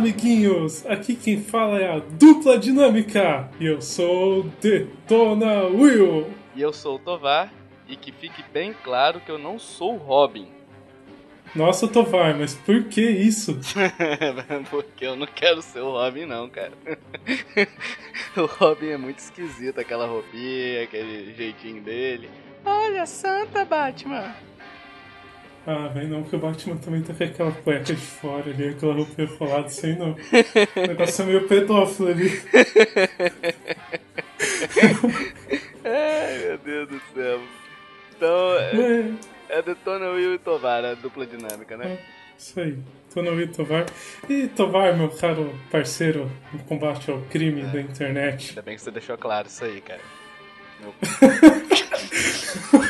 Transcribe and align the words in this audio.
amiguinhos! 0.00 0.86
Aqui 0.86 1.14
quem 1.14 1.42
fala 1.42 1.78
é 1.78 1.94
a 1.94 1.98
dupla 1.98 2.58
dinâmica 2.58 3.50
e 3.60 3.66
eu 3.66 3.82
sou 3.82 4.44
Detona 4.58 5.64
Will. 5.64 6.26
E 6.56 6.62
eu 6.62 6.72
sou 6.72 6.96
o 6.96 6.98
Tovar 6.98 7.52
e 7.86 7.96
que 7.96 8.10
fique 8.10 8.42
bem 8.50 8.74
claro 8.82 9.20
que 9.20 9.30
eu 9.30 9.38
não 9.38 9.58
sou 9.58 9.96
o 9.96 9.98
Robin. 9.98 10.48
Nossa, 11.54 11.86
Tovar, 11.86 12.34
mas 12.34 12.54
por 12.54 12.84
que 12.84 13.02
isso? 13.02 13.60
Porque 14.70 15.04
eu 15.04 15.16
não 15.16 15.26
quero 15.26 15.60
ser 15.60 15.80
o 15.80 15.90
Robin, 15.90 16.24
não, 16.24 16.48
cara. 16.48 16.72
o 18.38 18.46
Robin 18.46 18.88
é 18.88 18.96
muito 18.96 19.18
esquisito, 19.18 19.80
aquela 19.80 20.06
roupinha, 20.06 20.82
aquele 20.82 21.34
jeitinho 21.34 21.82
dele. 21.82 22.30
Olha, 22.64 23.04
Santa 23.04 23.66
Batman! 23.66 24.34
Ah, 25.72 25.86
vem 25.86 26.08
não, 26.08 26.22
porque 26.22 26.34
o 26.34 26.38
Batman 26.40 26.76
também 26.78 27.00
tá 27.00 27.14
com 27.14 27.22
aquela 27.22 27.52
cueca 27.52 27.94
de 27.94 27.94
fora 27.94 28.50
ali, 28.50 28.70
aquela 28.70 28.92
roupa 28.92 29.22
enrolada, 29.22 29.68
sei 29.68 29.94
não. 29.94 30.16
O 30.16 30.16
negócio 30.88 31.22
é 31.22 31.26
meio 31.26 31.46
pedófilo 31.46 32.08
ali. 32.08 32.42
Ai, 35.84 36.38
meu 36.38 36.58
Deus 36.58 36.88
do 36.88 37.00
céu. 37.14 37.40
Então, 38.16 38.58
é, 38.58 39.12
é 39.48 39.62
Detona 39.62 40.10
Will 40.10 40.34
e 40.34 40.38
Tovar, 40.38 40.84
a 40.84 40.94
dupla 40.94 41.24
dinâmica, 41.24 41.76
né? 41.76 41.86
É, 41.86 41.98
isso 42.36 42.58
aí. 42.58 42.76
Detona 43.06 43.30
Will 43.30 43.42
e 43.42 43.46
Tovar. 43.46 43.86
E 44.28 44.48
Tovar, 44.48 44.96
meu 44.96 45.10
caro 45.10 45.54
parceiro 45.70 46.28
no 46.52 46.58
combate 46.64 47.12
ao 47.12 47.20
crime 47.30 47.62
da 47.62 47.80
internet. 47.80 48.48
Ainda 48.48 48.62
bem 48.62 48.74
que 48.74 48.82
você 48.82 48.90
deixou 48.90 49.16
claro 49.16 49.46
isso 49.46 49.64
aí, 49.64 49.80
cara. 49.80 50.00
Meu... 50.80 50.92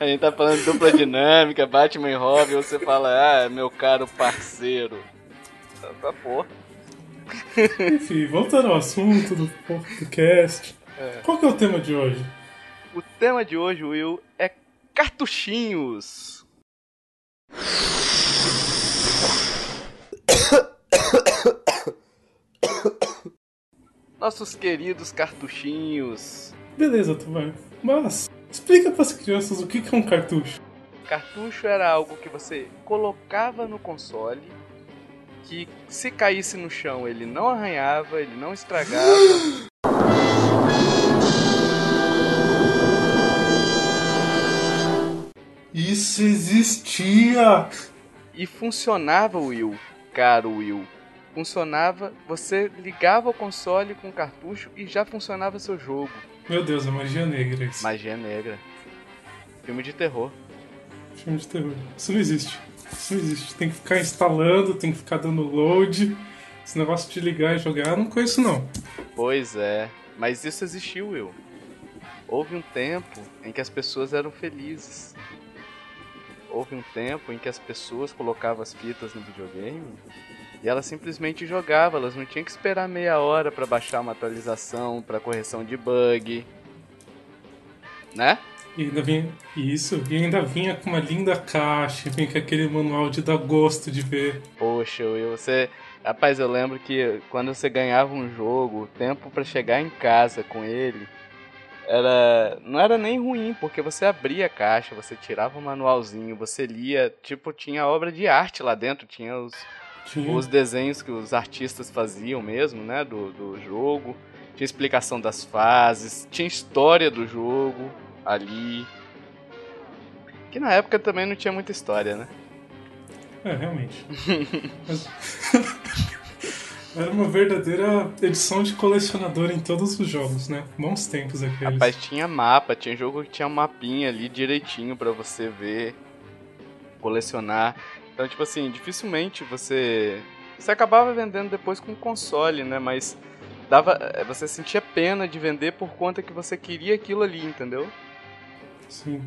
A 0.00 0.06
gente 0.06 0.20
tá 0.20 0.32
falando 0.32 0.56
de 0.56 0.64
dupla 0.64 0.90
dinâmica, 0.90 1.66
Batman 1.66 2.10
e 2.10 2.14
Robin, 2.14 2.54
você 2.54 2.78
fala, 2.78 3.44
ah, 3.44 3.50
meu 3.50 3.70
caro 3.70 4.06
parceiro. 4.08 4.98
Tá, 5.78 5.90
tá 6.00 6.10
porra. 6.10 6.48
Enfim, 7.92 8.26
voltando 8.26 8.68
ao 8.68 8.76
assunto 8.76 9.36
do 9.36 9.46
podcast. 9.66 10.74
É. 10.98 11.20
Qual 11.22 11.36
que 11.36 11.44
é 11.44 11.48
o 11.50 11.52
tema 11.52 11.78
de 11.78 11.94
hoje? 11.94 12.24
O 12.94 13.02
tema 13.02 13.44
de 13.44 13.58
hoje, 13.58 13.84
Will, 13.84 14.18
é 14.38 14.50
cartuchinhos. 14.94 16.46
Nossos 24.18 24.54
queridos 24.54 25.12
cartuchinhos. 25.12 26.54
Beleza, 26.78 27.14
Tomar. 27.14 27.52
Mas 27.82 28.30
Explica 28.50 28.90
para 28.90 29.02
as 29.02 29.12
crianças 29.12 29.60
o 29.60 29.66
que 29.66 29.78
é 29.78 29.96
um 29.96 30.02
cartucho. 30.02 30.60
Cartucho 31.08 31.68
era 31.68 31.88
algo 31.88 32.16
que 32.16 32.28
você 32.28 32.66
colocava 32.84 33.68
no 33.68 33.78
console, 33.78 34.42
que 35.44 35.68
se 35.88 36.10
caísse 36.10 36.56
no 36.56 36.68
chão 36.68 37.06
ele 37.06 37.24
não 37.26 37.48
arranhava, 37.48 38.20
ele 38.20 38.34
não 38.34 38.52
estragava. 38.52 39.04
Isso 45.72 46.22
existia! 46.22 47.68
E 48.34 48.44
funcionava, 48.46 49.38
Will, 49.38 49.78
caro 50.12 50.56
Will. 50.56 50.84
Funcionava, 51.32 52.12
você 52.26 52.68
ligava 52.78 53.30
o 53.30 53.34
console 53.34 53.94
com 53.94 54.08
o 54.08 54.12
cartucho 54.12 54.68
e 54.76 54.84
já 54.86 55.04
funcionava 55.04 55.60
seu 55.60 55.78
jogo. 55.78 56.10
Meu 56.48 56.64
Deus, 56.64 56.86
é 56.86 56.90
magia 56.90 57.26
negra 57.26 57.64
isso. 57.64 57.82
Magia 57.82 58.16
negra. 58.16 58.58
Filme 59.64 59.82
de 59.82 59.92
terror. 59.92 60.30
Filme 61.14 61.38
de 61.38 61.46
terror. 61.46 61.72
Isso 61.96 62.12
não 62.12 62.20
existe. 62.20 62.58
Isso 62.92 63.14
não 63.14 63.20
existe. 63.20 63.54
Tem 63.54 63.68
que 63.68 63.76
ficar 63.76 64.00
instalando, 64.00 64.74
tem 64.74 64.92
que 64.92 64.98
ficar 64.98 65.18
dando 65.18 65.42
load. 65.42 66.16
Esse 66.64 66.78
negócio 66.78 67.12
de 67.12 67.20
ligar 67.20 67.56
e 67.56 67.58
jogar, 67.58 67.88
eu 67.88 67.96
não 67.96 68.06
conheço 68.06 68.40
não. 68.40 68.68
Pois 69.14 69.54
é. 69.56 69.88
Mas 70.18 70.44
isso 70.44 70.64
existiu, 70.64 71.10
Will. 71.10 71.32
Houve 72.28 72.54
um 72.54 72.62
tempo 72.62 73.20
em 73.44 73.52
que 73.52 73.60
as 73.60 73.68
pessoas 73.68 74.12
eram 74.12 74.30
felizes. 74.30 75.14
Houve 76.48 76.74
um 76.74 76.82
tempo 76.94 77.32
em 77.32 77.38
que 77.38 77.48
as 77.48 77.58
pessoas 77.58 78.12
colocavam 78.12 78.62
as 78.62 78.72
fitas 78.74 79.14
no 79.14 79.20
videogame 79.20 79.82
e 80.62 80.68
elas 80.68 80.86
simplesmente 80.86 81.46
jogavam, 81.46 82.00
elas 82.00 82.14
não 82.14 82.26
tinham 82.26 82.44
que 82.44 82.50
esperar 82.50 82.88
meia 82.88 83.18
hora 83.18 83.50
para 83.50 83.66
baixar 83.66 84.00
uma 84.00 84.12
atualização, 84.12 85.00
para 85.00 85.18
correção 85.18 85.64
de 85.64 85.76
bug. 85.76 86.44
Né? 88.14 88.38
E 88.76 88.82
ainda 88.82 89.02
vinha 89.02 89.28
isso, 89.56 90.02
e 90.08 90.16
ainda 90.16 90.42
vinha 90.42 90.76
com 90.76 90.90
uma 90.90 91.00
linda 91.00 91.36
caixa, 91.36 92.10
vinha 92.10 92.30
com 92.30 92.38
aquele 92.38 92.68
manual 92.68 93.08
de 93.08 93.22
dar 93.22 93.36
gosto 93.36 93.90
de 93.90 94.02
ver. 94.02 94.40
Poxa, 94.58 95.04
Will, 95.04 95.30
você. 95.30 95.68
Rapaz, 96.04 96.38
eu 96.38 96.50
lembro 96.50 96.78
que 96.78 97.20
quando 97.30 97.54
você 97.54 97.68
ganhava 97.68 98.14
um 98.14 98.34
jogo, 98.34 98.82
o 98.82 98.86
tempo 98.86 99.30
para 99.30 99.44
chegar 99.44 99.80
em 99.80 99.90
casa 99.90 100.42
com 100.42 100.64
ele 100.64 101.06
era 101.86 102.58
não 102.62 102.78
era 102.78 102.96
nem 102.96 103.18
ruim, 103.18 103.54
porque 103.60 103.82
você 103.82 104.04
abria 104.04 104.46
a 104.46 104.48
caixa, 104.48 104.94
você 104.94 105.16
tirava 105.16 105.58
o 105.58 105.62
manualzinho, 105.62 106.36
você 106.36 106.64
lia, 106.64 107.12
tipo, 107.22 107.52
tinha 107.52 107.86
obra 107.86 108.12
de 108.12 108.28
arte 108.28 108.62
lá 108.62 108.74
dentro, 108.74 109.06
tinha 109.06 109.36
os 109.36 109.52
tinha. 110.06 110.32
os 110.32 110.46
desenhos 110.46 111.02
que 111.02 111.10
os 111.10 111.32
artistas 111.32 111.90
faziam 111.90 112.42
mesmo, 112.42 112.82
né, 112.82 113.04
do, 113.04 113.32
do 113.32 113.60
jogo. 113.60 114.16
Tinha 114.56 114.64
explicação 114.64 115.20
das 115.20 115.44
fases, 115.44 116.28
tinha 116.30 116.46
história 116.46 117.10
do 117.10 117.26
jogo 117.26 117.90
ali. 118.24 118.86
Que 120.50 120.60
na 120.60 120.72
época 120.72 120.98
também 120.98 121.26
não 121.26 121.36
tinha 121.36 121.52
muita 121.52 121.72
história, 121.72 122.16
né? 122.16 122.28
É, 123.44 123.56
realmente. 123.56 124.04
Era 126.96 127.10
uma 127.12 127.28
verdadeira 127.28 128.10
edição 128.20 128.64
de 128.64 128.72
colecionador 128.72 129.52
em 129.52 129.60
todos 129.60 129.98
os 129.98 130.08
jogos, 130.08 130.48
né? 130.48 130.64
Bons 130.76 131.06
tempos 131.06 131.40
aqueles. 131.40 131.74
Rapaz, 131.74 131.94
tinha 131.94 132.26
mapa, 132.26 132.74
tinha 132.74 132.96
jogo 132.96 133.22
que 133.22 133.30
tinha 133.30 133.46
um 133.46 133.50
mapinha 133.50 134.08
ali 134.08 134.28
direitinho 134.28 134.96
para 134.96 135.12
você 135.12 135.48
ver, 135.48 135.94
colecionar. 137.00 137.76
Então, 138.20 138.28
tipo 138.28 138.42
assim, 138.42 138.70
dificilmente 138.70 139.42
você. 139.44 140.20
Você 140.58 140.70
acabava 140.70 141.10
vendendo 141.14 141.48
depois 141.48 141.80
com 141.80 141.94
console, 141.94 142.62
né? 142.62 142.78
Mas 142.78 143.16
dava. 143.70 143.96
Eh, 143.98 144.24
você 144.24 144.46
sentia 144.46 144.82
pena 144.82 145.26
de 145.26 145.38
vender 145.38 145.72
por 145.72 145.88
conta 145.94 146.20
que 146.20 146.30
você 146.30 146.54
queria 146.54 146.96
aquilo 146.96 147.22
ali, 147.22 147.42
entendeu? 147.42 147.88
Sim. 148.90 149.22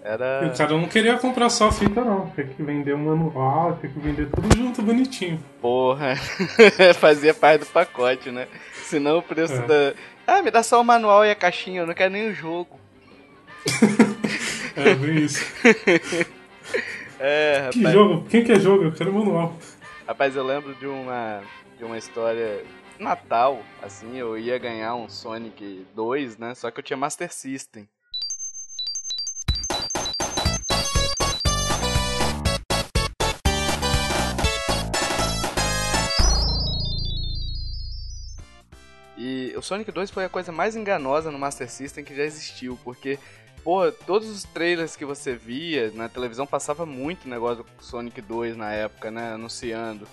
Era... 0.00 0.42
E 0.44 0.46
o 0.46 0.56
cara 0.56 0.78
não 0.78 0.86
queria 0.86 1.18
comprar 1.18 1.50
só 1.50 1.66
a 1.66 1.72
fita, 1.72 2.04
não. 2.04 2.28
Tem 2.30 2.46
que 2.46 2.62
vender 2.62 2.92
o 2.92 2.98
manual, 2.98 3.78
tem 3.82 3.90
que 3.90 3.98
vender 3.98 4.28
tudo 4.30 4.56
junto 4.56 4.80
bonitinho. 4.80 5.42
Porra, 5.60 6.14
fazia 7.00 7.34
parte 7.34 7.62
do 7.62 7.66
pacote, 7.66 8.30
né? 8.30 8.46
Senão 8.84 9.18
o 9.18 9.22
preço 9.22 9.54
é. 9.54 9.66
da. 9.66 9.94
Ah, 10.24 10.40
me 10.40 10.52
dá 10.52 10.62
só 10.62 10.80
o 10.80 10.84
manual 10.84 11.24
e 11.24 11.32
a 11.32 11.34
caixinha, 11.34 11.80
eu 11.80 11.86
não 11.88 11.94
quero 11.94 12.12
nem 12.12 12.30
o 12.30 12.32
jogo. 12.32 12.78
é, 14.76 14.94
bem 14.94 15.16
isso. 15.16 15.44
É, 17.18 17.58
rapaz. 17.58 17.74
Que 17.74 17.90
jogo? 17.90 18.28
Quem 18.28 18.44
quer 18.44 18.60
jogo? 18.60 18.84
Eu 18.84 18.92
quero 18.92 19.12
manual. 19.12 19.56
Rapaz, 20.06 20.36
eu 20.36 20.44
lembro 20.44 20.74
de 20.74 20.86
uma, 20.86 21.42
de 21.78 21.84
uma 21.84 21.96
história. 21.96 22.64
Natal, 22.98 23.60
assim, 23.82 24.16
eu 24.16 24.38
ia 24.38 24.56
ganhar 24.56 24.94
um 24.94 25.06
Sonic 25.08 25.86
2, 25.94 26.38
né? 26.38 26.54
Só 26.54 26.70
que 26.70 26.80
eu 26.80 26.84
tinha 26.84 26.96
Master 26.96 27.30
System. 27.32 27.86
E 39.18 39.54
o 39.56 39.62
Sonic 39.62 39.90
2 39.90 40.10
foi 40.10 40.24
a 40.24 40.28
coisa 40.28 40.52
mais 40.52 40.76
enganosa 40.76 41.30
no 41.30 41.38
Master 41.38 41.70
System 41.70 42.04
que 42.04 42.14
já 42.14 42.22
existiu, 42.22 42.78
porque 42.84 43.18
pô, 43.66 43.90
todos 43.90 44.28
os 44.28 44.44
trailers 44.44 44.94
que 44.94 45.04
você 45.04 45.34
via 45.34 45.90
na 45.90 46.08
televisão 46.08 46.46
passava 46.46 46.86
muito 46.86 47.28
negócio 47.28 47.64
do 47.64 47.84
Sonic 47.84 48.20
2 48.20 48.56
na 48.56 48.72
época, 48.72 49.10
né? 49.10 49.32
Anunciando. 49.32 50.06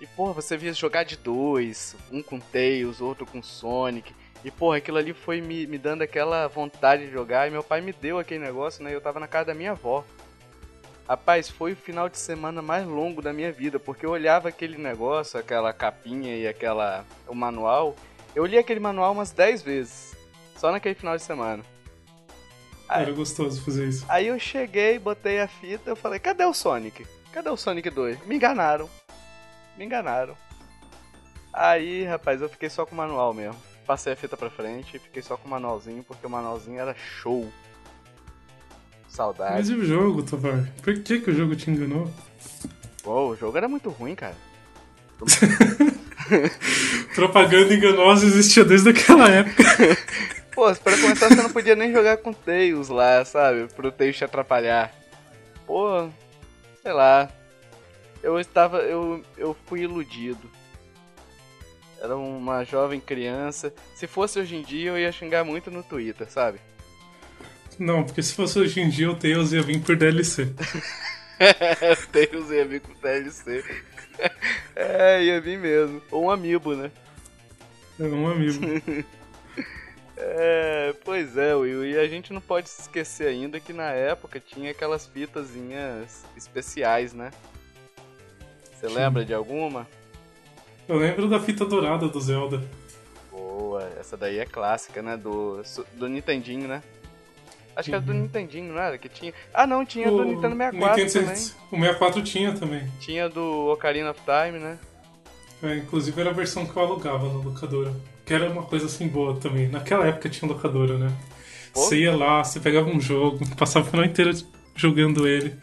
E, 0.00 0.06
pô, 0.06 0.32
você 0.32 0.56
via 0.56 0.72
jogar 0.72 1.02
de 1.02 1.18
dois, 1.18 1.94
um 2.10 2.22
com 2.22 2.40
Tails, 2.40 3.02
outro 3.02 3.26
com 3.26 3.42
Sonic. 3.42 4.14
E, 4.42 4.50
pô, 4.50 4.72
aquilo 4.72 4.96
ali 4.96 5.12
foi 5.12 5.42
me, 5.42 5.66
me 5.66 5.76
dando 5.76 6.00
aquela 6.00 6.48
vontade 6.48 7.04
de 7.04 7.12
jogar. 7.12 7.46
E 7.46 7.50
meu 7.50 7.62
pai 7.62 7.82
me 7.82 7.92
deu 7.92 8.18
aquele 8.18 8.42
negócio, 8.42 8.82
né? 8.82 8.94
Eu 8.94 9.02
tava 9.02 9.20
na 9.20 9.28
casa 9.28 9.48
da 9.48 9.54
minha 9.54 9.72
avó. 9.72 10.02
Rapaz, 11.06 11.50
foi 11.50 11.72
o 11.72 11.76
final 11.76 12.08
de 12.08 12.16
semana 12.16 12.62
mais 12.62 12.86
longo 12.86 13.20
da 13.20 13.34
minha 13.34 13.52
vida, 13.52 13.78
porque 13.78 14.06
eu 14.06 14.10
olhava 14.10 14.48
aquele 14.48 14.78
negócio, 14.78 15.38
aquela 15.38 15.74
capinha 15.74 16.34
e 16.34 16.48
aquela 16.48 17.04
o 17.28 17.34
manual. 17.34 17.94
Eu 18.34 18.46
li 18.46 18.56
aquele 18.56 18.80
manual 18.80 19.12
umas 19.12 19.30
10 19.30 19.60
vezes, 19.60 20.16
só 20.56 20.72
naquele 20.72 20.94
final 20.94 21.18
de 21.18 21.22
semana. 21.22 21.75
Aí, 22.88 23.02
Era 23.02 23.12
gostoso 23.12 23.62
fazer 23.62 23.88
isso. 23.88 24.04
Aí 24.08 24.28
eu 24.28 24.38
cheguei, 24.38 24.98
botei 24.98 25.40
a 25.40 25.48
fita, 25.48 25.90
eu 25.90 25.96
falei, 25.96 26.18
cadê 26.18 26.44
o 26.44 26.54
Sonic? 26.54 27.06
Cadê 27.32 27.48
o 27.48 27.56
Sonic 27.56 27.90
2? 27.90 28.24
Me 28.26 28.36
enganaram. 28.36 28.88
Me 29.76 29.84
enganaram. 29.84 30.36
Aí, 31.52 32.04
rapaz, 32.04 32.40
eu 32.40 32.48
fiquei 32.48 32.70
só 32.70 32.86
com 32.86 32.94
o 32.94 32.98
manual 32.98 33.34
mesmo. 33.34 33.56
Passei 33.86 34.12
a 34.12 34.16
fita 34.16 34.36
pra 34.36 34.50
frente 34.50 34.96
e 34.96 35.00
fiquei 35.00 35.22
só 35.22 35.36
com 35.36 35.46
o 35.46 35.50
manualzinho, 35.50 36.02
porque 36.04 36.26
o 36.26 36.30
manualzinho 36.30 36.78
era 36.78 36.94
show. 36.94 37.50
Saudade. 39.08 39.54
Mas 39.54 39.68
e 39.70 39.74
o 39.74 39.84
jogo, 39.84 40.22
Tovar? 40.22 40.68
Por 40.82 41.00
que, 41.00 41.20
que 41.20 41.30
o 41.30 41.34
jogo 41.34 41.56
te 41.56 41.70
enganou? 41.70 42.10
Pô, 43.02 43.28
o 43.28 43.36
jogo 43.36 43.56
era 43.56 43.68
muito 43.68 43.88
ruim, 43.90 44.14
cara. 44.14 44.36
Propaganda 47.14 47.72
enganosa 47.72 48.26
existia 48.26 48.64
desde 48.64 48.90
aquela 48.90 49.28
época. 49.30 49.64
Pô, 50.56 50.74
pra 50.74 50.98
começar 50.98 51.28
você 51.28 51.34
não 51.34 51.50
podia 51.50 51.76
nem 51.76 51.92
jogar 51.92 52.16
com 52.16 52.32
Tails 52.32 52.88
lá, 52.88 53.22
sabe? 53.26 53.68
Pro 53.74 53.92
Tails 53.92 54.16
te 54.16 54.24
atrapalhar. 54.24 54.90
Pô, 55.66 56.08
sei 56.82 56.94
lá. 56.94 57.30
Eu 58.22 58.40
estava. 58.40 58.78
Eu, 58.78 59.22
eu 59.36 59.54
fui 59.66 59.82
iludido. 59.82 60.50
Era 62.00 62.16
uma 62.16 62.64
jovem 62.64 62.98
criança. 62.98 63.70
Se 63.94 64.06
fosse 64.06 64.38
hoje 64.38 64.56
em 64.56 64.62
dia, 64.62 64.88
eu 64.88 64.98
ia 64.98 65.12
xingar 65.12 65.44
muito 65.44 65.70
no 65.70 65.82
Twitter, 65.82 66.26
sabe? 66.30 66.58
Não, 67.78 68.02
porque 68.02 68.22
se 68.22 68.32
fosse 68.32 68.58
hoje 68.58 68.80
em 68.80 68.88
dia, 68.88 69.10
o 69.10 69.14
Tails 69.14 69.52
ia 69.52 69.60
vir 69.60 69.82
por 69.82 69.94
DLC. 69.94 70.54
Tails 72.10 72.50
ia 72.50 72.64
vir 72.64 72.80
por 72.80 72.94
DLC. 72.94 73.62
é, 74.74 75.22
ia 75.22 75.38
vir 75.38 75.58
mesmo. 75.58 76.00
Ou 76.10 76.24
um 76.24 76.30
amiibo, 76.30 76.74
né? 76.74 76.90
É 78.00 78.04
um 78.04 78.26
amigo. 78.26 78.58
é, 80.16 80.94
pois 81.04 81.36
é, 81.36 81.54
Will. 81.54 81.86
E 81.86 81.98
a 81.98 82.08
gente 82.08 82.32
não 82.32 82.40
pode 82.40 82.68
se 82.68 82.82
esquecer 82.82 83.28
ainda 83.28 83.60
que 83.60 83.72
na 83.72 83.90
época 83.90 84.40
tinha 84.40 84.70
aquelas 84.70 85.06
fitazinhas 85.06 86.24
especiais, 86.36 87.12
né? 87.12 87.30
Você 88.72 88.88
lembra 88.88 89.24
de 89.24 89.34
alguma? 89.34 89.86
Eu 90.88 90.96
lembro 90.96 91.28
da 91.28 91.40
fita 91.40 91.64
dourada 91.64 92.08
do 92.08 92.20
Zelda. 92.20 92.62
Boa, 93.30 93.90
essa 93.98 94.16
daí 94.16 94.38
é 94.38 94.46
clássica, 94.46 95.02
né? 95.02 95.16
Do, 95.16 95.62
do 95.94 96.08
Nintendinho, 96.08 96.68
né? 96.68 96.82
Acho 97.74 97.90
que 97.90 97.94
era 97.94 98.02
do 98.02 98.12
uhum. 98.12 98.20
Nintendinho, 98.20 98.72
não 98.72 98.80
era? 98.80 98.96
Que 98.96 99.08
tinha. 99.08 99.34
Ah, 99.52 99.66
não, 99.66 99.84
tinha 99.84 100.10
o 100.10 100.16
do 100.16 100.24
Nintendo 100.24 100.56
64 100.56 101.04
Nintendo, 101.04 101.12
também. 101.12 101.42
O 101.70 101.76
64 101.76 102.22
tinha 102.22 102.54
também. 102.54 102.92
Tinha 103.00 103.28
do 103.28 103.70
Ocarina 103.70 104.12
of 104.12 104.20
Time, 104.22 104.58
né? 104.58 104.78
É, 105.62 105.76
inclusive 105.76 106.18
era 106.18 106.30
a 106.30 106.32
versão 106.32 106.64
que 106.66 106.74
eu 106.74 106.82
alugava 106.82 107.28
na 107.28 107.34
locadora. 107.34 107.92
Que 108.26 108.34
era 108.34 108.50
uma 108.50 108.64
coisa 108.64 108.86
assim 108.86 109.06
boa 109.06 109.36
também. 109.38 109.68
Naquela 109.68 110.06
época 110.06 110.28
tinha 110.28 110.50
locadora, 110.50 110.98
né? 110.98 111.12
Pô? 111.72 111.80
Você 111.80 112.00
ia 112.00 112.14
lá, 112.14 112.42
você 112.42 112.60
pegava 112.60 112.88
um 112.88 113.00
jogo, 113.00 113.38
passava 113.56 113.86
o 113.86 113.90
final 113.90 114.04
inteiro 114.04 114.32
jogando 114.74 115.26
ele. 115.26 115.56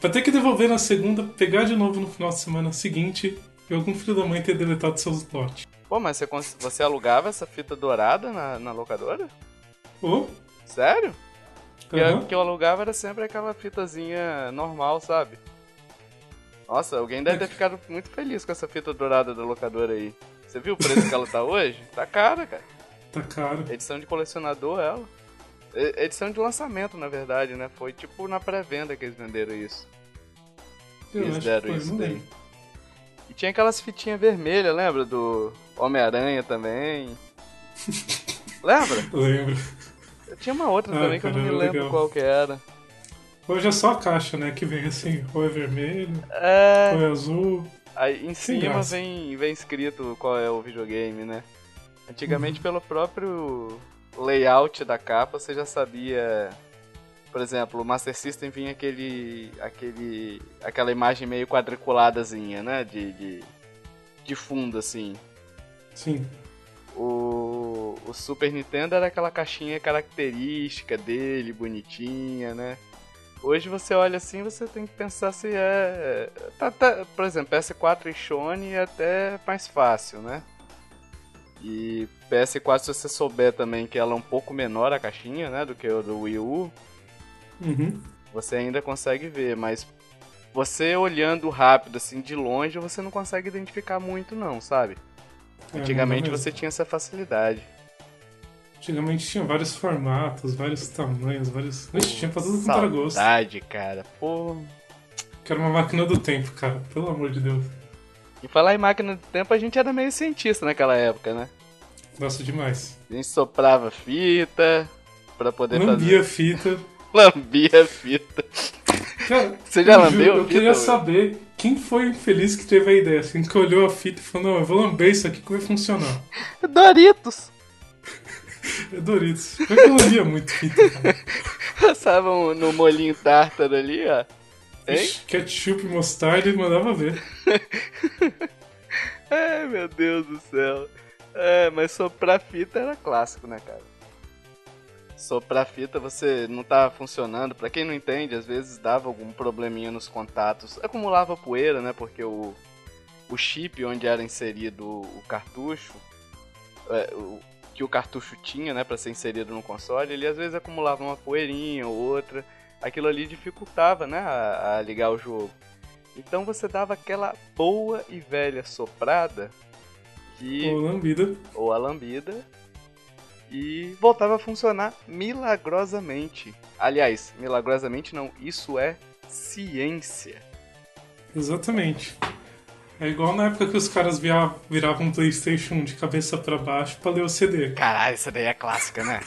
Pra 0.00 0.10
ter 0.10 0.22
que 0.22 0.30
devolver 0.30 0.68
na 0.68 0.78
segunda, 0.78 1.22
pegar 1.22 1.64
de 1.64 1.76
novo 1.76 2.00
no 2.00 2.08
final 2.08 2.30
de 2.30 2.40
semana 2.40 2.72
seguinte 2.72 3.38
e 3.68 3.74
algum 3.74 3.94
filho 3.94 4.16
da 4.16 4.26
mãe 4.26 4.42
ter 4.42 4.56
deletado 4.56 4.98
seus 4.98 5.30
lotes. 5.30 5.66
Pô, 5.88 6.00
mas 6.00 6.16
você, 6.16 6.26
você 6.58 6.82
alugava 6.82 7.28
essa 7.28 7.46
fita 7.46 7.76
dourada 7.76 8.32
na, 8.32 8.58
na 8.58 8.72
locadora? 8.72 9.28
Oh? 10.02 10.26
Sério? 10.64 11.14
Porque 11.88 12.02
uhum. 12.02 12.24
que 12.24 12.34
eu 12.34 12.40
alugava 12.40 12.82
era 12.82 12.92
sempre 12.92 13.24
aquela 13.24 13.52
fitazinha 13.52 14.50
normal, 14.52 15.00
sabe? 15.00 15.38
Nossa, 16.68 16.98
alguém 16.98 17.22
deve 17.22 17.38
ter 17.38 17.48
ficado 17.48 17.78
muito 17.88 18.08
feliz 18.08 18.44
com 18.44 18.52
essa 18.52 18.68
fita 18.68 18.94
dourada 18.94 19.34
da 19.34 19.42
locadora 19.42 19.92
aí. 19.92 20.14
Você 20.50 20.58
viu 20.58 20.74
o 20.74 20.76
preço 20.76 21.08
que 21.08 21.14
ela 21.14 21.28
tá 21.28 21.44
hoje? 21.44 21.80
Tá 21.94 22.04
cara, 22.04 22.44
cara. 22.44 22.62
Tá 23.12 23.22
caro. 23.22 23.64
Edição 23.70 24.00
de 24.00 24.06
colecionador, 24.06 24.80
ela. 24.80 25.04
Edição 25.96 26.32
de 26.32 26.40
lançamento, 26.40 26.98
na 26.98 27.06
verdade, 27.06 27.54
né? 27.54 27.70
Foi 27.76 27.92
tipo 27.92 28.26
na 28.26 28.40
pré-venda 28.40 28.96
que 28.96 29.04
eles 29.04 29.16
venderam 29.16 29.54
isso. 29.54 29.86
Eu 31.14 31.22
eles 31.22 31.44
deram 31.44 31.76
isso 31.76 31.94
daí. 31.94 32.20
E 33.28 33.32
tinha 33.32 33.52
aquelas 33.52 33.80
fitinhas 33.80 34.18
vermelhas, 34.18 34.74
lembra? 34.74 35.04
Do 35.04 35.52
Homem-Aranha 35.76 36.42
também. 36.42 37.16
lembra? 38.60 39.06
Lembro. 39.12 39.56
Tinha 40.40 40.52
uma 40.52 40.68
outra 40.68 40.96
ah, 40.96 41.00
também 41.02 41.20
que 41.20 41.26
eu 41.28 41.32
não 41.32 41.42
me 41.42 41.50
lembro 41.50 41.74
legal. 41.74 41.90
qual 41.90 42.08
que 42.08 42.18
era. 42.18 42.60
Hoje 43.46 43.68
é 43.68 43.72
só 43.72 43.92
a 43.92 43.96
caixa, 43.96 44.36
né? 44.36 44.50
Que 44.50 44.66
vem 44.66 44.84
assim, 44.84 45.24
ou 45.32 45.44
é 45.44 45.48
vermelho, 45.48 46.12
é... 46.32 46.92
ou 46.94 47.02
é 47.02 47.06
azul. 47.06 47.79
Aí 48.00 48.26
em 48.26 48.32
cima 48.32 48.80
vem, 48.80 49.36
vem 49.36 49.52
escrito 49.52 50.16
qual 50.18 50.38
é 50.38 50.50
o 50.50 50.62
videogame, 50.62 51.22
né? 51.26 51.44
Antigamente, 52.08 52.56
uhum. 52.56 52.62
pelo 52.62 52.80
próprio 52.80 53.78
layout 54.16 54.86
da 54.86 54.96
capa, 54.96 55.38
você 55.38 55.52
já 55.52 55.66
sabia. 55.66 56.48
Por 57.30 57.42
exemplo, 57.42 57.78
o 57.78 57.84
Master 57.84 58.16
System 58.16 58.48
vinha 58.48 58.70
aquele. 58.70 59.52
aquele. 59.60 60.40
aquela 60.64 60.90
imagem 60.90 61.28
meio 61.28 61.46
quadriculadazinha, 61.46 62.62
né? 62.62 62.84
De, 62.84 63.12
de, 63.12 63.44
de 64.24 64.34
fundo, 64.34 64.78
assim. 64.78 65.14
Sim. 65.94 66.26
O, 66.96 67.98
o 68.06 68.14
Super 68.14 68.50
Nintendo 68.50 68.94
era 68.94 69.08
aquela 69.08 69.30
caixinha 69.30 69.78
característica 69.78 70.96
dele, 70.96 71.52
bonitinha, 71.52 72.54
né? 72.54 72.78
Hoje 73.42 73.68
você 73.68 73.94
olha 73.94 74.18
assim, 74.18 74.42
você 74.42 74.66
tem 74.66 74.86
que 74.86 74.92
pensar 74.92 75.32
se 75.32 75.48
é. 75.52 76.28
Tá, 76.58 76.70
tá, 76.70 77.06
por 77.16 77.24
exemplo, 77.24 77.56
PS4 77.56 78.06
e 78.06 78.14
Sony 78.14 78.74
é 78.74 78.82
até 78.82 79.40
mais 79.46 79.66
fácil, 79.66 80.20
né? 80.20 80.42
E 81.62 82.06
PS4, 82.30 82.78
se 82.80 82.94
você 82.94 83.08
souber 83.08 83.52
também 83.52 83.86
que 83.86 83.98
ela 83.98 84.12
é 84.12 84.14
um 84.14 84.20
pouco 84.20 84.52
menor 84.52 84.92
a 84.92 84.98
caixinha, 84.98 85.48
né? 85.48 85.64
Do 85.64 85.74
que 85.74 85.88
o 85.88 86.02
do 86.02 86.20
Wii 86.20 86.38
U, 86.38 86.72
uhum. 87.60 88.02
você 88.32 88.56
ainda 88.56 88.82
consegue 88.82 89.28
ver, 89.28 89.56
mas 89.56 89.86
você 90.52 90.96
olhando 90.96 91.48
rápido, 91.48 91.96
assim, 91.96 92.20
de 92.20 92.34
longe, 92.34 92.78
você 92.78 93.00
não 93.00 93.10
consegue 93.10 93.48
identificar 93.48 94.00
muito, 94.00 94.34
não, 94.34 94.60
sabe? 94.60 94.96
É, 95.72 95.78
Antigamente 95.78 96.28
você 96.28 96.50
tinha 96.52 96.68
essa 96.68 96.84
facilidade. 96.84 97.62
Antigamente 98.80 99.26
tinha 99.26 99.44
vários 99.44 99.76
formatos, 99.76 100.54
vários 100.54 100.88
tamanhos, 100.88 101.50
vários. 101.50 101.86
Pô, 101.92 101.98
tinha 101.98 102.30
pra 102.30 102.40
tudo 102.40 102.64
quanto 102.64 102.88
gosto. 102.88 103.16
Saudade, 103.16 103.60
cara. 103.60 104.06
Pô. 104.18 104.56
Quero 105.44 105.60
uma 105.60 105.68
máquina 105.68 106.06
do 106.06 106.16
tempo, 106.18 106.50
cara. 106.52 106.80
Pelo 106.94 107.10
amor 107.10 107.30
de 107.30 107.40
Deus. 107.40 107.62
E 108.42 108.48
falar 108.48 108.74
em 108.74 108.78
máquina 108.78 109.16
do 109.16 109.22
tempo, 109.30 109.52
a 109.52 109.58
gente 109.58 109.78
era 109.78 109.92
meio 109.92 110.10
cientista 110.10 110.64
naquela 110.64 110.96
época, 110.96 111.34
né? 111.34 111.46
Gosto 112.18 112.42
demais. 112.42 112.98
A 113.10 113.14
gente 113.14 113.26
soprava 113.26 113.90
fita 113.90 114.88
pra 115.36 115.52
poder 115.52 115.78
Lambia 115.78 116.24
fazer. 116.24 116.24
fita. 116.24 116.78
Lambia 117.12 117.86
fita. 117.86 118.44
Cara, 119.28 119.58
Você 119.68 119.84
já 119.84 119.98
lambeu? 119.98 120.36
Eu 120.38 120.44
queria 120.46 120.72
saber 120.72 121.36
quem 121.58 121.76
foi 121.76 122.06
o 122.06 122.10
infeliz 122.10 122.56
que 122.56 122.64
teve 122.64 122.90
a 122.90 122.94
ideia, 122.94 123.20
assim, 123.20 123.42
que 123.42 123.58
olhou 123.58 123.84
a 123.84 123.90
fita 123.90 124.20
e 124.20 124.24
falou, 124.24 124.52
não, 124.52 124.58
eu 124.60 124.64
vou 124.64 124.80
lamber 124.80 125.10
isso 125.10 125.26
aqui 125.26 125.42
que 125.42 125.52
vai 125.52 125.60
funcionar. 125.60 126.22
Doritos! 126.66 127.50
É 128.92 129.00
Doritos. 129.00 129.56
Como 129.56 129.72
é 129.72 129.82
que 129.82 129.88
eu 129.88 129.96
lambia 129.96 130.24
muito 130.24 130.52
cara? 130.52 131.16
Passavam 131.80 132.54
no 132.54 132.72
molinho 132.72 133.14
tártaro 133.14 133.74
ali, 133.74 134.06
ó. 134.06 134.24
Hein? 134.86 135.10
Ketchup 135.26 135.84
e 135.84 135.88
mostarda 135.88 136.48
e 136.48 136.56
mandava 136.56 136.92
ver. 136.92 137.22
Ai, 139.30 139.66
meu 139.68 139.88
Deus 139.88 140.26
do 140.26 140.40
céu. 140.40 140.88
É, 141.34 141.70
mas 141.70 141.92
soprar 141.92 142.40
fita 142.40 142.80
era 142.80 142.96
clássico, 142.96 143.46
né, 143.46 143.60
cara? 143.64 143.90
soprar 145.20 145.66
fita 145.66 146.00
você 146.00 146.46
não 146.48 146.64
tá 146.64 146.90
funcionando. 146.90 147.54
Para 147.54 147.70
quem 147.70 147.84
não 147.84 147.92
entende, 147.92 148.34
às 148.34 148.46
vezes 148.46 148.78
dava 148.78 149.08
algum 149.08 149.30
probleminha 149.32 149.90
nos 149.90 150.08
contatos. 150.08 150.78
Acumulava 150.82 151.36
poeira, 151.36 151.80
né? 151.80 151.92
Porque 151.92 152.24
o, 152.24 152.54
o 153.28 153.36
chip 153.36 153.84
onde 153.84 154.06
era 154.06 154.22
inserido 154.22 154.86
o 154.86 155.22
cartucho, 155.28 155.94
é, 156.88 157.14
o, 157.14 157.38
que 157.80 157.84
o 157.84 157.88
cartucho 157.88 158.36
tinha, 158.42 158.74
né, 158.74 158.84
para 158.84 158.98
ser 158.98 159.08
inserido 159.08 159.54
no 159.54 159.62
console, 159.62 160.12
ele 160.12 160.26
às 160.26 160.36
vezes 160.36 160.54
acumulava 160.54 161.02
uma 161.02 161.16
poeirinha 161.16 161.88
ou 161.88 161.94
outra. 161.94 162.44
Aquilo 162.82 163.08
ali 163.08 163.26
dificultava, 163.26 164.06
né, 164.06 164.18
a, 164.18 164.76
a 164.76 164.82
ligar 164.82 165.08
o 165.08 165.16
jogo. 165.16 165.50
Então 166.14 166.44
você 166.44 166.68
dava 166.68 166.92
aquela 166.92 167.34
boa 167.56 168.04
e 168.10 168.20
velha 168.20 168.62
soprada 168.64 169.50
que 170.38 170.68
ou 170.68 170.78
a 170.78 170.92
lambida 170.92 171.36
ou 171.54 171.72
a 171.72 171.78
lambida 171.78 172.46
e 173.50 173.96
voltava 173.98 174.36
a 174.36 174.38
funcionar 174.38 174.92
milagrosamente. 175.08 176.54
Aliás, 176.78 177.32
milagrosamente 177.38 178.14
não, 178.14 178.30
isso 178.38 178.78
é 178.78 178.94
ciência. 179.26 180.42
Exatamente. 181.34 182.14
É 183.00 183.08
igual 183.08 183.34
na 183.34 183.46
época 183.46 183.66
que 183.66 183.76
os 183.78 183.88
caras 183.88 184.18
viravam 184.18 185.06
um 185.06 185.10
PlayStation 185.10 185.82
de 185.82 185.94
cabeça 185.94 186.36
para 186.36 186.58
baixo 186.58 186.98
pra 187.00 187.10
ler 187.10 187.22
o 187.22 187.30
CD. 187.30 187.70
Caralho, 187.70 188.12
essa 188.12 188.30
daí 188.30 188.44
é 188.44 188.52
clássica, 188.52 189.02
né? 189.02 189.20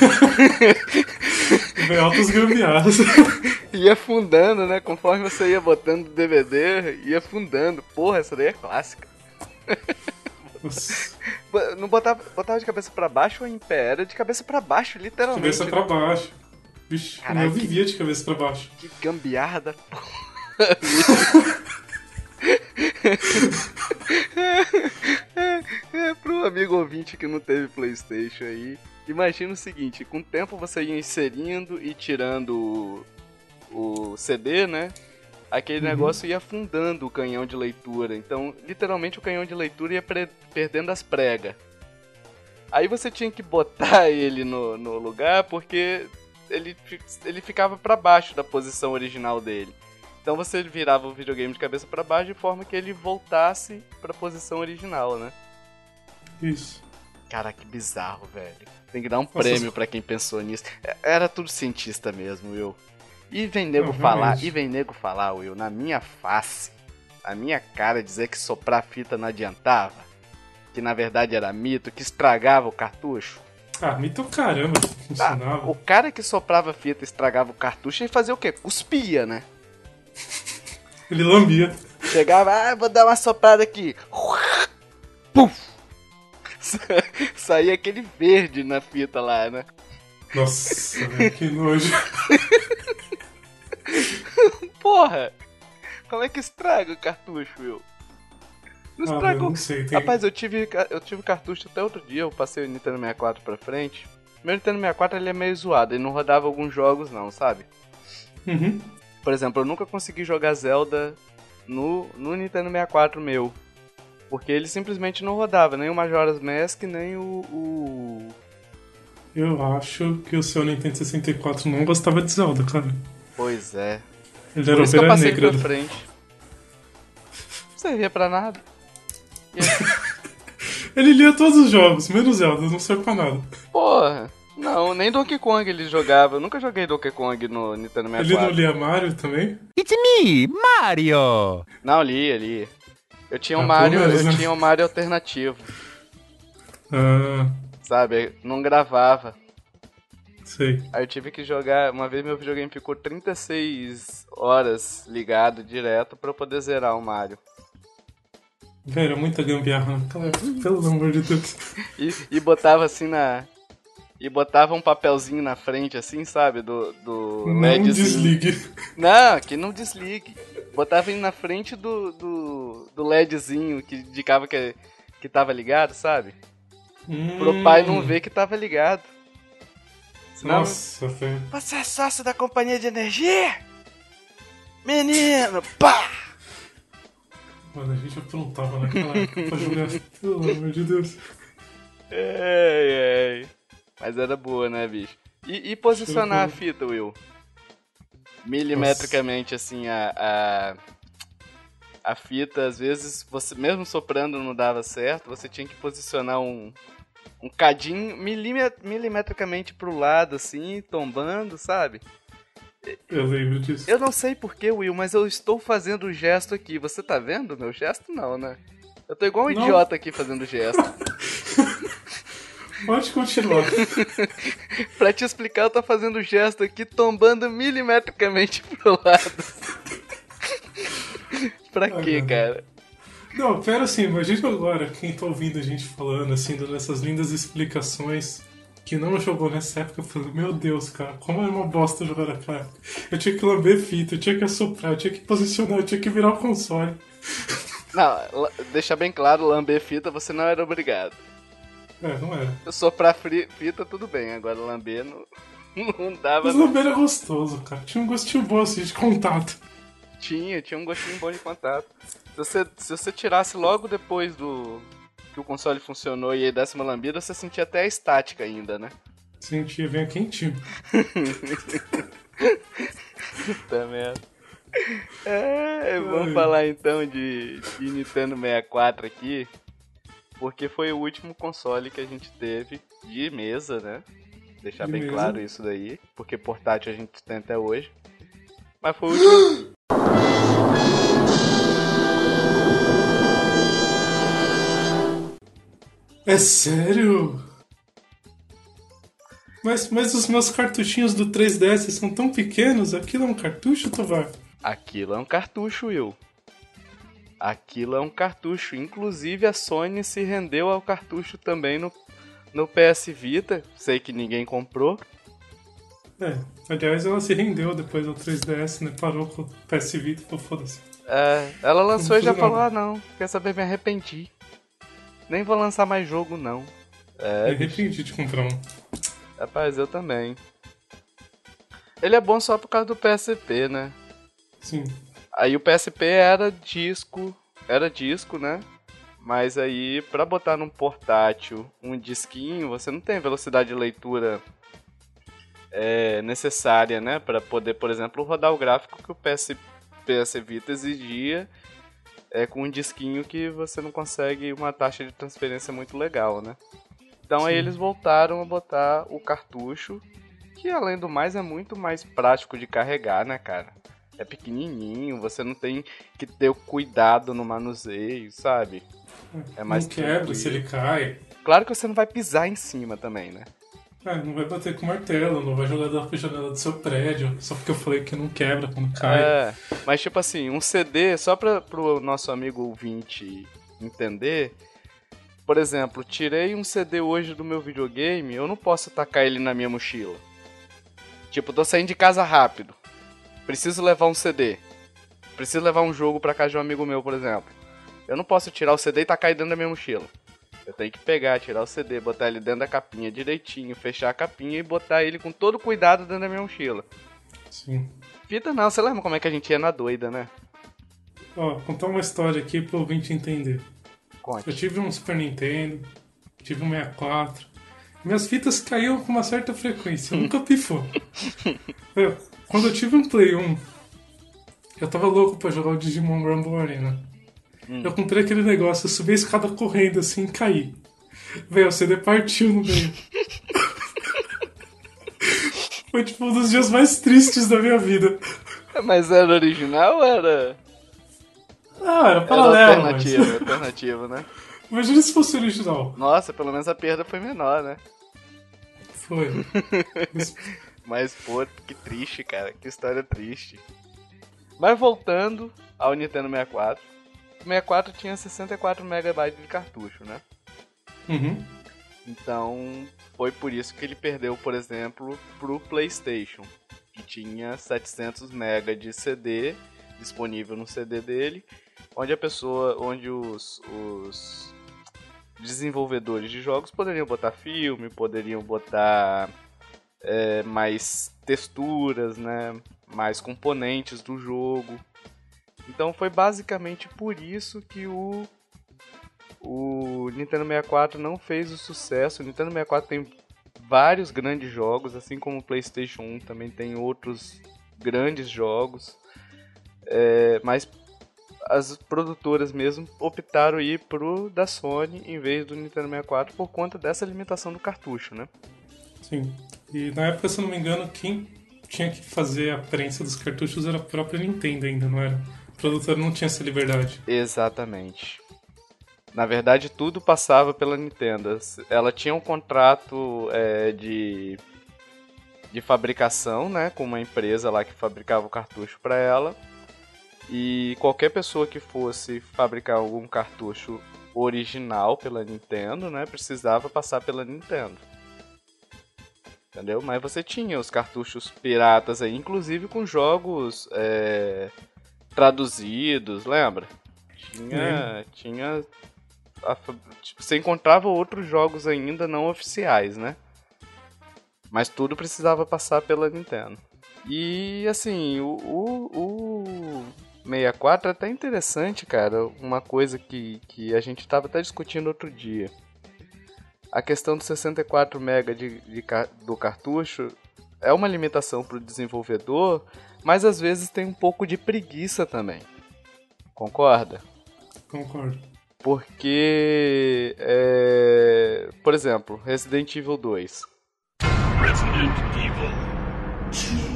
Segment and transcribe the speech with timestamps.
[1.86, 2.96] Vem altos gambiarras.
[3.72, 4.80] ia afundando, né?
[4.80, 7.84] Conforme você ia botando o DVD, ia afundando.
[7.94, 9.06] Porra, essa daí é clássica.
[11.78, 13.92] Não botava, botava de cabeça para baixo ou em pé?
[13.92, 15.40] Era de cabeça para baixo, literalmente.
[15.40, 16.32] Cabeça para baixo.
[16.88, 18.68] Vixe, Caraca, eu vivia de cabeça para baixo.
[18.76, 20.20] Que gambiarra da porra.
[25.92, 28.78] é, pro amigo ouvinte que não teve Playstation aí,
[29.08, 33.04] imagina o seguinte, com o tempo você ia inserindo e tirando
[33.70, 34.92] o, o CD, né?
[35.50, 35.92] aquele uhum.
[35.92, 38.14] negócio ia afundando o canhão de leitura.
[38.16, 40.04] Então, literalmente, o canhão de leitura ia
[40.54, 41.56] perdendo as pregas.
[42.70, 46.06] Aí você tinha que botar ele no, no lugar porque
[46.48, 46.76] ele,
[47.24, 49.74] ele ficava para baixo da posição original dele.
[50.30, 54.12] Então você virava o videogame de cabeça para baixo de forma que ele voltasse para
[54.12, 55.32] a posição original, né?
[56.40, 56.80] Isso.
[57.28, 58.54] Cara, que bizarro, velho.
[58.92, 60.62] Tem que dar um Nossa, prêmio para quem pensou nisso.
[60.84, 62.76] É, era tudo cientista mesmo, Will.
[63.28, 64.46] E vem nego Não, falar, realmente.
[64.46, 66.70] e vem nego falar, Will, na minha face,
[67.24, 69.98] na minha cara, dizer que soprar fita não adiantava.
[70.72, 73.40] Que na verdade era mito, que estragava o cartucho.
[73.82, 75.66] Ah, mito caramba, funcionava.
[75.66, 78.52] Ah, o cara que soprava fita estragava o cartucho e fazia o quê?
[78.52, 79.42] Cuspia, né?
[81.10, 81.74] Ele lambia.
[82.04, 83.96] Chegava, ah, vou dar uma soprada aqui.
[85.32, 85.70] Puf!
[87.36, 89.64] Saía aquele verde na fita lá, né?
[90.34, 90.98] Nossa,
[91.36, 91.90] que nojo.
[94.80, 95.32] Porra!
[96.08, 97.82] Como é que estraga o cartucho, Will?
[98.96, 99.46] Não ah, estragou.
[99.46, 99.98] Ah, não sei, tem...
[99.98, 103.56] Rapaz, eu tive, eu tive cartucho até outro dia, eu passei o Nintendo 64 pra
[103.56, 104.06] frente.
[104.44, 107.64] Meu Nintendo 64 ele é meio zoado, ele não rodava alguns jogos não, sabe?
[108.46, 108.80] Uhum.
[109.22, 111.14] Por exemplo, eu nunca consegui jogar Zelda
[111.66, 113.52] no, no Nintendo 64 meu.
[114.28, 118.28] Porque ele simplesmente não rodava, nem o Majora's Mask, nem o, o...
[119.34, 122.94] Eu acho que o seu Nintendo 64 não gostava de Zelda, cara.
[123.36, 124.00] Pois é.
[124.54, 125.50] Ele era ovelha negra.
[125.50, 126.04] Pra frente.
[127.72, 128.60] Não servia pra nada.
[130.94, 133.40] ele lia todos os jogos, menos Zelda, não serve pra nada.
[133.72, 134.30] Porra.
[134.56, 136.36] Não, nem Donkey Kong ele jogava.
[136.36, 138.20] Eu nunca joguei Donkey Kong no Nintendo 64.
[138.20, 139.58] Ele não lia Mario também?
[139.78, 141.64] It's me, Mario!
[141.82, 142.68] Não, lia, lia.
[143.30, 144.32] Eu tinha um ah, Mario, eu né?
[144.36, 145.56] tinha um Mario alternativo.
[146.92, 147.46] Ah.
[147.82, 149.34] Sabe, não gravava.
[150.44, 150.82] Sei.
[150.92, 156.34] Aí eu tive que jogar, uma vez meu videogame ficou 36 horas ligado direto para
[156.34, 157.38] poder zerar o Mario.
[158.84, 160.30] Velho, muita gambiarra naquela
[160.60, 161.56] pelo amor de Deus.
[161.96, 163.44] e, e botava assim na,
[164.20, 166.60] e botava um papelzinho na frente, assim, sabe?
[166.60, 167.94] Do, do não LEDzinho.
[167.94, 168.70] desligue.
[168.94, 170.36] Não, que não desligue.
[170.74, 174.74] Botava ele na frente do, do, do LEDzinho que indicava que,
[175.22, 176.34] que tava ligado, sabe?
[177.08, 177.38] Hum.
[177.38, 179.02] Pro pai não ver que tava ligado.
[180.34, 181.40] Senão, Nossa, velho.
[181.50, 183.56] Você é sócio da companhia de energia?
[184.84, 186.10] Menino, pá!
[187.74, 189.88] Mano, a gente aprontava naquela época pra jogar.
[190.20, 191.16] Pelo amor de Deus.
[192.10, 193.59] Ei, ei.
[194.00, 195.16] Mas era boa, né, bicho?
[195.46, 197.12] E, e posicionar a fita, Will?
[198.46, 199.64] Milimetricamente, Nossa.
[199.64, 205.66] assim, a, a, a fita, às vezes, você mesmo soprando não dava certo, você tinha
[205.66, 206.72] que posicionar um,
[207.42, 212.00] um cadinho milimet, milimetricamente pro lado, assim, tombando, sabe?
[213.08, 213.90] Eu lembro disso.
[213.90, 216.78] Eu não sei porquê, Will, mas eu estou fazendo o gesto aqui.
[216.78, 218.10] Você tá vendo meu gesto?
[218.10, 218.56] Não, né?
[219.06, 219.62] Eu tô igual um não.
[219.62, 220.80] idiota aqui fazendo gesto.
[222.86, 223.64] Pode continuar.
[224.98, 229.32] pra te explicar, eu tô fazendo gesto aqui, tombando milimetricamente pro lado.
[231.72, 232.64] pra ah, quê, cara?
[233.34, 237.30] Não, pera assim, imagina agora quem tá ouvindo a gente falando, assim, dando essas lindas
[237.30, 238.42] explicações
[238.84, 242.26] que não jogou nessa época, eu falei, meu Deus, cara, como é uma bosta jogar
[242.26, 242.80] naquela época.
[243.10, 246.00] Eu tinha que lamber fita, eu tinha que assoprar, eu tinha que posicionar, eu tinha
[246.00, 246.96] que virar o console.
[247.94, 251.16] Não, deixa bem claro, lamber fita você não era obrigado.
[252.02, 252.52] É, não era.
[252.64, 254.32] Eu soprar fita, tudo bem.
[254.32, 255.26] Agora lamber não,
[255.98, 256.46] não dava.
[256.46, 257.82] Mas lamber era gostoso, cara.
[257.84, 259.58] Tinha um gostinho bom assim de contato.
[260.18, 261.86] Tinha, tinha um gostinho bom de contato.
[262.06, 264.80] Se você, se você tirasse logo depois do
[265.32, 268.78] que o console funcionou e aí desse uma lambida, você sentia até a estática ainda,
[268.78, 268.90] né?
[269.38, 270.54] Sentia, vem quentinho.
[273.46, 274.20] Puta merda.
[275.24, 276.34] É, vamos Ai.
[276.34, 279.48] falar então de, de Nintendo 64 aqui
[280.40, 284.02] porque foi o último console que a gente teve de mesa, né?
[284.62, 285.12] Deixar de bem mesa.
[285.12, 287.92] claro isso daí, porque portátil a gente tem até hoje.
[288.80, 289.72] Mas foi o último.
[296.24, 297.38] É sério?
[299.62, 302.94] Mas, mas os meus cartuchinhos do 3DS são tão pequenos?
[302.94, 304.30] Aquilo é um cartucho, Tovar?
[304.62, 306.16] Aquilo é um cartucho, Will.
[307.40, 308.76] Aquilo é um cartucho.
[308.76, 311.90] Inclusive a Sony se rendeu ao cartucho também no,
[312.52, 313.64] no PS Vita.
[313.76, 315.00] Sei que ninguém comprou.
[316.20, 316.36] É,
[316.68, 318.94] aliás, ela se rendeu depois do 3DS, né?
[319.00, 320.80] Parou com o PS Vita e foda-se.
[321.06, 324.30] É, ela lançou e já falou: ah, não, quer saber, me arrependi.
[325.30, 326.62] Nem vou lançar mais jogo, não.
[327.18, 328.60] É, me arrependi de comprar um.
[329.38, 330.36] Rapaz, eu também.
[332.02, 333.90] Ele é bom só por causa do PSP, né?
[334.60, 334.84] Sim.
[335.40, 337.34] Aí o PSP era disco,
[337.66, 338.60] era disco, né?
[339.18, 344.38] Mas aí, pra botar num portátil um disquinho, você não tem velocidade de leitura
[345.72, 347.18] é, necessária, né?
[347.18, 349.56] Para poder, por exemplo, rodar o gráfico que o PS,
[350.04, 351.48] PS Vita exigia
[352.30, 356.54] é, com um disquinho que você não consegue uma taxa de transferência muito legal, né?
[357.24, 357.46] Então Sim.
[357.46, 360.02] aí eles voltaram a botar o cartucho,
[360.56, 363.72] que além do mais é muito mais prático de carregar, né, cara?
[364.20, 365.82] É pequenininho, você não tem
[366.18, 368.82] que ter o cuidado no manuseio, sabe?
[369.56, 371.16] É mais não quebra se ele cai.
[371.42, 373.44] Claro que você não vai pisar em cima também, né?
[374.04, 377.54] É, não vai bater com martelo, não vai jogar da janela do seu prédio, só
[377.54, 379.22] porque eu falei que não quebra quando cai.
[379.22, 379.54] É,
[379.86, 383.48] mas tipo assim, um CD, só pra, pro nosso amigo ouvinte
[383.80, 384.54] entender,
[385.46, 389.54] por exemplo, tirei um CD hoje do meu videogame, eu não posso tacar ele na
[389.54, 390.16] minha mochila.
[391.30, 392.74] Tipo, tô saindo de casa rápido,
[393.50, 394.58] preciso levar um CD,
[395.36, 397.50] preciso levar um jogo pra casa de um amigo meu, por exemplo.
[398.06, 400.06] Eu não posso tirar o CD e tacar ele dentro da minha mochila.
[400.64, 404.14] Eu tenho que pegar, tirar o CD, botar ele dentro da capinha direitinho, fechar a
[404.14, 406.84] capinha e botar ele com todo cuidado dentro da minha mochila.
[407.50, 407.88] Sim.
[408.28, 410.28] Fita não, você lembra como é que a gente ia na doida, né?
[411.36, 413.60] Ó, contar uma história aqui pro ouvinte entender.
[414.22, 414.46] Conte.
[414.46, 415.80] Eu tive um Super Nintendo,
[416.40, 417.48] tive um 64.
[418.04, 420.84] Minhas fitas caíam com uma certa frequência, nunca pifou.
[421.96, 422.16] eu,
[422.50, 423.56] quando eu tive um Play 1,
[424.80, 427.00] eu tava louco pra jogar o Digimon Rumble Arena.
[427.68, 427.82] Hum.
[427.84, 430.74] Eu comprei aquele negócio, eu subi a escada correndo assim e caí.
[431.48, 432.92] Velho, o CD partiu no meio.
[435.92, 438.18] Foi tipo um dos dias mais tristes da minha vida.
[438.82, 440.56] Mas era original ou era.
[441.80, 442.56] Ah, era paralelo.
[442.56, 443.32] Era alternativo, mas...
[443.34, 444.24] alternativo, né?
[444.70, 445.94] Imagina se fosse original.
[445.96, 447.76] Nossa, pelo menos a perda foi menor, né?
[448.94, 449.44] Foi.
[450.90, 452.52] mas, pô, que triste, cara.
[452.52, 453.60] Que história triste.
[454.58, 456.82] Mas voltando ao Nintendo 64.
[457.44, 460.20] 64 tinha 64 MB de cartucho, né?
[461.08, 461.46] Uhum.
[462.08, 466.42] Então, foi por isso que ele perdeu, por exemplo, pro PlayStation,
[466.92, 469.54] que tinha 700 MB de CD
[469.96, 471.44] disponível no CD dele,
[471.94, 474.52] onde a pessoa, onde os, os
[475.38, 479.30] desenvolvedores de jogos poderiam botar filme, poderiam botar
[480.02, 484.78] é, mais texturas, né, mais componentes do jogo.
[485.68, 488.26] Então foi basicamente por isso que o
[489.40, 492.22] o Nintendo 64 não fez o sucesso.
[492.22, 493.06] O Nintendo 64 tem
[493.66, 497.40] vários grandes jogos, assim como o PlayStation 1 também tem outros
[497.78, 498.98] grandes jogos.
[499.86, 500.68] É, mas
[501.48, 506.78] as produtoras mesmo optaram ir pro da Sony em vez do Nintendo 64 por conta
[506.78, 508.28] dessa limitação do cartucho, né?
[509.00, 509.32] Sim.
[509.72, 511.28] E na época, se eu não me engano, quem
[511.68, 515.20] tinha que fazer a prensa dos cartuchos era a própria Nintendo ainda, não era?
[515.60, 517.00] produtor não tinha essa liberdade.
[517.06, 518.20] Exatamente.
[519.14, 521.38] Na verdade, tudo passava pela Nintendo.
[521.68, 524.38] Ela tinha um contrato é, de,
[525.52, 529.36] de fabricação, né, com uma empresa lá que fabricava o cartucho para ela.
[530.30, 533.80] E qualquer pessoa que fosse fabricar algum cartucho
[534.14, 537.76] original pela Nintendo, né, precisava passar pela Nintendo.
[539.52, 539.82] Entendeu?
[539.82, 544.48] Mas você tinha os cartuchos piratas aí, inclusive com jogos é,
[545.14, 546.68] traduzidos, lembra?
[547.16, 548.04] Tinha.
[548.12, 548.64] Tinha.
[549.42, 549.56] A,
[550.00, 553.16] tipo, você encontrava outros jogos ainda não oficiais, né?
[554.50, 556.56] Mas tudo precisava passar pela Nintendo.
[557.08, 559.84] E assim, o, o, o
[560.24, 562.26] 64 é até interessante, cara.
[562.40, 565.50] Uma coisa que, que a gente estava até discutindo outro dia.
[566.72, 568.84] A questão dos 64 MB de, de,
[569.24, 570.08] do cartucho
[570.60, 572.64] é uma limitação para o desenvolvedor,
[573.02, 575.40] mas às vezes tem um pouco de preguiça também.
[576.32, 577.00] Concorda?
[577.68, 578.18] Concordo.
[578.62, 581.48] Porque, é...
[581.64, 583.42] por exemplo, Resident Evil 2.
[584.40, 585.50] Resident Evil
[586.30, 586.70] 2.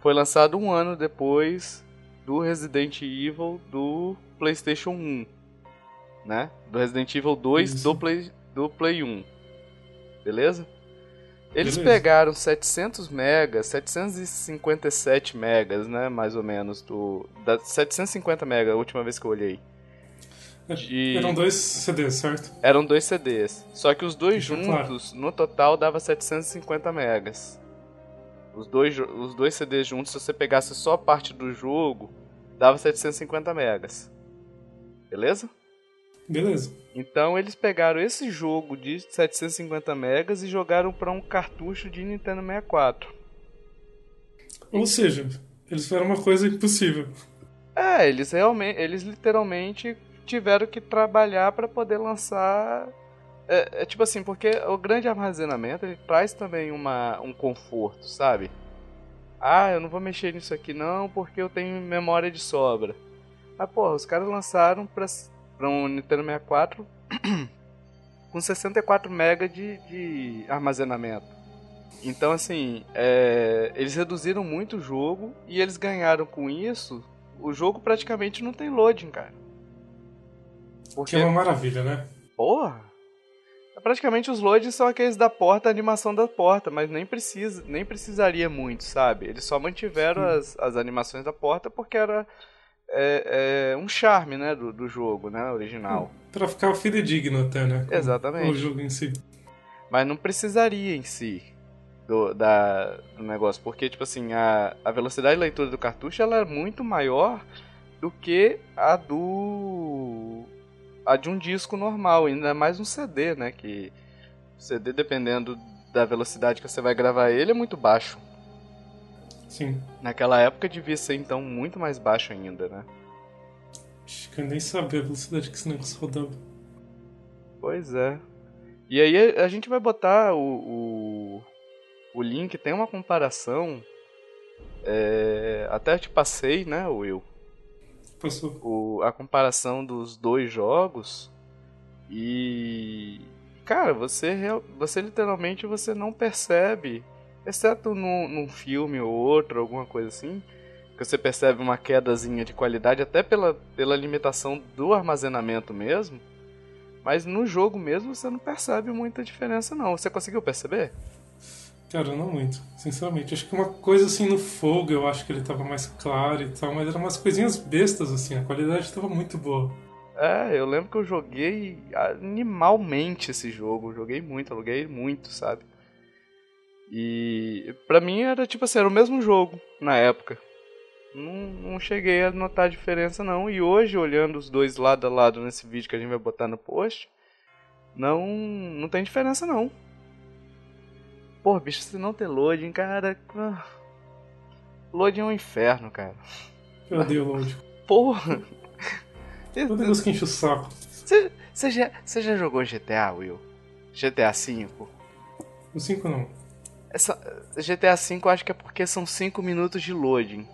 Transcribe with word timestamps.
Foi 0.00 0.14
lançado 0.14 0.56
um 0.56 0.72
ano 0.72 0.96
depois 0.96 1.84
do 2.24 2.38
Resident 2.40 3.02
Evil 3.02 3.60
do 3.70 4.16
PlayStation 4.38 4.92
1, 4.92 5.26
né? 6.24 6.50
Do 6.70 6.78
Resident 6.78 7.14
Evil 7.14 7.36
2 7.36 7.82
do 7.82 7.94
Play, 7.94 8.30
do 8.54 8.68
Play 8.68 9.02
1. 9.02 9.24
Beleza? 10.24 10.66
Eles 11.54 11.76
Beleza. 11.76 11.82
pegaram 11.82 12.32
700 12.32 13.08
megas, 13.10 13.66
757 13.66 15.36
megas, 15.36 15.86
né, 15.86 16.08
mais 16.08 16.34
ou 16.34 16.42
menos, 16.42 16.80
do 16.80 17.28
da 17.44 17.58
750 17.58 18.46
megas, 18.46 18.72
a 18.72 18.76
última 18.76 19.04
vez 19.04 19.18
que 19.18 19.26
eu 19.26 19.30
olhei. 19.30 19.60
É, 20.68 20.74
de... 20.74 21.16
Eram 21.18 21.34
dois 21.34 21.54
CDs, 21.54 22.14
certo? 22.14 22.50
Eram 22.62 22.84
dois 22.84 23.04
CDs. 23.04 23.66
Só 23.74 23.92
que 23.94 24.04
os 24.04 24.14
dois 24.14 24.42
juntos, 24.42 24.66
claro. 24.66 24.98
no 25.14 25.30
total, 25.32 25.76
dava 25.76 26.00
750 26.00 26.90
megas. 26.92 27.60
Os 28.54 28.66
dois, 28.66 28.98
os 28.98 29.34
dois 29.34 29.54
CDs 29.54 29.86
juntos, 29.86 30.12
se 30.12 30.20
você 30.20 30.32
pegasse 30.32 30.74
só 30.74 30.94
a 30.94 30.98
parte 30.98 31.34
do 31.34 31.52
jogo, 31.52 32.12
dava 32.58 32.78
750 32.78 33.52
megas. 33.52 34.10
Beleza? 35.10 35.50
Beleza. 36.28 36.72
Então 36.94 37.38
eles 37.38 37.54
pegaram 37.54 38.00
esse 38.00 38.30
jogo 38.30 38.76
de 38.76 39.00
750 39.00 39.94
megas 39.94 40.42
e 40.42 40.48
jogaram 40.48 40.92
para 40.92 41.10
um 41.10 41.20
cartucho 41.20 41.88
de 41.90 42.04
Nintendo 42.04 42.42
64. 42.42 43.12
Ou 44.70 44.86
seja, 44.86 45.22
eles 45.70 45.84
fizeram 45.84 46.06
uma 46.06 46.22
coisa 46.22 46.46
impossível. 46.46 47.08
É, 47.74 48.08
eles 48.08 48.32
realmente, 48.32 48.78
eles 48.78 49.02
literalmente 49.02 49.96
tiveram 50.26 50.66
que 50.66 50.80
trabalhar 50.80 51.52
para 51.52 51.66
poder 51.66 51.98
lançar. 51.98 52.88
É, 53.48 53.82
é, 53.82 53.84
tipo 53.84 54.02
assim, 54.02 54.22
porque 54.22 54.50
o 54.66 54.78
grande 54.78 55.08
armazenamento 55.08 55.84
ele 55.84 55.96
traz 56.06 56.32
também 56.32 56.70
uma, 56.70 57.20
um 57.20 57.32
conforto, 57.32 58.06
sabe? 58.06 58.50
Ah, 59.40 59.70
eu 59.70 59.80
não 59.80 59.88
vou 59.88 60.00
mexer 60.00 60.32
nisso 60.32 60.54
aqui 60.54 60.72
não 60.72 61.08
porque 61.08 61.42
eu 61.42 61.48
tenho 61.48 61.80
memória 61.80 62.30
de 62.30 62.38
sobra. 62.38 62.94
Ah, 63.58 63.66
porra, 63.66 63.94
os 63.94 64.06
caras 64.06 64.28
lançaram 64.28 64.86
pra, 64.86 65.06
pra 65.62 65.68
um 65.68 65.86
Nintendo 65.86 66.24
64 66.24 66.84
com 68.32 68.40
64 68.40 69.12
MB 69.12 69.48
de, 69.48 69.78
de 69.86 70.44
armazenamento. 70.48 71.26
Então, 72.02 72.32
assim, 72.32 72.84
é, 72.92 73.70
eles 73.76 73.94
reduziram 73.94 74.42
muito 74.42 74.78
o 74.78 74.80
jogo 74.80 75.32
e 75.46 75.60
eles 75.60 75.76
ganharam 75.76 76.26
com 76.26 76.50
isso. 76.50 77.04
O 77.38 77.52
jogo 77.52 77.78
praticamente 77.78 78.42
não 78.42 78.52
tem 78.52 78.70
loading, 78.70 79.12
cara. 79.12 79.32
Porque... 80.96 81.14
Que 81.16 81.22
é 81.22 81.24
uma 81.24 81.44
maravilha, 81.44 81.84
né? 81.84 82.08
Porra! 82.36 82.82
Praticamente 83.84 84.32
os 84.32 84.40
loads 84.40 84.74
são 84.74 84.88
aqueles 84.88 85.16
da 85.16 85.30
porta, 85.30 85.68
a 85.68 85.70
animação 85.70 86.12
da 86.12 86.26
porta, 86.26 86.72
mas 86.72 86.90
nem 86.90 87.06
precisa, 87.06 87.62
nem 87.68 87.84
precisaria 87.84 88.48
muito, 88.48 88.82
sabe? 88.82 89.26
Eles 89.26 89.44
só 89.44 89.60
mantiveram 89.60 90.24
as, 90.24 90.58
as 90.58 90.76
animações 90.76 91.24
da 91.24 91.32
porta 91.32 91.70
porque 91.70 91.96
era 91.96 92.26
é, 92.92 93.72
é 93.72 93.76
um 93.76 93.88
charme, 93.88 94.36
né, 94.36 94.54
do, 94.54 94.72
do 94.72 94.86
jogo, 94.86 95.30
né, 95.30 95.50
original. 95.50 96.10
Pra 96.30 96.46
ficar 96.46 96.74
fidedigno 96.74 97.46
até, 97.46 97.64
né? 97.64 97.86
Exatamente. 97.90 98.50
O 98.50 98.54
jogo 98.54 98.80
em 98.80 98.90
si. 98.90 99.12
Mas 99.90 100.06
não 100.06 100.16
precisaria 100.16 100.94
em 100.94 101.02
si 101.02 101.42
do, 102.06 102.34
da, 102.34 102.98
do 103.16 103.22
negócio, 103.22 103.62
porque, 103.62 103.88
tipo 103.88 104.02
assim, 104.02 104.32
a, 104.32 104.76
a 104.84 104.90
velocidade 104.90 105.34
de 105.34 105.40
leitura 105.40 105.70
do 105.70 105.78
cartucho 105.78 106.22
ela 106.22 106.36
é 106.36 106.44
muito 106.44 106.84
maior 106.84 107.44
do 108.00 108.10
que 108.10 108.58
a 108.76 108.96
do 108.96 110.44
a 111.04 111.16
de 111.16 111.28
um 111.28 111.38
disco 111.38 111.76
normal, 111.76 112.26
ainda 112.26 112.54
mais 112.54 112.78
um 112.78 112.84
CD, 112.84 113.34
né, 113.34 113.50
que 113.50 113.92
o 114.58 114.62
CD 114.62 114.92
dependendo 114.92 115.58
da 115.92 116.04
velocidade 116.04 116.60
que 116.60 116.68
você 116.68 116.80
vai 116.80 116.94
gravar 116.94 117.30
ele 117.30 117.50
é 117.50 117.54
muito 117.54 117.76
baixo. 117.76 118.18
Sim. 119.52 119.78
Naquela 120.00 120.40
época 120.40 120.66
devia 120.66 120.96
ser 120.96 121.14
então 121.14 121.42
muito 121.42 121.78
mais 121.78 121.98
baixo 121.98 122.32
ainda, 122.32 122.70
né? 122.70 122.86
Acho 124.02 124.30
que 124.30 124.40
eu 124.40 124.46
nem 124.46 124.58
sabia 124.58 125.00
a 125.00 125.02
velocidade 125.02 125.50
que 125.50 125.56
esse 125.56 125.68
negócio 125.68 126.00
rodava. 126.00 126.30
Pois 127.60 127.92
é. 127.92 128.18
E 128.88 128.98
aí 128.98 129.36
a 129.38 129.46
gente 129.48 129.68
vai 129.68 129.78
botar 129.78 130.32
o, 130.32 130.38
o, 130.40 131.42
o 132.14 132.22
link, 132.22 132.56
tem 132.56 132.72
uma 132.72 132.86
comparação. 132.86 133.84
É, 134.84 135.68
até 135.70 135.98
te 135.98 136.08
passei, 136.08 136.64
né, 136.64 136.88
Will? 136.88 137.22
Passou. 138.18 138.58
O, 138.62 139.02
a 139.02 139.12
comparação 139.12 139.84
dos 139.84 140.16
dois 140.16 140.50
jogos. 140.50 141.30
E. 142.10 143.20
Cara, 143.66 143.92
você, 143.92 144.34
você 144.78 145.02
literalmente 145.02 145.66
você 145.66 145.92
não 145.92 146.10
percebe 146.10 147.04
exceto 147.46 147.94
num, 147.94 148.28
num 148.28 148.48
filme 148.48 149.00
ou 149.00 149.12
outro, 149.12 149.60
alguma 149.60 149.86
coisa 149.86 150.08
assim, 150.08 150.42
que 150.96 151.04
você 151.04 151.18
percebe 151.18 151.62
uma 151.62 151.76
quedazinha 151.76 152.44
de 152.44 152.52
qualidade, 152.52 153.02
até 153.02 153.22
pela, 153.22 153.54
pela 153.76 153.96
limitação 153.96 154.62
do 154.76 154.92
armazenamento 154.92 155.72
mesmo. 155.74 156.20
Mas 157.04 157.26
no 157.26 157.44
jogo 157.46 157.78
mesmo 157.78 158.14
você 158.14 158.30
não 158.30 158.38
percebe 158.38 158.92
muita 158.92 159.24
diferença 159.24 159.74
não. 159.74 159.96
Você 159.96 160.08
conseguiu 160.08 160.40
perceber? 160.40 160.92
Cara, 161.90 162.14
não 162.16 162.30
muito, 162.30 162.62
sinceramente. 162.78 163.34
Acho 163.34 163.46
que 163.46 163.54
uma 163.54 163.66
coisa 163.66 164.06
assim 164.06 164.26
no 164.26 164.38
fogo, 164.38 164.92
eu 164.92 165.06
acho 165.06 165.26
que 165.26 165.32
ele 165.32 165.42
tava 165.42 165.62
mais 165.62 165.86
claro 165.86 166.42
e 166.42 166.48
tal, 166.48 166.74
mas 166.74 166.88
eram 166.88 167.00
umas 167.00 167.18
coisinhas 167.18 167.58
bestas 167.58 168.10
assim, 168.10 168.34
a 168.34 168.44
qualidade 168.44 168.90
tava 168.92 169.08
muito 169.08 169.36
boa. 169.36 169.70
É, 170.16 170.58
eu 170.58 170.64
lembro 170.64 170.90
que 170.90 170.96
eu 170.96 171.04
joguei 171.04 171.78
animalmente 171.94 173.30
esse 173.30 173.50
jogo, 173.50 173.92
joguei 173.92 174.22
muito, 174.22 174.52
aluguei 174.52 174.86
muito, 174.86 175.28
sabe? 175.28 175.62
E 176.94 177.74
pra 177.86 178.02
mim 178.02 178.20
era 178.20 178.46
tipo 178.46 178.66
assim, 178.66 178.78
era 178.78 178.86
o 178.86 178.90
mesmo 178.90 179.22
jogo 179.22 179.58
na 179.80 179.96
época. 179.96 180.36
Não, 181.14 181.32
não 181.32 181.80
cheguei 181.80 182.22
a 182.22 182.30
notar 182.30 182.66
a 182.66 182.68
diferença 182.68 183.24
não. 183.24 183.48
E 183.48 183.62
hoje, 183.62 183.96
olhando 183.96 184.38
os 184.38 184.50
dois 184.50 184.76
lado 184.76 185.06
a 185.06 185.10
lado 185.10 185.40
nesse 185.40 185.66
vídeo 185.66 185.88
que 185.88 185.96
a 185.96 185.98
gente 185.98 186.10
vai 186.10 186.18
botar 186.18 186.46
no 186.46 186.58
post, 186.58 187.08
não, 187.96 188.26
não 188.26 188.90
tem 188.90 189.02
diferença 189.02 189.46
não. 189.46 189.70
Pô, 191.42 191.58
bicho, 191.58 191.80
se 191.80 191.96
não 191.96 192.12
ter 192.12 192.28
loading, 192.28 192.72
cara. 192.72 193.18
Ah, 193.36 193.64
loading 194.92 195.20
é 195.20 195.24
um 195.24 195.32
inferno, 195.32 195.90
cara. 195.90 196.14
Eu 196.90 197.00
odeio 197.00 197.24
loading. 197.24 197.56
Porra! 197.86 198.42
Meu 199.56 199.76
Deus 199.76 200.02
que 200.02 200.10
enche 200.10 200.24
o 200.24 200.26
saco. 200.26 200.68
Você 200.70 201.70
já, 201.70 201.90
já 202.04 202.36
jogou 202.36 202.62
GTA, 202.62 203.12
Will? 203.12 203.40
GTA 203.94 204.30
V? 204.32 204.68
O 205.74 205.80
5 205.80 206.08
não. 206.08 206.41
Essa, 206.92 207.14
GTA 207.56 207.96
V 207.96 208.20
eu 208.22 208.30
acho 208.30 208.44
que 208.44 208.52
é 208.52 208.54
porque 208.54 208.86
são 208.86 209.06
5 209.06 209.42
minutos 209.42 209.82
de 209.82 209.92
loading. 209.92 210.46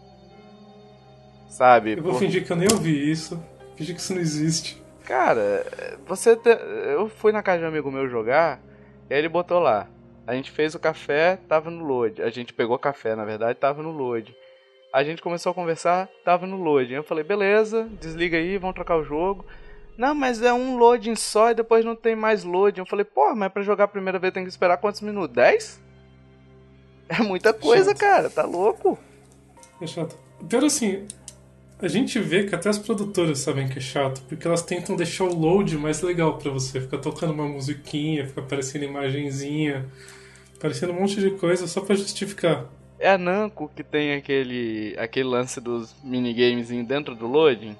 Sabe? 1.49 1.93
Eu 1.93 2.03
vou 2.03 2.13
Por... 2.13 2.21
fingir 2.21 2.45
que 2.45 2.53
eu 2.53 2.57
nem 2.57 2.69
ouvi 2.71 3.11
isso. 3.11 3.43
Fingir 3.77 3.95
que 3.95 4.01
isso 4.01 4.15
não 4.15 4.21
existe. 4.21 4.83
Cara, 5.05 5.67
você. 6.07 6.37
Te... 6.37 6.51
Eu 6.51 7.09
fui 7.09 7.33
na 7.33 7.43
casa 7.43 7.59
de 7.59 7.65
um 7.65 7.69
amigo 7.69 7.91
meu 7.91 8.09
jogar, 8.09 8.61
e 9.09 9.15
aí 9.15 9.19
ele 9.19 9.29
botou 9.29 9.59
lá. 9.59 9.89
A 10.27 10.35
gente 10.35 10.51
fez 10.51 10.75
o 10.75 10.79
café, 10.79 11.39
tava 11.49 11.71
no 11.71 11.83
load. 11.83 12.23
A 12.23 12.29
gente 12.29 12.53
pegou 12.53 12.79
café, 12.79 13.17
na 13.17 13.25
verdade, 13.25 13.59
tava 13.59 13.83
no 13.83 13.91
load. 13.91 14.37
A 14.93 15.03
gente 15.03 15.23
começou 15.23 15.53
a 15.53 15.55
conversar, 15.55 16.09
tava 16.25 16.47
no 16.47 16.63
load. 16.63 16.93
Eu 16.93 17.03
falei, 17.03 17.25
beleza, 17.25 17.89
desliga 17.99 18.37
aí, 18.37 18.59
vamos 18.59 18.75
trocar 18.75 18.97
o 18.97 19.05
jogo. 19.05 19.45
Não, 19.97 20.15
mas 20.15 20.43
é 20.43 20.53
um 20.53 20.77
loading 20.77 21.17
só 21.17 21.51
e 21.51 21.55
depois 21.55 21.85
não 21.85 21.97
tem 21.97 22.15
mais 22.15 22.45
loading. 22.45 22.81
Eu 22.81 22.87
falei, 22.87 23.05
pô, 23.05 23.35
mas 23.35 23.51
pra 23.51 23.63
jogar 23.63 23.85
a 23.85 23.89
primeira 23.89 24.19
vez 24.19 24.33
tem 24.33 24.45
que 24.45 24.51
esperar 24.51 24.77
quantos 24.77 25.01
minutos? 25.01 25.35
10? 25.35 25.88
É 27.09 27.23
muita 27.23 27.53
coisa, 27.55 27.91
chato. 27.91 27.99
cara, 27.99 28.31
tá 28.31 28.45
louco? 28.45 28.99
É 29.81 29.87
chato. 29.87 30.17
Pior 30.49 30.65
assim, 30.65 31.07
a 31.81 31.89
gente 31.89 32.19
vê 32.19 32.45
que 32.45 32.55
até 32.55 32.69
as 32.69 32.79
produtoras 32.79 33.39
sabem 33.39 33.69
que 33.69 33.79
é 33.79 33.81
chato, 33.81 34.21
porque 34.29 34.47
elas 34.47 34.63
tentam 34.63 34.97
deixar 34.97 35.25
o 35.25 35.35
load 35.35 35.77
mais 35.79 36.03
legal 36.03 36.37
para 36.37 36.51
você. 36.51 36.81
Fica 36.81 36.99
tocando 36.99 37.33
uma 37.33 37.49
musiquinha, 37.49 38.27
fica 38.27 38.41
aparecendo 38.41 38.85
imagenzinha, 38.85 39.87
aparecendo 40.57 40.93
um 40.93 41.01
monte 41.01 41.21
de 41.21 41.31
coisa 41.31 41.67
só 41.67 41.81
para 41.81 41.95
justificar. 41.95 42.67
É 42.99 43.11
a 43.11 43.17
Namco 43.17 43.71
que 43.77 43.85
tem 43.85 44.15
aquele, 44.15 44.97
aquele 44.99 45.29
lance 45.29 45.61
dos 45.61 45.95
minigames 46.03 46.69
dentro 46.85 47.15
do 47.15 47.29
loading? 47.29 47.77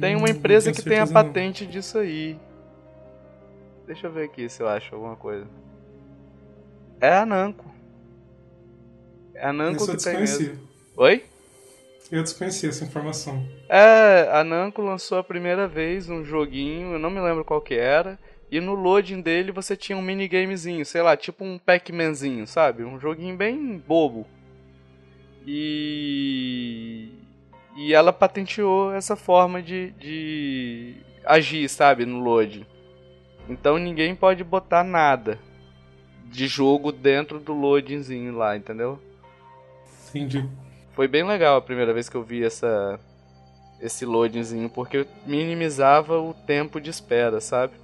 Tem 0.00 0.16
uma 0.16 0.26
hum, 0.26 0.30
empresa 0.30 0.72
que 0.72 0.82
tem 0.82 0.98
a 0.98 1.06
patente 1.06 1.64
não. 1.64 1.70
disso 1.70 1.98
aí. 1.98 2.36
Deixa 3.86 4.08
eu 4.08 4.12
ver 4.12 4.24
aqui 4.24 4.48
se 4.48 4.60
eu 4.60 4.68
acho 4.68 4.94
alguma 4.94 5.14
coisa. 5.14 5.46
É 7.00 7.18
a 7.18 7.24
Namco. 7.24 7.73
É 9.34 9.46
a 9.46 9.52
Namco 9.52 9.86
que 9.86 9.96
tem 9.96 10.20
mesmo. 10.20 10.58
Oi? 10.96 11.24
Eu 12.10 12.22
desconhecia 12.22 12.68
essa 12.68 12.84
informação. 12.84 13.44
É, 13.68 14.28
a 14.30 14.44
Namco 14.44 14.80
lançou 14.82 15.18
a 15.18 15.24
primeira 15.24 15.66
vez 15.66 16.08
um 16.08 16.24
joguinho, 16.24 16.92
eu 16.92 16.98
não 16.98 17.10
me 17.10 17.20
lembro 17.20 17.44
qual 17.44 17.60
que 17.60 17.74
era, 17.74 18.18
e 18.50 18.60
no 18.60 18.74
loading 18.74 19.20
dele 19.20 19.50
você 19.50 19.76
tinha 19.76 19.98
um 19.98 20.02
minigamezinho, 20.02 20.84
sei 20.84 21.02
lá, 21.02 21.16
tipo 21.16 21.44
um 21.44 21.58
Pac-Manzinho, 21.58 22.46
sabe? 22.46 22.84
Um 22.84 23.00
joguinho 23.00 23.36
bem 23.36 23.82
bobo. 23.84 24.26
E. 25.46 27.08
E 27.76 27.92
ela 27.92 28.12
patenteou 28.12 28.94
essa 28.94 29.16
forma 29.16 29.60
de, 29.60 29.90
de 29.98 30.94
agir, 31.24 31.68
sabe, 31.68 32.06
no 32.06 32.20
loading. 32.20 32.64
Então 33.48 33.76
ninguém 33.78 34.14
pode 34.14 34.44
botar 34.44 34.84
nada 34.84 35.38
de 36.26 36.46
jogo 36.46 36.92
dentro 36.92 37.40
do 37.40 37.52
loadingzinho 37.52 38.36
lá, 38.36 38.56
entendeu? 38.56 39.00
Entendi. 40.14 40.48
Foi 40.92 41.08
bem 41.08 41.24
legal 41.24 41.56
a 41.56 41.62
primeira 41.62 41.92
vez 41.92 42.08
que 42.08 42.16
eu 42.16 42.22
vi 42.22 42.44
essa 42.44 43.00
esse 43.80 44.06
loadingzinho, 44.06 44.70
porque 44.70 45.06
minimizava 45.26 46.18
o 46.18 46.32
tempo 46.32 46.80
de 46.80 46.88
espera, 46.88 47.40
sabe? 47.40 47.74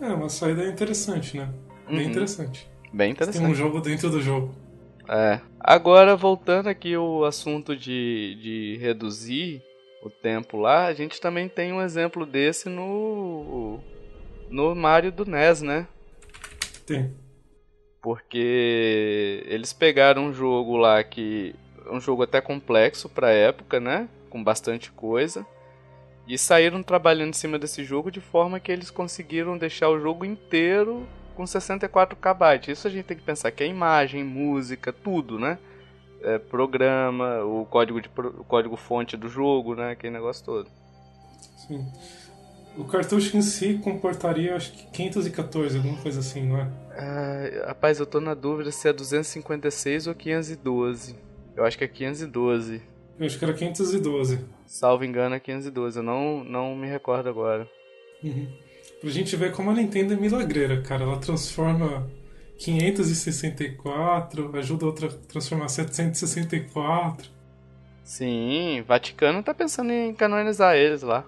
É, 0.00 0.08
uma 0.08 0.28
saída 0.28 0.66
interessante, 0.66 1.36
né? 1.36 1.48
Bem 1.88 2.04
uhum. 2.04 2.10
interessante. 2.10 2.68
Bem 2.92 3.12
interessante. 3.12 3.42
Tem 3.42 3.50
um 3.50 3.54
jogo 3.54 3.80
dentro 3.80 4.10
do 4.10 4.20
jogo. 4.20 4.54
É. 5.08 5.40
Agora, 5.58 6.16
voltando 6.16 6.68
aqui 6.68 6.96
o 6.96 7.24
assunto 7.24 7.76
de, 7.76 8.36
de 8.42 8.78
reduzir 8.80 9.62
o 10.02 10.10
tempo 10.10 10.56
lá, 10.56 10.86
a 10.86 10.94
gente 10.94 11.20
também 11.20 11.48
tem 11.48 11.72
um 11.72 11.80
exemplo 11.80 12.26
desse 12.26 12.68
no 12.68 13.78
no 14.50 14.74
Mario 14.74 15.12
do 15.12 15.24
NES, 15.24 15.62
né? 15.62 15.86
Tem. 16.84 17.14
Porque 18.02 19.44
eles 19.46 19.72
pegaram 19.72 20.26
um 20.26 20.32
jogo 20.32 20.76
lá 20.76 21.02
que. 21.02 21.54
Um 21.90 22.00
jogo 22.00 22.22
até 22.22 22.40
complexo 22.40 23.08
pra 23.08 23.30
época, 23.30 23.80
né? 23.80 24.08
Com 24.28 24.42
bastante 24.42 24.90
coisa. 24.92 25.44
E 26.26 26.38
saíram 26.38 26.82
trabalhando 26.82 27.30
em 27.30 27.36
cima 27.36 27.58
desse 27.58 27.82
jogo 27.82 28.10
de 28.10 28.20
forma 28.20 28.60
que 28.60 28.70
eles 28.70 28.90
conseguiram 28.90 29.58
deixar 29.58 29.88
o 29.88 29.98
jogo 29.98 30.24
inteiro 30.24 31.06
com 31.34 31.46
64 31.46 32.16
KB. 32.16 32.70
Isso 32.70 32.86
a 32.86 32.90
gente 32.90 33.06
tem 33.06 33.16
que 33.16 33.24
pensar 33.24 33.50
que 33.50 33.64
é 33.64 33.66
imagem, 33.66 34.22
música, 34.22 34.92
tudo, 34.92 35.38
né? 35.38 35.58
é, 36.22 36.38
programa, 36.38 37.42
o 37.44 37.64
código, 37.66 38.00
de, 38.00 38.08
o 38.16 38.44
código 38.44 38.76
fonte 38.76 39.16
do 39.16 39.28
jogo, 39.28 39.74
né? 39.74 39.92
Aquele 39.92 40.12
negócio 40.12 40.44
todo. 40.44 40.68
Sim. 41.56 41.86
O 42.76 42.84
cartucho 42.84 43.36
em 43.36 43.42
si 43.42 43.80
comportaria, 43.82 44.54
acho 44.54 44.72
que 44.72 44.86
514, 44.86 45.76
alguma 45.76 45.96
coisa 45.98 46.20
assim, 46.20 46.48
não 46.48 46.58
é? 46.58 46.68
Ah, 47.02 47.68
rapaz, 47.68 47.98
eu 47.98 48.04
tô 48.04 48.20
na 48.20 48.34
dúvida 48.34 48.70
se 48.70 48.86
é 48.86 48.92
256 48.92 50.06
ou 50.06 50.14
512. 50.14 51.16
Eu 51.56 51.64
acho 51.64 51.78
que 51.78 51.84
é 51.84 51.88
512. 51.88 52.82
Eu 53.18 53.24
acho 53.24 53.38
que 53.38 53.44
era 53.44 53.54
512. 53.54 54.44
Salvo 54.66 55.02
engano, 55.02 55.34
é 55.34 55.40
512. 55.40 55.98
Eu 55.98 56.02
não, 56.02 56.44
não 56.44 56.76
me 56.76 56.86
recordo 56.86 57.30
agora. 57.30 57.66
Uhum. 58.22 58.46
Pra 59.00 59.08
gente 59.08 59.34
ver 59.34 59.50
como 59.52 59.70
a 59.70 59.74
Nintendo 59.74 60.12
é 60.12 60.16
milagreira, 60.16 60.82
cara. 60.82 61.04
Ela 61.04 61.18
transforma 61.18 62.06
564, 62.58 64.58
ajuda 64.58 64.84
outra 64.84 65.06
a 65.06 65.10
transformar 65.10 65.68
764. 65.68 67.30
Sim, 68.04 68.84
Vaticano 68.86 69.42
tá 69.42 69.54
pensando 69.54 69.90
em 69.90 70.12
canonizar 70.12 70.76
eles 70.76 71.00
lá. 71.00 71.24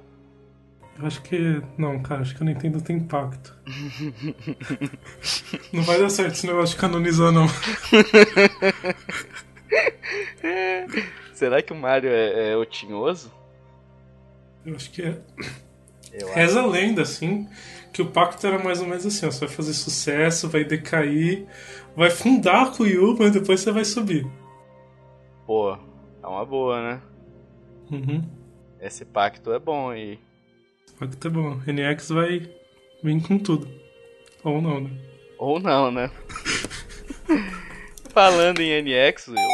Eu 0.98 1.06
acho 1.06 1.22
que. 1.22 1.62
Não, 1.78 2.02
cara, 2.02 2.22
acho 2.22 2.36
que 2.36 2.42
a 2.42 2.46
Nintendo 2.46 2.80
tem 2.80 2.96
impacto. 2.96 3.56
não 5.72 5.82
vai 5.82 5.98
dar 5.98 6.10
certo 6.10 6.32
esse 6.32 6.46
negócio 6.46 6.74
de 6.74 6.80
canonizar, 6.80 7.32
não. 7.32 7.46
Será 11.34 11.62
que 11.62 11.72
o 11.72 11.76
Mario 11.76 12.10
é, 12.10 12.52
é 12.52 12.56
otinhoso? 12.56 13.32
Eu 14.64 14.76
acho 14.76 14.90
que 14.90 15.02
é. 15.02 15.20
Eu 16.12 16.32
Reza 16.32 16.60
a 16.60 16.66
lenda, 16.66 17.02
assim, 17.02 17.48
que 17.92 18.02
o 18.02 18.10
pacto 18.10 18.46
era 18.46 18.62
mais 18.62 18.80
ou 18.80 18.86
menos 18.86 19.06
assim: 19.06 19.26
ó, 19.26 19.30
você 19.30 19.46
vai 19.46 19.54
fazer 19.54 19.72
sucesso, 19.72 20.48
vai 20.48 20.64
decair, 20.64 21.46
vai 21.96 22.10
fundar 22.10 22.72
com 22.72 22.82
o 22.82 22.86
Yu, 22.86 23.16
mas 23.18 23.32
depois 23.32 23.60
você 23.60 23.72
vai 23.72 23.84
subir. 23.84 24.26
Pô, 25.46 25.76
é 26.22 26.26
uma 26.26 26.44
boa, 26.44 26.82
né? 26.82 27.00
Uhum. 27.90 28.22
Esse 28.80 29.04
pacto 29.04 29.52
é 29.52 29.58
bom 29.58 29.90
aí. 29.90 30.18
Pacto 31.02 31.26
é 31.26 31.30
bom. 31.32 31.60
NX 31.66 32.10
vai 32.10 32.48
vir 33.02 33.22
com 33.26 33.36
tudo. 33.36 33.68
Ou 34.44 34.62
não, 34.62 34.82
né? 34.82 34.90
Ou 35.36 35.58
não, 35.58 35.90
né? 35.90 36.08
Falando 38.10 38.60
em 38.60 38.80
NX, 38.80 39.26
Will, 39.26 39.48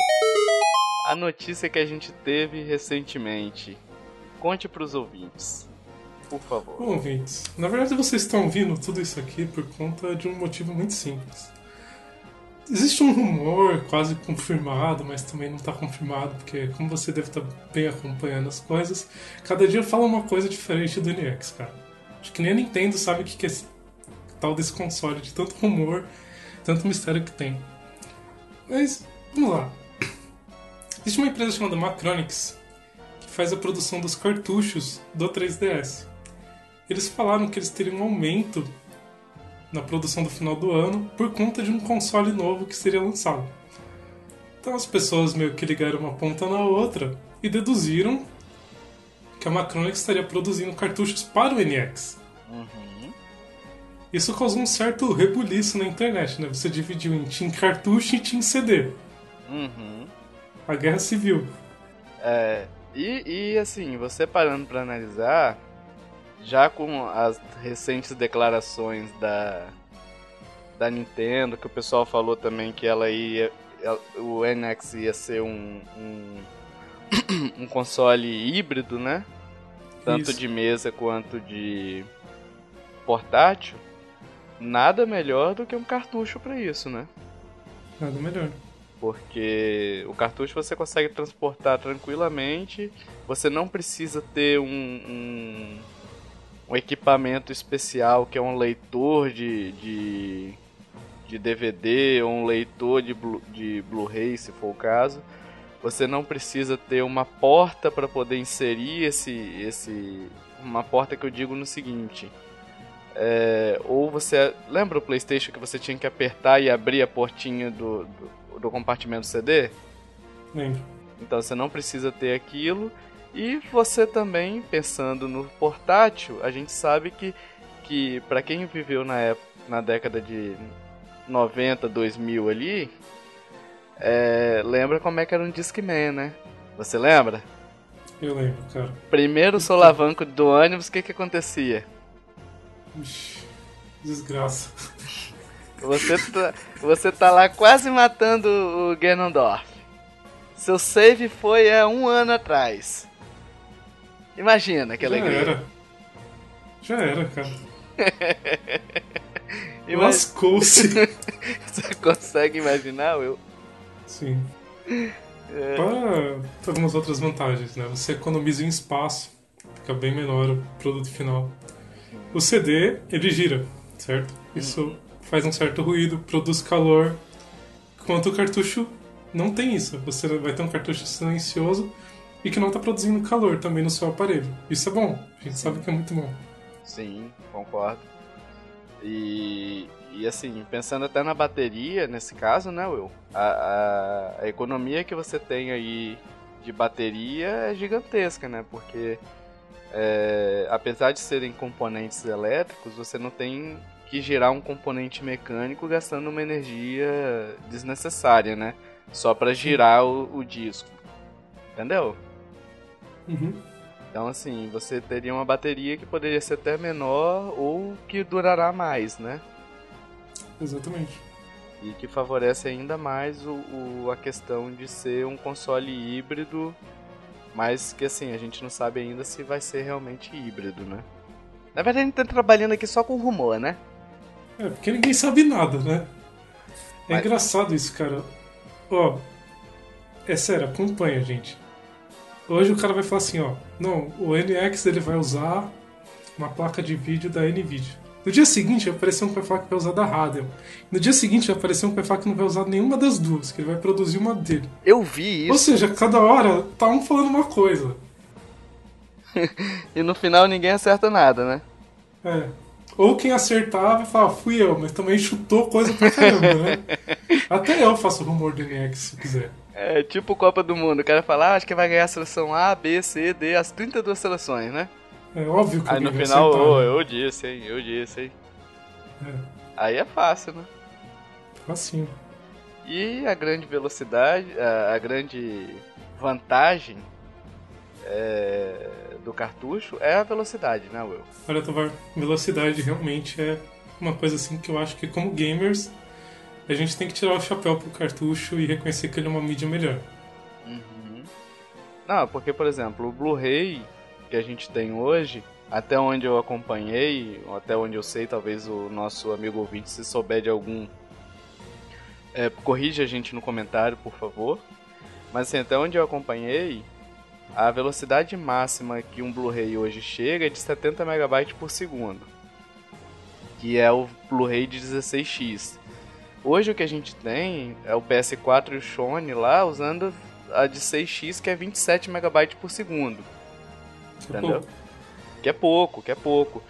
a 1.07 1.17
notícia 1.17 1.71
que 1.71 1.79
a 1.79 1.87
gente 1.87 2.13
teve 2.13 2.63
recentemente. 2.65 3.79
Conte 4.39 4.69
pros 4.69 4.95
ouvintes 4.95 5.67
por 6.29 6.41
favor. 6.41 6.77
Bom, 6.79 6.93
ouvintes, 6.93 7.45
na 7.57 7.69
verdade 7.69 7.95
vocês 7.95 8.21
estão 8.21 8.45
ouvindo 8.45 8.79
tudo 8.79 9.01
isso 9.01 9.19
aqui 9.19 9.47
por 9.47 9.65
conta 9.79 10.15
de 10.15 10.29
um 10.29 10.35
motivo 10.35 10.75
muito 10.75 10.93
simples. 10.93 11.51
Existe 12.71 13.03
um 13.03 13.13
rumor 13.13 13.85
quase 13.89 14.15
confirmado, 14.15 15.05
mas 15.05 15.23
também 15.23 15.49
não 15.49 15.57
está 15.57 15.73
confirmado, 15.73 16.35
porque 16.37 16.69
como 16.69 16.89
você 16.89 17.11
deve 17.11 17.29
estar 17.29 17.41
tá 17.41 17.47
bem 17.73 17.89
acompanhando 17.89 18.49
as 18.49 18.61
coisas, 18.61 19.09
cada 19.45 19.67
dia 19.67 19.83
fala 19.83 20.05
uma 20.05 20.23
coisa 20.25 20.49
diferente 20.49 21.01
do 21.01 21.11
NX, 21.11 21.55
cara. 21.57 21.75
Acho 22.21 22.33
que 22.33 22.43
nem 22.43 22.53
a 22.53 22.55
Nintendo 22.55 22.99
sabe 22.99 23.23
o 23.23 23.25
que 23.25 23.47
é 23.47 23.51
tal 24.41 24.55
desse 24.55 24.73
console, 24.73 25.21
de 25.21 25.33
tanto 25.33 25.55
rumor, 25.57 26.05
tanto 26.65 26.87
mistério 26.87 27.25
que 27.25 27.33
tem. 27.33 27.59
Mas, 28.69 29.05
vamos 29.35 29.51
lá. 29.51 29.73
Existe 31.01 31.21
uma 31.21 31.29
empresa 31.29 31.53
chamada 31.53 31.75
Macronix 31.75 32.59
que 33.21 33.31
faz 33.31 33.53
a 33.53 33.57
produção 33.57 34.01
dos 34.01 34.15
cartuchos 34.15 35.01
do 35.15 35.29
3DS 35.29 36.09
eles 36.89 37.09
falaram 37.09 37.49
que 37.49 37.59
eles 37.59 37.69
teriam 37.69 37.99
um 37.99 38.03
aumento 38.05 38.65
na 39.73 39.83
produção 39.83 40.23
do 40.23 40.31
final 40.31 40.57
do 40.57 40.73
ano 40.73 41.11
por 41.17 41.33
conta 41.33 41.63
de 41.63 41.71
um 41.71 41.81
console 41.81 42.33
novo 42.33 42.65
que 42.65 42.75
seria 42.75 43.03
lançado. 43.03 43.45
Então 44.61 44.75
as 44.75 44.87
pessoas 44.87 45.35
meio 45.35 45.55
que 45.55 45.67
ligaram 45.67 45.99
uma 45.99 46.13
ponta 46.13 46.47
na 46.47 46.61
outra 46.61 47.19
e 47.43 47.49
deduziram 47.49 48.25
que 49.41 49.47
a 49.47 49.51
Macronix 49.51 50.01
estaria 50.01 50.23
produzindo 50.23 50.75
cartuchos 50.75 51.23
para 51.23 51.55
o 51.55 51.59
NX. 51.59 52.19
Uhum. 52.51 53.13
Isso 54.13 54.35
causou 54.35 54.63
um 54.63 54.67
certo 54.67 55.13
rebuliço 55.13 55.79
na 55.79 55.85
internet, 55.85 56.41
né? 56.41 56.49
Você 56.49 56.69
dividiu 56.69 57.15
em 57.15 57.25
Team 57.25 57.51
Cartucho 57.51 58.17
e 58.17 58.21
Team 58.21 58.43
CD. 58.43 58.91
Uhum. 59.49 60.07
A 60.67 60.75
guerra 60.75 60.99
civil. 60.99 61.47
É, 62.21 62.67
e, 62.95 63.23
e 63.55 63.59
assim, 63.59 63.97
você 63.97 64.27
parando 64.27 64.67
para 64.67 64.83
analisar, 64.83 65.59
já 66.45 66.69
com 66.71 67.07
as 67.09 67.41
recentes 67.63 68.13
declarações 68.13 69.11
da, 69.19 69.67
da 70.79 70.91
Nintendo, 70.91 71.57
que 71.57 71.67
o 71.67 71.71
pessoal 71.71 72.07
falou 72.07 72.37
também 72.37 72.73
que 72.73 72.87
ela 72.87 73.11
ia. 73.11 73.51
O 74.17 74.43
NX 74.45 74.95
ia 74.95 75.15
ser 75.15 75.41
um, 75.43 75.81
um, 75.97 76.37
um 77.63 77.67
console 77.67 78.29
híbrido, 78.29 78.99
né? 78.99 79.25
Tanto 80.05 80.31
isso. 80.31 80.41
de 80.41 80.49
mesa 80.49 80.91
quanto 80.91 81.39
de 81.41 82.05
portátil. 83.05 83.77
Nada 84.61 85.07
melhor 85.07 85.55
do 85.55 85.65
que 85.65 85.77
um 85.77 85.85
cartucho 85.85 86.41
para 86.41 86.61
isso, 86.61 86.91
né? 86.91 87.07
Nada 88.01 88.19
melhor. 88.19 88.49
Porque 89.01 90.05
o 90.09 90.15
cartucho 90.15 90.55
você 90.55 90.75
consegue 90.75 91.09
transportar 91.09 91.79
tranquilamente, 91.79 92.93
você 93.29 93.49
não 93.49 93.69
precisa 93.69 94.21
ter 94.35 94.59
um, 94.59 94.67
um 94.67 95.79
um 96.69 96.77
equipamento 96.77 97.51
especial 97.51 98.27
que 98.27 98.37
é 98.37 98.41
um 98.41 98.57
leitor 98.57 99.31
de, 99.31 99.73
de, 99.73 100.55
de 101.27 101.39
DVD 101.39 102.23
ou 102.23 102.31
um 102.31 102.45
leitor 102.45 103.01
de, 103.01 103.15
Blu, 103.15 103.43
de 103.49 103.83
Blu-ray, 103.89 104.37
se 104.37 104.53
for 104.53 104.71
o 104.71 104.75
caso. 104.75 105.23
Você 105.83 106.07
não 106.07 106.23
precisa 106.23 106.77
ter 106.77 107.03
uma 107.03 107.25
porta 107.25 107.91
para 107.91 108.07
poder 108.07 108.37
inserir 108.37 109.05
esse, 109.05 109.33
esse. 109.61 110.29
Uma 110.63 110.83
porta 110.83 111.17
que 111.17 111.25
eu 111.25 111.31
digo 111.31 111.55
no 111.55 111.65
seguinte. 111.65 112.29
É, 113.15 113.81
ou 113.85 114.11
você. 114.11 114.53
Lembra 114.69 114.99
o 114.99 115.01
PlayStation 115.01 115.53
que 115.53 115.59
você 115.59 115.79
tinha 115.79 115.97
que 115.97 116.07
apertar 116.07 116.61
e 116.61 116.69
abrir 116.69 117.01
a 117.01 117.07
portinha 117.07 117.71
do, 117.71 118.05
do, 118.05 118.59
do 118.59 118.71
compartimento 118.71 119.25
CD? 119.25 119.71
Lembro. 120.53 120.81
Então 121.23 121.41
você 121.41 121.55
não 121.55 121.69
precisa 121.69 122.11
ter 122.11 122.35
aquilo 122.35 122.91
e 123.39 123.61
você 123.71 124.05
também, 124.05 124.61
pensando 124.61 125.29
no 125.29 125.45
portátil, 125.45 126.41
a 126.43 126.51
gente 126.51 126.73
sabe 126.73 127.13
que, 127.13 127.33
que 127.85 128.21
para 128.23 128.43
quem 128.43 128.67
viveu 128.67 129.05
na, 129.05 129.17
época, 129.17 129.47
na 129.69 129.81
década 129.81 130.21
de 130.21 130.57
90, 131.29 131.89
2000 131.89 132.49
ali, 132.49 132.91
é, 133.97 134.61
lembra 134.65 134.99
como 134.99 135.21
é 135.21 135.25
que 135.25 135.33
era 135.33 135.45
um 135.45 135.53
Discman, 135.53 136.11
né? 136.11 136.35
Você 136.77 136.99
lembra? 136.99 137.41
Eu 138.21 138.35
lembro, 138.35 138.61
cara. 138.73 138.93
Primeiro 139.09 139.61
solavanco 139.61 140.25
do 140.25 140.49
ônibus, 140.49 140.89
o 140.89 140.93
que 140.93 141.01
que 141.01 141.13
acontecia? 141.13 141.87
Desgraça. 144.03 144.71
Você 145.81 146.19
tá, 146.33 146.55
você 146.81 147.13
tá 147.13 147.31
lá 147.31 147.49
quase 147.49 147.89
matando 147.89 148.49
o 148.49 148.97
Ganondorf. 148.97 149.65
Seu 150.57 150.77
save 150.77 151.29
foi 151.29 151.73
há 151.73 151.87
um 151.87 152.09
ano 152.09 152.33
atrás. 152.33 153.08
Imagina 154.39 154.97
que 154.97 155.05
alegria. 155.05 155.33
Já 155.33 155.41
era. 155.41 155.65
Já 156.81 156.97
era, 156.97 157.25
cara. 157.27 157.51
Lascou-se. 159.97 160.89
Você 161.67 161.95
consegue 161.97 162.59
imaginar, 162.59 163.17
Will? 163.17 163.37
Sim. 164.07 164.41
É... 164.87 165.75
Para 166.63 166.71
algumas 166.73 166.95
outras 166.95 167.19
vantagens, 167.19 167.75
né? 167.75 167.87
Você 167.91 168.13
economiza 168.13 168.65
em 168.65 168.69
espaço, 168.69 169.31
fica 169.75 169.93
bem 169.93 170.15
menor 170.15 170.51
o 170.51 170.63
produto 170.79 171.11
final. 171.11 171.51
O 172.33 172.41
CD, 172.41 172.99
ele 173.11 173.31
gira, 173.31 173.67
certo? 173.99 174.33
Isso 174.55 174.83
hum. 174.83 174.97
faz 175.23 175.45
um 175.45 175.51
certo 175.51 175.83
ruído, 175.83 176.19
produz 176.19 176.63
calor, 176.63 177.17
enquanto 178.01 178.29
o 178.29 178.33
cartucho 178.33 178.87
não 179.35 179.53
tem 179.53 179.75
isso. 179.75 179.99
Você 180.01 180.29
vai 180.39 180.53
ter 180.53 180.63
um 180.63 180.69
cartucho 180.69 181.05
silencioso 181.07 181.93
e 182.45 182.51
que 182.51 182.61
não 182.61 182.69
está 182.69 182.79
produzindo 182.79 183.29
calor 183.29 183.59
também 183.59 183.83
no 183.83 183.91
seu 183.91 184.09
aparelho. 184.09 184.47
Isso 184.71 184.89
é 184.89 184.93
bom, 184.93 185.19
a 185.41 185.45
gente 185.45 185.59
sabe 185.59 185.81
que 185.81 185.91
é 185.91 185.93
muito 185.93 186.15
bom. 186.15 186.33
Sim, 186.85 187.31
concordo. 187.53 188.01
E, 189.03 189.89
e 190.13 190.27
assim, 190.27 190.65
pensando 190.71 191.05
até 191.05 191.23
na 191.23 191.35
bateria, 191.35 192.07
nesse 192.07 192.35
caso, 192.35 192.71
né, 192.71 192.87
Will? 192.87 193.11
A, 193.35 193.41
a, 193.41 194.43
a 194.43 194.49
economia 194.49 195.05
que 195.05 195.15
você 195.15 195.39
tem 195.39 195.71
aí 195.71 196.19
de 196.65 196.73
bateria 196.73 197.49
é 197.49 197.75
gigantesca, 197.75 198.49
né? 198.49 198.65
Porque 198.71 199.19
é, 199.93 200.67
apesar 200.71 201.13
de 201.13 201.21
serem 201.21 201.53
componentes 201.53 202.25
elétricos, 202.25 202.95
você 202.95 203.19
não 203.19 203.31
tem 203.31 203.79
que 204.07 204.21
girar 204.21 204.51
um 204.51 204.61
componente 204.61 205.23
mecânico 205.23 205.87
gastando 205.87 206.31
uma 206.31 206.43
energia 206.43 207.55
desnecessária, 207.71 208.57
né? 208.57 208.75
Só 209.13 209.35
para 209.35 209.55
girar 209.55 210.05
o, 210.05 210.39
o 210.39 210.45
disco. 210.45 210.89
Entendeu? 211.73 212.17
Uhum. 213.29 213.53
Então, 214.11 214.27
assim, 214.27 214.69
você 214.73 215.01
teria 215.01 215.35
uma 215.35 215.45
bateria 215.45 215.97
que 215.97 216.07
poderia 216.07 216.41
ser 216.41 216.55
até 216.55 216.79
menor 216.79 217.55
ou 217.59 217.97
que 218.09 218.25
durará 218.25 218.73
mais, 218.73 219.19
né? 219.19 219.41
Exatamente. 220.61 221.21
E 221.83 221.93
que 221.93 222.09
favorece 222.09 222.69
ainda 222.69 222.99
mais 222.99 223.47
o, 223.47 223.53
o, 223.53 224.11
a 224.11 224.17
questão 224.17 224.73
de 224.73 224.89
ser 224.89 225.27
um 225.27 225.37
console 225.37 225.93
híbrido, 225.93 226.75
mas 227.55 227.93
que 227.93 228.05
assim, 228.05 228.33
a 228.33 228.39
gente 228.39 228.63
não 228.63 228.71
sabe 228.71 229.01
ainda 229.01 229.23
se 229.25 229.43
vai 229.43 229.61
ser 229.61 229.83
realmente 229.83 230.35
híbrido, 230.35 230.85
né? 230.85 231.05
Na 231.75 231.83
verdade 231.83 232.03
a 232.03 232.05
gente 232.07 232.15
tá 232.15 232.25
trabalhando 232.25 232.73
aqui 232.73 232.87
só 232.87 233.05
com 233.05 233.17
rumor, 233.17 233.61
né? 233.61 233.77
É, 234.59 234.69
porque 234.69 234.91
ninguém 234.91 235.13
sabe 235.13 235.45
nada, 235.45 235.79
né? 235.79 236.07
É 237.09 237.13
mas... 237.15 237.25
engraçado 237.25 237.75
isso, 237.75 237.93
cara. 237.97 238.25
Ó, 238.91 239.19
é 240.27 240.35
sério, 240.35 240.67
acompanha, 240.67 241.23
gente. 241.23 241.57
Hoje 242.49 242.73
o 242.73 242.77
cara 242.77 242.95
vai 242.95 243.03
falar 243.03 243.19
assim, 243.19 243.41
ó, 243.41 243.53
não, 243.79 244.11
o 244.19 244.35
NX 244.35 244.87
ele 244.87 245.01
vai 245.01 245.17
usar 245.17 245.71
uma 246.39 246.49
placa 246.49 246.83
de 246.83 246.95
vídeo 246.95 247.29
da 247.29 247.43
NVIDIA. 247.43 248.09
No 248.25 248.33
dia 248.33 248.47
seguinte 248.47 248.87
vai 248.87 248.97
aparecer 248.97 249.25
um 249.25 249.29
que 249.29 249.35
vai 249.35 249.45
falar 249.45 249.61
que 249.61 249.71
vai 249.71 249.79
usar 249.79 249.93
da 249.93 250.05
Radeon. 250.05 250.45
No 250.91 250.99
dia 250.99 251.13
seguinte 251.13 251.49
vai 251.49 251.57
aparecer 251.57 251.87
um 251.87 251.91
que 251.91 251.97
vai 251.97 252.05
falar 252.05 252.21
que 252.21 252.29
não 252.29 252.35
vai 252.35 252.47
usar 252.47 252.65
nenhuma 252.67 252.97
das 252.97 253.19
duas, 253.19 253.53
que 253.53 253.61
ele 253.61 253.71
vai 253.71 253.81
produzir 253.81 254.19
uma 254.19 254.35
dele. 254.35 254.69
Eu 254.85 255.03
vi 255.03 255.43
isso. 255.43 255.53
Ou 255.53 255.59
seja, 255.59 255.89
cada 255.89 256.21
hora 256.21 256.65
tá 256.79 256.87
um 256.89 257.03
falando 257.03 257.29
uma 257.29 257.45
coisa. 257.45 257.95
e 259.95 260.03
no 260.03 260.15
final 260.15 260.47
ninguém 260.47 260.71
acerta 260.71 261.11
nada, 261.11 261.45
né? 261.45 261.63
É. 262.25 262.49
Ou 262.97 263.17
quem 263.17 263.31
acertar 263.31 263.99
vai 263.99 264.07
falar, 264.07 264.31
fui 264.31 264.61
eu, 264.61 264.77
mas 264.79 264.91
também 264.91 265.19
chutou 265.19 265.67
coisa 265.69 265.93
pra 265.93 266.11
caramba, 266.11 266.55
né? 266.55 266.79
Até 267.49 267.85
eu 267.85 267.97
faço 267.97 268.25
rumor 268.25 268.53
do 268.53 268.63
NX 268.63 268.99
se 268.99 269.17
quiser. 269.17 269.51
É 269.81 270.03
tipo 270.03 270.35
Copa 270.35 270.61
do 270.61 270.75
Mundo, 270.75 271.01
o 271.01 271.05
cara 271.05 271.23
fala, 271.23 271.51
ah, 271.53 271.55
acho 271.55 271.65
que 271.65 271.73
vai 271.75 271.89
ganhar 271.89 272.03
a 272.03 272.09
seleção 272.09 272.53
A, 272.53 272.75
B, 272.75 273.01
C, 273.01 273.33
D, 273.33 273.55
as 273.55 273.71
32 273.71 274.19
seleções, 274.19 274.73
né? 274.73 274.89
É 275.37 275.43
óbvio 275.43 275.85
que 275.85 275.89
Aí 275.89 276.01
no 276.01 276.13
final, 276.13 276.51
oh, 276.51 276.81
eu 276.81 277.05
disse, 277.05 277.47
hein, 277.47 277.63
eu 277.65 277.81
disse, 277.81 278.23
hein. 278.23 278.33
É. 279.25 279.33
Aí 279.77 279.97
é 279.97 280.05
fácil, 280.05 280.55
né? 280.55 280.65
Facinho. 281.65 282.09
E 282.85 283.25
a 283.25 283.35
grande 283.35 283.67
velocidade, 283.67 284.49
a, 284.59 284.95
a 284.95 284.99
grande 284.99 285.69
vantagem 286.19 286.99
é, 288.05 288.91
do 289.25 289.33
cartucho 289.33 289.97
é 290.01 290.15
a 290.15 290.25
velocidade, 290.25 290.87
né, 290.93 291.05
Will? 291.05 291.21
Olha, 291.47 291.63
Tovar, 291.63 291.93
velocidade 292.17 292.83
realmente 292.83 293.41
é 293.41 293.59
uma 294.01 294.13
coisa 294.13 294.35
assim 294.35 294.59
que 294.59 294.71
eu 294.71 294.79
acho 294.79 294.97
que 294.97 295.07
como 295.07 295.31
gamers 295.31 295.89
a 296.69 296.75
gente 296.75 296.97
tem 296.97 297.09
que 297.09 297.15
tirar 297.15 297.35
o 297.35 297.41
chapéu 297.41 297.77
pro 297.77 297.91
cartucho 297.91 298.59
e 298.59 298.67
reconhecer 298.67 299.09
que 299.09 299.19
ele 299.19 299.27
é 299.27 299.31
uma 299.31 299.41
mídia 299.41 299.67
melhor. 299.67 299.99
Uhum. 300.67 301.23
Não, 302.07 302.29
porque, 302.29 302.53
por 302.53 302.67
exemplo, 302.67 303.09
o 303.09 303.13
Blu-ray 303.13 303.83
que 304.29 304.37
a 304.37 304.43
gente 304.43 304.71
tem 304.71 304.93
hoje, 304.93 305.43
até 305.71 305.99
onde 305.99 306.27
eu 306.27 306.39
acompanhei, 306.39 307.43
até 307.57 307.77
onde 307.77 307.97
eu 307.97 308.03
sei, 308.03 308.27
talvez 308.27 308.69
o 308.69 308.89
nosso 308.89 309.33
amigo 309.33 309.59
ouvinte, 309.59 309.91
se 309.91 310.05
souber 310.05 310.43
de 310.43 310.51
algum, 310.51 310.87
é, 312.35 312.51
corrija 312.51 313.03
a 313.03 313.07
gente 313.07 313.35
no 313.35 313.41
comentário, 313.41 313.97
por 313.97 314.13
favor. 314.13 314.59
Mas 315.33 315.49
assim, 315.49 315.59
até 315.59 315.77
onde 315.77 315.97
eu 315.97 316.05
acompanhei, 316.05 316.83
a 317.55 317.71
velocidade 317.71 318.37
máxima 318.37 319.03
que 319.03 319.23
um 319.23 319.33
Blu-ray 319.33 319.77
hoje 319.77 320.01
chega 320.01 320.47
é 320.47 320.51
de 320.51 320.59
70 320.59 321.05
MB 321.05 321.55
por 321.59 321.71
segundo, 321.71 322.21
que 323.59 323.79
é 323.79 323.91
o 323.91 324.09
Blu-ray 324.31 324.67
de 324.67 324.79
16x. 324.81 325.79
Hoje 326.49 326.71
o 326.71 326.75
que 326.75 326.83
a 326.83 326.89
gente 326.89 327.15
tem 327.15 327.77
é 327.85 327.95
o 327.95 328.01
PS4 328.01 328.73
e 328.73 328.77
o 328.79 328.81
Sony 328.81 329.35
lá 329.35 329.67
usando 329.67 330.15
a 330.51 330.67
de 330.67 330.81
6x 330.81 331.43
que 331.43 331.51
é 331.51 331.55
27 331.55 332.09
MB 332.09 332.57
por 332.59 332.71
segundo. 332.71 333.19
Entendeu? 334.23 334.63
Que 335.43 335.51
é 335.51 335.53
pouco, 335.53 336.01
que 336.01 336.11
é 336.11 336.15
pouco. 336.15 336.63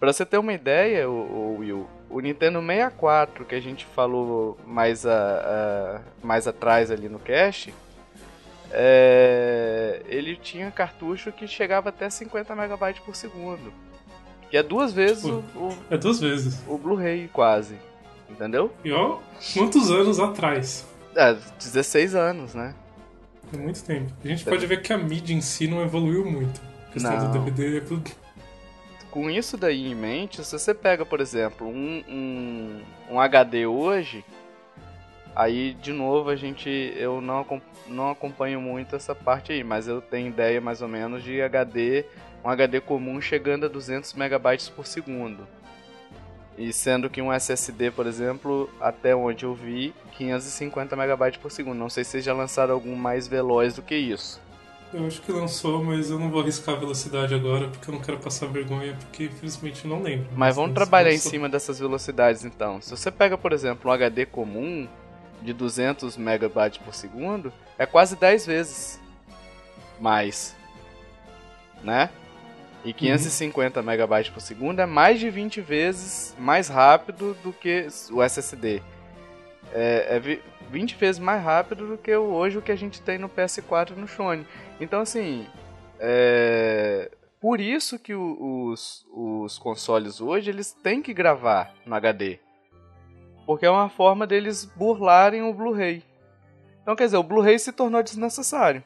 Pra 0.00 0.10
você 0.10 0.24
ter 0.24 0.38
uma 0.38 0.54
ideia, 0.54 1.06
o, 1.06 1.12
o 1.12 1.56
Will, 1.58 1.86
o 2.08 2.18
Nintendo 2.20 2.60
64 2.60 3.44
que 3.44 3.54
a 3.54 3.60
gente 3.60 3.84
falou 3.84 4.56
mais, 4.66 5.04
a, 5.04 5.12
a 5.12 6.26
mais 6.26 6.48
atrás 6.48 6.90
ali 6.90 7.06
no 7.06 7.18
cache, 7.18 7.74
é, 8.70 10.00
ele 10.06 10.34
tinha 10.36 10.70
cartucho 10.70 11.30
que 11.30 11.46
chegava 11.46 11.90
até 11.90 12.08
50 12.08 12.54
MB 12.56 13.00
por 13.04 13.14
segundo. 13.14 13.70
Que 14.48 14.56
é 14.56 14.62
duas 14.62 14.94
vezes 14.94 15.24
tipo, 15.24 15.44
o, 15.54 15.68
o, 15.68 15.78
É 15.90 15.98
duas 15.98 16.20
vezes. 16.20 16.64
O 16.66 16.78
Blu-ray, 16.78 17.28
quase. 17.30 17.76
Entendeu? 18.28 18.72
E 18.84 18.92
ó, 18.92 19.18
quantos 19.54 19.90
anos 19.90 20.18
atrás? 20.18 20.86
É, 21.14 21.36
16 21.58 22.14
anos, 22.14 22.54
né? 22.54 22.74
É 23.52 23.56
muito 23.56 23.82
tempo. 23.84 24.12
A 24.24 24.28
gente 24.28 24.46
é. 24.46 24.50
pode 24.50 24.66
ver 24.66 24.82
que 24.82 24.92
a 24.92 24.98
mídia 24.98 25.34
em 25.34 25.40
si 25.40 25.68
não 25.68 25.82
evoluiu 25.82 26.24
muito 26.24 26.60
questão 26.96 27.18
Não. 27.18 27.30
do 27.30 27.38
DVD. 27.38 27.78
É 27.78 27.82
Com 29.10 29.30
isso 29.30 29.56
daí 29.56 29.86
em 29.86 29.94
mente, 29.94 30.42
se 30.42 30.58
você 30.58 30.74
pega, 30.74 31.04
por 31.04 31.20
exemplo, 31.20 31.66
um, 31.68 32.02
um, 32.08 32.80
um 33.10 33.20
HD 33.20 33.66
hoje, 33.66 34.24
aí 35.34 35.74
de 35.74 35.92
novo 35.92 36.30
a 36.30 36.36
gente. 36.36 36.68
Eu 36.96 37.20
não, 37.20 37.46
não 37.86 38.10
acompanho 38.10 38.60
muito 38.60 38.96
essa 38.96 39.14
parte 39.14 39.52
aí, 39.52 39.62
mas 39.62 39.86
eu 39.86 40.00
tenho 40.00 40.28
ideia 40.28 40.60
mais 40.60 40.80
ou 40.80 40.88
menos 40.88 41.22
de 41.22 41.40
HD, 41.40 42.06
um 42.44 42.48
HD 42.48 42.80
comum 42.80 43.20
chegando 43.20 43.66
a 43.66 43.68
200 43.68 44.14
megabytes 44.14 44.68
por 44.68 44.86
segundo. 44.86 45.46
E 46.58 46.72
sendo 46.72 47.10
que 47.10 47.20
um 47.20 47.32
SSD, 47.32 47.90
por 47.90 48.06
exemplo, 48.06 48.70
até 48.80 49.14
onde 49.14 49.44
eu 49.44 49.54
vi, 49.54 49.94
550 50.16 50.96
megabytes 50.96 51.40
por 51.40 51.50
segundo. 51.50 51.76
Não 51.76 51.90
sei 51.90 52.02
se 52.02 52.20
já 52.20 52.32
lançaram 52.32 52.72
algum 52.74 52.96
mais 52.96 53.28
veloz 53.28 53.74
do 53.74 53.82
que 53.82 53.94
isso. 53.94 54.40
Eu 54.94 55.06
acho 55.06 55.20
que 55.20 55.32
lançou, 55.32 55.84
mas 55.84 56.10
eu 56.10 56.18
não 56.18 56.30
vou 56.30 56.40
arriscar 56.40 56.76
a 56.76 56.78
velocidade 56.78 57.34
agora, 57.34 57.68
porque 57.68 57.90
eu 57.90 57.94
não 57.94 58.00
quero 58.00 58.18
passar 58.18 58.46
vergonha, 58.46 58.96
porque 59.00 59.24
infelizmente 59.24 59.86
não 59.86 60.02
lembro. 60.02 60.28
Mas, 60.34 60.56
vamos 60.56 60.74
trabalhar 60.74 61.12
em 61.12 61.18
cima 61.18 61.48
dessas 61.48 61.78
velocidades 61.78 62.44
então. 62.44 62.80
Se 62.80 62.90
você 62.90 63.10
pega, 63.10 63.36
por 63.36 63.52
exemplo, 63.52 63.90
um 63.90 63.92
HD 63.92 64.24
comum 64.24 64.88
de 65.42 65.52
200 65.52 66.16
megabytes 66.16 66.78
por 66.78 66.94
segundo, 66.94 67.52
é 67.76 67.84
quase 67.84 68.16
10 68.16 68.46
vezes 68.46 69.00
mais, 70.00 70.54
né? 71.82 72.08
E 72.86 72.92
550 72.92 73.80
uhum. 73.80 73.86
megabytes 73.86 74.32
por 74.32 74.40
segundo 74.40 74.78
é 74.78 74.86
mais 74.86 75.18
de 75.18 75.28
20 75.28 75.60
vezes 75.60 76.36
mais 76.38 76.68
rápido 76.68 77.36
do 77.42 77.52
que 77.52 77.88
o 78.12 78.22
SSD. 78.22 78.80
É, 79.72 80.16
é 80.16 80.40
20 80.70 80.94
vezes 80.94 81.18
mais 81.18 81.42
rápido 81.42 81.88
do 81.88 81.98
que 81.98 82.14
hoje 82.14 82.58
o 82.58 82.62
que 82.62 82.70
a 82.70 82.76
gente 82.76 83.02
tem 83.02 83.18
no 83.18 83.28
PS4 83.28 83.90
e 83.90 84.00
no 84.00 84.06
Sony. 84.06 84.46
Então, 84.80 85.00
assim, 85.00 85.48
é... 85.98 87.10
por 87.40 87.60
isso 87.60 87.98
que 87.98 88.14
os, 88.14 89.04
os 89.12 89.58
consoles 89.58 90.20
hoje 90.20 90.48
eles 90.48 90.72
têm 90.72 91.02
que 91.02 91.12
gravar 91.12 91.74
no 91.84 91.94
HD. 91.96 92.38
Porque 93.44 93.66
é 93.66 93.70
uma 93.70 93.88
forma 93.88 94.28
deles 94.28 94.64
burlarem 94.64 95.42
o 95.42 95.52
Blu-ray. 95.52 96.04
Então, 96.82 96.94
quer 96.94 97.06
dizer, 97.06 97.16
o 97.16 97.22
Blu-ray 97.24 97.58
se 97.58 97.72
tornou 97.72 98.00
desnecessário. 98.00 98.82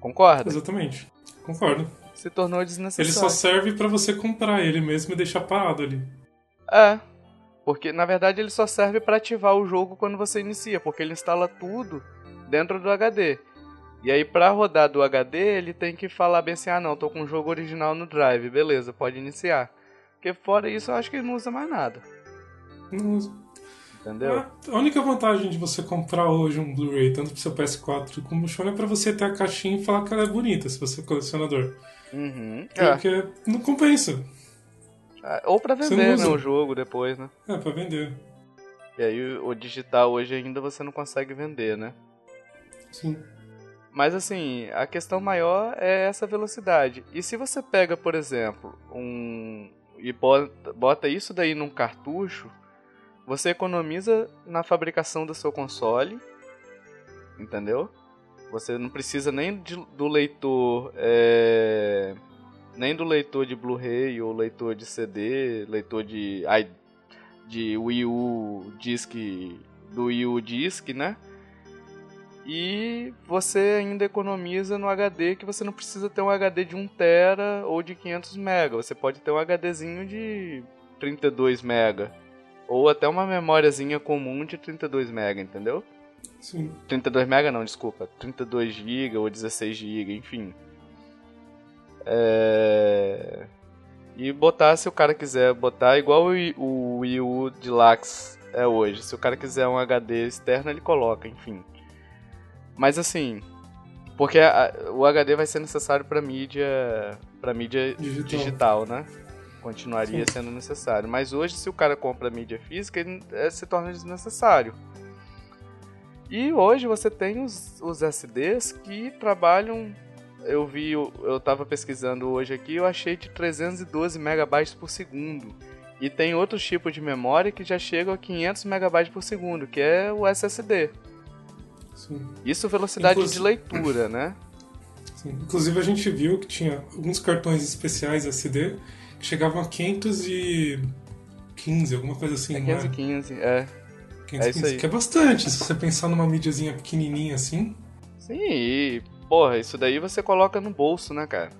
Concorda? 0.00 0.48
Exatamente. 0.48 1.06
Concordo. 1.44 1.99
Se 2.20 2.28
tornou 2.28 2.62
desnecessário. 2.62 3.08
Ele 3.08 3.18
só 3.18 3.30
serve 3.30 3.72
para 3.72 3.88
você 3.88 4.12
comprar 4.12 4.60
ele 4.60 4.78
mesmo 4.78 5.14
e 5.14 5.16
deixar 5.16 5.40
parado 5.40 5.82
ali. 5.82 6.06
É. 6.70 7.00
Porque 7.64 7.92
na 7.92 8.04
verdade 8.04 8.42
ele 8.42 8.50
só 8.50 8.66
serve 8.66 9.00
para 9.00 9.16
ativar 9.16 9.56
o 9.56 9.64
jogo 9.66 9.96
quando 9.96 10.18
você 10.18 10.40
inicia, 10.40 10.78
porque 10.78 11.02
ele 11.02 11.14
instala 11.14 11.48
tudo 11.48 12.02
dentro 12.50 12.78
do 12.78 12.90
HD. 12.90 13.38
E 14.04 14.12
aí 14.12 14.22
para 14.22 14.50
rodar 14.50 14.90
do 14.90 15.02
HD, 15.02 15.38
ele 15.38 15.72
tem 15.72 15.96
que 15.96 16.10
falar 16.10 16.42
bem 16.42 16.52
assim: 16.52 16.68
"Ah, 16.68 16.78
não, 16.78 16.94
tô 16.94 17.08
com 17.08 17.22
o 17.22 17.26
jogo 17.26 17.48
original 17.48 17.94
no 17.94 18.06
Drive, 18.06 18.50
beleza, 18.50 18.92
pode 18.92 19.16
iniciar". 19.16 19.70
Porque 20.16 20.34
fora 20.34 20.68
isso, 20.68 20.90
eu 20.90 20.96
acho 20.96 21.10
que 21.10 21.16
ele 21.16 21.26
não 21.26 21.36
usa 21.36 21.50
mais 21.50 21.70
nada. 21.70 22.02
Não 22.92 23.16
usa. 23.16 23.32
Entendeu? 24.02 24.44
A 24.68 24.76
única 24.76 25.00
vantagem 25.00 25.48
de 25.48 25.56
você 25.56 25.82
comprar 25.82 26.28
hoje 26.28 26.60
um 26.60 26.74
Blu-ray, 26.74 27.14
tanto 27.14 27.30
pro 27.30 27.40
seu 27.40 27.54
PS4 27.54 28.22
como 28.22 28.44
o 28.44 28.48
Sony, 28.48 28.70
é 28.70 28.72
pra 28.74 28.86
você 28.86 29.10
ter 29.10 29.24
a 29.24 29.34
caixinha 29.34 29.78
e 29.78 29.84
falar 29.84 30.04
que 30.04 30.12
ela 30.12 30.24
é 30.24 30.26
bonita, 30.26 30.68
se 30.68 30.78
você 30.78 31.00
é 31.00 31.04
colecionador. 31.04 31.74
Uhum. 32.12 32.68
Porque 32.74 33.08
é. 33.08 33.26
não 33.46 33.60
compensa. 33.60 34.24
Ah, 35.22 35.42
ou 35.44 35.60
pra 35.60 35.74
vender, 35.74 36.16
né, 36.16 36.26
o 36.26 36.38
jogo 36.38 36.74
depois, 36.74 37.18
né? 37.18 37.28
É, 37.46 37.56
pra 37.56 37.72
vender. 37.72 38.12
E 38.98 39.02
aí 39.02 39.38
o 39.38 39.54
digital 39.54 40.12
hoje 40.12 40.34
ainda 40.34 40.60
você 40.60 40.82
não 40.82 40.92
consegue 40.92 41.34
vender, 41.34 41.76
né? 41.76 41.94
Sim. 42.90 43.16
Mas 43.92 44.14
assim, 44.14 44.68
a 44.70 44.86
questão 44.86 45.20
maior 45.20 45.74
é 45.78 46.06
essa 46.06 46.26
velocidade. 46.26 47.04
E 47.12 47.22
se 47.22 47.36
você 47.36 47.62
pega, 47.62 47.96
por 47.96 48.14
exemplo, 48.14 48.78
um 48.92 49.70
e 49.98 50.12
bota 50.12 51.08
isso 51.08 51.34
daí 51.34 51.54
num 51.54 51.68
cartucho, 51.68 52.50
você 53.26 53.50
economiza 53.50 54.28
na 54.46 54.62
fabricação 54.62 55.26
do 55.26 55.34
seu 55.34 55.52
console, 55.52 56.18
entendeu? 57.38 57.90
Você 58.50 58.76
não 58.76 58.88
precisa 58.88 59.30
nem 59.30 59.60
de, 59.62 59.76
do 59.96 60.08
leitor, 60.08 60.92
é, 60.96 62.14
nem 62.76 62.94
do 62.94 63.04
leitor 63.04 63.46
de 63.46 63.54
Blu-ray 63.54 64.20
ou 64.20 64.32
leitor 64.32 64.74
de 64.74 64.84
CD, 64.84 65.64
leitor 65.68 66.02
de 66.02 66.44
de 67.46 67.76
Wii 67.76 68.04
U 68.04 68.72
Disc 68.78 69.12
do 69.92 70.04
Wii 70.04 70.26
U 70.26 70.40
Disc, 70.40 70.88
né? 70.90 71.16
E 72.46 73.12
você 73.26 73.76
ainda 73.78 74.04
economiza 74.04 74.78
no 74.78 74.88
HD 74.88 75.36
que 75.36 75.44
você 75.44 75.62
não 75.62 75.72
precisa 75.72 76.08
ter 76.08 76.22
um 76.22 76.30
HD 76.30 76.64
de 76.64 76.74
1 76.74 76.88
tera 76.88 77.64
ou 77.66 77.82
de 77.82 77.94
500 77.94 78.36
mega. 78.36 78.76
Você 78.76 78.94
pode 78.94 79.20
ter 79.20 79.30
um 79.30 79.38
HDzinho 79.38 80.06
de 80.06 80.62
32 80.98 81.62
mega 81.62 82.12
Ou 82.66 82.88
até 82.88 83.06
uma 83.06 83.26
memóriazinha 83.26 84.00
comum 84.00 84.44
de 84.44 84.56
32 84.56 85.10
MB, 85.10 85.40
entendeu? 85.40 85.84
Sim. 86.40 86.72
32 86.88 87.26
MB 87.26 87.50
não, 87.50 87.64
desculpa. 87.64 88.08
32 88.18 88.74
GB 88.74 89.16
ou 89.18 89.28
16 89.28 89.76
GB, 89.76 90.16
enfim. 90.16 90.54
É... 92.06 93.46
E 94.16 94.32
botar, 94.32 94.76
se 94.76 94.88
o 94.88 94.92
cara 94.92 95.14
quiser 95.14 95.54
botar, 95.54 95.98
igual 95.98 96.28
o 96.56 96.98
Wii 96.98 97.20
U 97.20 97.50
Deluxe 97.50 98.38
é 98.52 98.66
hoje. 98.66 99.02
Se 99.02 99.14
o 99.14 99.18
cara 99.18 99.36
quiser 99.36 99.66
um 99.68 99.78
HD 99.78 100.26
externo, 100.26 100.70
ele 100.70 100.80
coloca, 100.80 101.28
enfim. 101.28 101.64
Mas 102.76 102.98
assim, 102.98 103.40
porque 104.16 104.38
a, 104.38 104.74
o 104.90 105.06
HD 105.06 105.36
vai 105.36 105.46
ser 105.46 105.60
necessário 105.60 106.04
para 106.04 106.20
mídia, 106.20 107.18
para 107.40 107.54
mídia 107.54 107.94
digital. 107.94 108.24
digital. 108.24 108.86
né? 108.86 109.06
Continuaria 109.62 110.24
Sim. 110.26 110.32
sendo 110.32 110.50
necessário. 110.50 111.08
Mas 111.08 111.32
hoje, 111.32 111.54
se 111.54 111.68
o 111.68 111.72
cara 111.72 111.96
compra 111.96 112.30
mídia 112.30 112.58
física, 112.58 113.00
ele 113.00 113.22
é, 113.32 113.48
se 113.50 113.66
torna 113.66 113.92
desnecessário. 113.92 114.74
E 116.30 116.52
hoje 116.52 116.86
você 116.86 117.10
tem 117.10 117.42
os, 117.42 117.80
os 117.82 118.02
SDs 118.02 118.72
que 118.72 119.10
trabalham. 119.10 119.92
Eu 120.44 120.64
vi, 120.66 120.92
eu 120.92 121.36
estava 121.36 121.66
pesquisando 121.66 122.28
hoje 122.28 122.54
aqui, 122.54 122.76
eu 122.76 122.86
achei 122.86 123.16
de 123.16 123.28
312 123.28 124.18
megabytes 124.18 124.72
por 124.72 124.88
segundo. 124.88 125.54
E 126.00 126.08
tem 126.08 126.34
outros 126.34 126.64
tipos 126.64 126.94
de 126.94 127.00
memória 127.00 127.52
que 127.52 127.62
já 127.62 127.78
chegam 127.78 128.14
a 128.14 128.18
500 128.18 128.64
megabytes 128.64 129.12
por 129.12 129.22
segundo, 129.22 129.66
que 129.66 129.80
é 129.80 130.10
o 130.10 130.26
SSD. 130.26 130.88
Sim. 131.94 132.26
Isso 132.44 132.68
velocidade 132.68 133.18
Inclusive... 133.18 133.38
de 133.38 133.42
leitura, 133.42 134.08
né? 134.08 134.34
Sim. 135.16 135.38
Inclusive 135.42 135.78
a 135.78 135.82
gente 135.82 136.10
viu 136.10 136.38
que 136.38 136.46
tinha 136.46 136.82
alguns 136.94 137.20
cartões 137.20 137.62
especiais 137.62 138.24
SD 138.24 138.76
que 139.18 139.26
chegavam 139.26 139.60
a 139.60 139.66
515, 139.66 141.94
alguma 141.94 142.14
coisa 142.14 142.36
assim. 142.36 142.56
É 142.56 142.60
515, 142.60 143.34
é. 143.34 143.68
515, 144.30 144.74
é. 144.74 144.78
Que 144.78 144.86
é 144.86 144.88
bastante, 144.88 145.50
se 145.50 145.58
você 145.58 145.74
pensar 145.74 146.08
numa 146.08 146.26
mídiazinha 146.26 146.72
pequenininha 146.72 147.34
assim. 147.34 147.74
Sim, 148.18 148.38
e, 148.38 149.02
porra, 149.28 149.58
isso 149.58 149.76
daí 149.76 149.98
você 149.98 150.22
coloca 150.22 150.60
no 150.60 150.70
bolso, 150.70 151.12
né, 151.12 151.26
cara? 151.26 151.50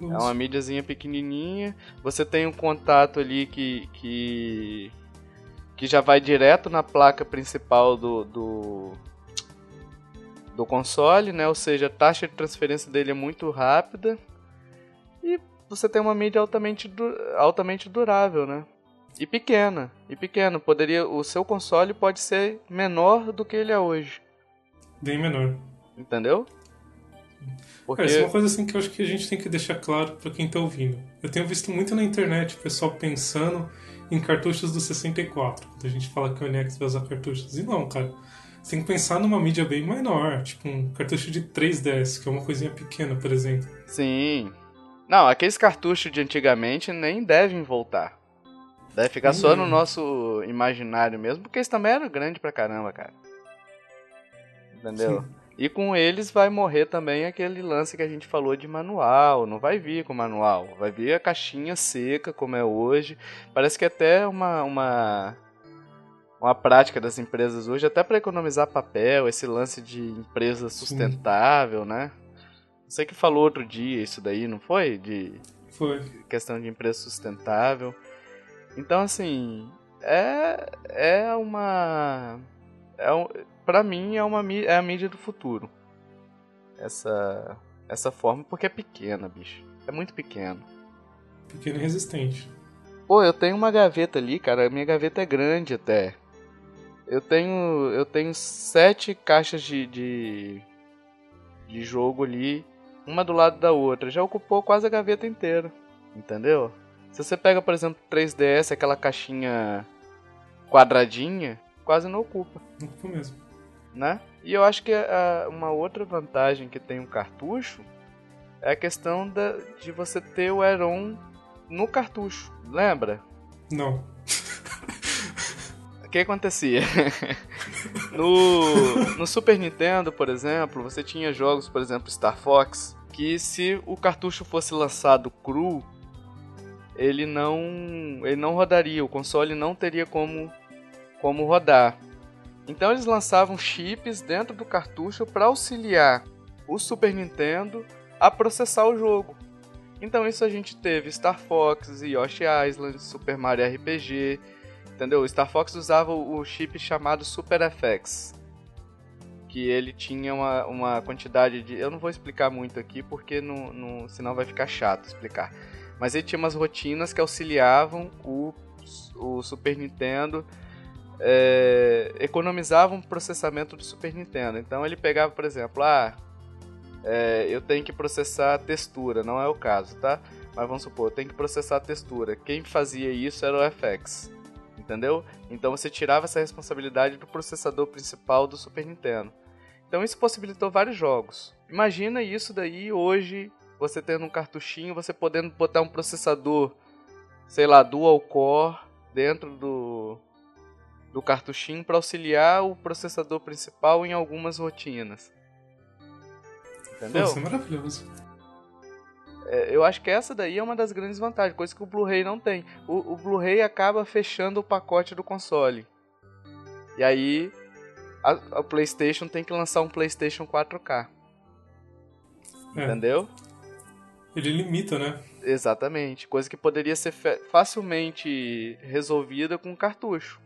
É 0.00 0.04
uma 0.04 0.34
mídiazinha 0.34 0.82
pequenininha. 0.82 1.76
Você 2.02 2.24
tem 2.24 2.46
um 2.46 2.52
contato 2.52 3.20
ali 3.20 3.46
que, 3.46 3.88
que, 3.92 4.92
que 5.76 5.86
já 5.86 6.00
vai 6.00 6.20
direto 6.20 6.68
na 6.68 6.82
placa 6.82 7.24
principal 7.24 7.96
do, 7.96 8.24
do, 8.24 8.92
do 10.56 10.66
console, 10.66 11.32
né? 11.32 11.46
Ou 11.46 11.54
seja, 11.54 11.86
a 11.86 11.90
taxa 11.90 12.26
de 12.26 12.34
transferência 12.34 12.90
dele 12.90 13.12
é 13.12 13.14
muito 13.14 13.50
rápida. 13.50 14.18
E 15.22 15.38
você 15.68 15.88
tem 15.88 16.02
uma 16.02 16.14
mídia 16.14 16.40
altamente, 16.40 16.92
altamente 17.36 17.88
durável, 17.88 18.46
né? 18.46 18.64
E 19.18 19.26
pequena, 19.26 19.90
e 20.08 20.16
pequeno. 20.16 20.58
Poderia, 20.58 21.06
o 21.06 21.22
seu 21.22 21.44
console 21.44 21.94
pode 21.94 22.20
ser 22.20 22.60
menor 22.68 23.32
do 23.32 23.44
que 23.44 23.56
ele 23.56 23.72
é 23.72 23.78
hoje. 23.78 24.20
Bem 25.00 25.20
menor. 25.20 25.54
Entendeu? 25.96 26.46
Porque... 27.86 28.02
É, 28.02 28.06
isso 28.06 28.18
é 28.18 28.22
uma 28.22 28.30
coisa 28.30 28.46
assim 28.46 28.66
que 28.66 28.74
eu 28.74 28.80
acho 28.80 28.90
que 28.90 29.02
a 29.02 29.06
gente 29.06 29.28
tem 29.28 29.38
que 29.38 29.48
deixar 29.48 29.76
claro 29.76 30.16
para 30.16 30.30
quem 30.30 30.48
tá 30.48 30.58
ouvindo. 30.58 30.98
Eu 31.22 31.30
tenho 31.30 31.46
visto 31.46 31.70
muito 31.70 31.94
na 31.94 32.02
internet 32.02 32.56
o 32.56 32.58
pessoal 32.58 32.92
pensando 32.92 33.68
em 34.10 34.20
cartuchos 34.20 34.72
do 34.72 34.80
64. 34.80 35.68
Quando 35.68 35.86
a 35.86 35.88
gente 35.88 36.08
fala 36.08 36.34
que 36.34 36.42
o 36.42 36.48
NX 36.50 36.78
vai 36.78 36.86
usar 36.86 37.06
cartuchos. 37.06 37.56
E 37.56 37.62
não, 37.62 37.88
cara. 37.88 38.12
Você 38.62 38.70
tem 38.70 38.80
que 38.80 38.86
pensar 38.86 39.20
numa 39.20 39.38
mídia 39.38 39.62
bem 39.62 39.86
menor, 39.86 40.42
tipo 40.42 40.66
um 40.66 40.90
cartucho 40.94 41.30
de 41.30 41.42
3DS, 41.42 42.22
que 42.22 42.26
é 42.26 42.32
uma 42.32 42.42
coisinha 42.42 42.70
pequena, 42.70 43.14
por 43.14 43.30
exemplo. 43.30 43.68
Sim. 43.86 44.50
Não, 45.06 45.28
aqueles 45.28 45.58
cartuchos 45.58 46.10
de 46.10 46.22
antigamente 46.22 46.90
nem 46.90 47.22
devem 47.22 47.62
voltar. 47.62 48.18
Deve 48.94 49.08
ficar 49.08 49.32
nem 49.32 49.40
só 49.40 49.56
no 49.56 49.66
nosso 49.66 50.42
imaginário 50.46 51.18
mesmo, 51.18 51.42
porque 51.42 51.58
eles 51.58 51.68
também 51.68 51.92
eram 51.92 52.08
grandes 52.08 52.40
pra 52.40 52.52
caramba, 52.52 52.92
cara. 52.92 53.12
Entendeu? 54.74 55.22
Sim. 55.22 55.28
E 55.56 55.68
com 55.68 55.94
eles 55.94 56.30
vai 56.30 56.48
morrer 56.48 56.86
também 56.86 57.26
aquele 57.26 57.62
lance 57.62 57.96
que 57.96 58.02
a 58.02 58.08
gente 58.08 58.26
falou 58.26 58.56
de 58.56 58.66
manual. 58.66 59.46
Não 59.46 59.58
vai 59.58 59.78
vir 59.78 60.04
com 60.04 60.12
manual. 60.12 60.68
Vai 60.78 60.90
vir 60.90 61.14
a 61.14 61.20
caixinha 61.20 61.76
seca, 61.76 62.32
como 62.32 62.56
é 62.56 62.64
hoje. 62.64 63.16
Parece 63.52 63.78
que 63.78 63.84
até 63.84 64.26
uma, 64.26 64.64
uma, 64.64 65.36
uma 66.40 66.54
prática 66.54 67.00
das 67.00 67.18
empresas 67.18 67.68
hoje, 67.68 67.86
até 67.86 68.02
para 68.02 68.18
economizar 68.18 68.66
papel, 68.66 69.28
esse 69.28 69.46
lance 69.46 69.80
de 69.80 70.02
empresa 70.02 70.68
sustentável, 70.68 71.82
Sim. 71.82 71.88
né? 71.88 72.10
Você 72.88 73.06
que 73.06 73.14
falou 73.14 73.44
outro 73.44 73.64
dia 73.64 74.02
isso 74.02 74.20
daí, 74.20 74.48
não 74.48 74.58
foi? 74.58 74.98
De 74.98 75.40
foi. 75.70 76.00
questão 76.28 76.60
de 76.60 76.66
empresa 76.66 76.98
sustentável. 76.98 77.94
Então, 78.76 79.00
assim, 79.00 79.68
é, 80.02 80.66
é 80.88 81.34
uma. 81.34 82.38
É 82.98 83.12
um, 83.12 83.26
para 83.64 83.82
mim 83.82 84.16
é 84.16 84.22
uma 84.22 84.44
é 84.52 84.76
a 84.76 84.82
mídia 84.82 85.08
do 85.08 85.16
futuro. 85.16 85.70
Essa 86.78 87.56
essa 87.88 88.10
forma 88.10 88.44
porque 88.44 88.66
é 88.66 88.68
pequena, 88.68 89.28
bicho. 89.28 89.64
É 89.86 89.92
muito 89.92 90.14
pequeno. 90.14 90.62
Pequeno 91.48 91.78
e 91.78 91.82
resistente. 91.82 92.50
Pô, 93.06 93.22
eu 93.22 93.32
tenho 93.32 93.56
uma 93.56 93.70
gaveta 93.70 94.18
ali, 94.18 94.38
cara. 94.38 94.66
A 94.66 94.70
minha 94.70 94.84
gaveta 94.84 95.22
é 95.22 95.26
grande 95.26 95.74
até. 95.74 96.14
Eu 97.06 97.20
tenho 97.20 97.90
eu 97.92 98.04
tenho 98.04 98.34
sete 98.34 99.14
caixas 99.14 99.62
de, 99.62 99.86
de 99.86 100.62
de 101.68 101.82
jogo 101.82 102.24
ali, 102.24 102.64
uma 103.06 103.24
do 103.24 103.32
lado 103.32 103.58
da 103.58 103.72
outra. 103.72 104.10
Já 104.10 104.22
ocupou 104.22 104.62
quase 104.62 104.86
a 104.86 104.90
gaveta 104.90 105.26
inteira, 105.26 105.72
entendeu? 106.14 106.70
Se 107.14 107.22
você 107.22 107.36
pega, 107.36 107.62
por 107.62 107.72
exemplo, 107.72 107.96
3DS, 108.10 108.72
aquela 108.72 108.96
caixinha 108.96 109.86
quadradinha, 110.68 111.58
quase 111.84 112.08
não 112.08 112.20
ocupa. 112.20 112.60
Não 112.80 112.88
ocupa 112.88 113.08
mesmo 113.08 113.44
né? 113.94 114.20
E 114.42 114.52
eu 114.52 114.64
acho 114.64 114.82
que 114.82 114.92
a, 114.92 115.46
uma 115.48 115.70
outra 115.70 116.04
vantagem 116.04 116.68
que 116.68 116.80
tem 116.80 116.98
um 116.98 117.06
cartucho 117.06 117.80
é 118.60 118.72
a 118.72 118.76
questão 118.76 119.28
da, 119.28 119.56
de 119.80 119.92
você 119.92 120.20
ter 120.20 120.50
o 120.50 120.60
Aeron 120.60 121.16
no 121.68 121.86
cartucho, 121.86 122.52
lembra? 122.68 123.20
Não. 123.70 124.04
O 126.04 126.08
que 126.14 126.20
acontecia? 126.20 126.82
no, 128.16 129.16
no 129.16 129.26
Super 129.26 129.58
Nintendo, 129.58 130.12
por 130.12 130.28
exemplo, 130.28 130.80
você 130.80 131.02
tinha 131.02 131.32
jogos, 131.32 131.68
por 131.68 131.82
exemplo, 131.82 132.08
Star 132.08 132.36
Fox, 132.36 132.96
que 133.12 133.36
se 133.36 133.82
o 133.84 133.96
cartucho 133.96 134.44
fosse 134.44 134.72
lançado 134.72 135.28
cru, 135.28 135.84
ele 136.96 137.26
não 137.26 138.20
ele 138.22 138.36
não 138.36 138.54
rodaria, 138.54 139.04
o 139.04 139.08
console 139.08 139.54
não 139.54 139.74
teria 139.74 140.06
como 140.06 140.52
como 141.20 141.46
rodar. 141.46 141.98
Então 142.66 142.90
eles 142.90 143.04
lançavam 143.04 143.58
chips 143.58 144.20
dentro 144.20 144.54
do 144.54 144.64
cartucho 144.64 145.26
para 145.26 145.46
auxiliar 145.46 146.24
o 146.66 146.78
Super 146.78 147.12
Nintendo 147.12 147.84
a 148.18 148.30
processar 148.30 148.86
o 148.86 148.96
jogo. 148.96 149.36
Então 150.00 150.26
isso 150.26 150.44
a 150.44 150.48
gente 150.48 150.76
teve 150.76 151.10
Star 151.10 151.38
Fox, 151.38 152.02
Yoshi 152.02 152.44
Island, 152.68 153.00
Super 153.00 153.36
Mario 153.36 153.66
RPG, 153.66 154.40
entendeu? 154.92 155.26
Star 155.26 155.48
Fox 155.48 155.74
usava 155.74 156.12
o 156.12 156.44
chip 156.44 156.78
chamado 156.78 157.24
Super 157.24 157.70
FX, 157.70 158.34
que 159.48 159.68
ele 159.68 159.92
tinha 159.92 160.34
uma, 160.34 160.66
uma 160.66 161.02
quantidade 161.02 161.62
de... 161.62 161.74
Eu 161.74 161.90
não 161.90 161.98
vou 161.98 162.10
explicar 162.10 162.50
muito 162.50 162.78
aqui 162.78 163.02
porque 163.02 163.40
não, 163.40 163.72
não, 163.72 164.08
senão 164.08 164.34
vai 164.34 164.44
ficar 164.44 164.66
chato 164.66 165.06
explicar. 165.06 165.52
Mas 165.98 166.14
ele 166.14 166.24
tinha 166.24 166.38
umas 166.38 166.54
rotinas 166.54 167.12
que 167.12 167.20
auxiliavam 167.20 168.10
o, 168.24 168.52
o 169.16 169.42
Super 169.42 169.76
Nintendo 169.76 170.44
é, 171.20 172.12
economizavam 172.18 172.98
o 172.98 173.02
processamento 173.02 173.76
do 173.76 173.84
Super 173.84 174.14
Nintendo. 174.14 174.58
Então 174.58 174.84
ele 174.84 174.96
pegava, 174.96 175.32
por 175.32 175.44
exemplo, 175.44 175.82
ah, 175.82 176.14
é, 177.04 177.46
eu 177.48 177.60
tenho 177.60 177.84
que 177.84 177.92
processar 177.92 178.54
a 178.54 178.58
textura, 178.58 179.22
não 179.22 179.40
é 179.40 179.46
o 179.46 179.54
caso, 179.54 179.96
tá? 179.96 180.20
Mas 180.54 180.66
vamos 180.66 180.82
supor, 180.82 181.08
eu 181.08 181.14
tenho 181.14 181.28
que 181.28 181.34
processar 181.34 181.76
a 181.76 181.80
textura. 181.80 182.36
Quem 182.36 182.62
fazia 182.62 183.10
isso 183.10 183.44
era 183.44 183.56
o 183.56 183.70
FX, 183.70 184.32
entendeu? 184.78 185.24
Então 185.50 185.70
você 185.70 185.90
tirava 185.90 186.26
essa 186.26 186.40
responsabilidade 186.40 187.16
do 187.16 187.26
processador 187.26 187.86
principal 187.86 188.46
do 188.46 188.56
Super 188.56 188.86
Nintendo. 188.86 189.32
Então 189.88 190.02
isso 190.02 190.18
possibilitou 190.18 190.70
vários 190.70 190.96
jogos. 190.96 191.54
Imagina 191.68 192.22
isso 192.22 192.52
daí 192.52 192.92
hoje, 192.92 193.52
você 193.88 194.00
tendo 194.00 194.24
um 194.24 194.30
cartuchinho, 194.30 194.94
você 194.94 195.12
podendo 195.12 195.50
botar 195.50 195.82
um 195.82 195.88
processador, 195.88 196.72
sei 197.46 197.66
lá, 197.66 197.82
dual 197.82 198.18
core 198.18 198.78
dentro 199.12 199.56
do, 199.56 200.18
do 201.12 201.20
cartuchinho 201.20 201.84
para 201.84 201.96
auxiliar 201.96 202.64
o 202.64 202.74
processador 202.74 203.40
principal 203.40 204.06
em 204.06 204.12
algumas 204.12 204.58
rotinas. 204.58 205.32
Entendeu? 206.96 207.24
Isso 207.24 207.38
é 207.38 207.42
maravilhoso. 207.42 208.12
É, 209.46 209.76
eu 209.76 209.84
acho 209.84 210.00
que 210.00 210.10
essa 210.10 210.34
daí 210.34 210.56
é 210.56 210.62
uma 210.62 210.74
das 210.74 210.90
grandes 210.90 211.18
vantagens, 211.18 211.54
coisa 211.54 211.74
que 211.74 211.82
o 211.82 211.86
Blu-ray 211.86 212.24
não 212.24 212.40
tem. 212.40 212.64
O, 212.88 213.12
o 213.12 213.16
Blu-ray 213.16 213.60
acaba 213.60 214.02
fechando 214.06 214.60
o 214.60 214.64
pacote 214.64 215.14
do 215.14 215.22
console. 215.22 215.86
E 216.96 217.04
aí 217.04 217.52
a, 218.22 218.30
a 218.52 218.62
PlayStation 218.62 219.28
tem 219.28 219.44
que 219.44 219.52
lançar 219.52 219.82
um 219.82 219.88
PlayStation 219.88 220.46
4K. 220.46 221.08
É. 222.76 222.84
Entendeu? 222.84 223.28
Ele 224.34 224.50
limita, 224.50 224.98
né? 224.98 225.20
Exatamente. 225.42 226.26
Coisa 226.26 226.50
que 226.50 226.56
poderia 226.56 226.96
ser 226.96 227.12
facilmente 227.50 228.76
resolvida 228.82 229.56
com 229.56 229.70
um 229.70 229.76
cartucho. 229.76 230.40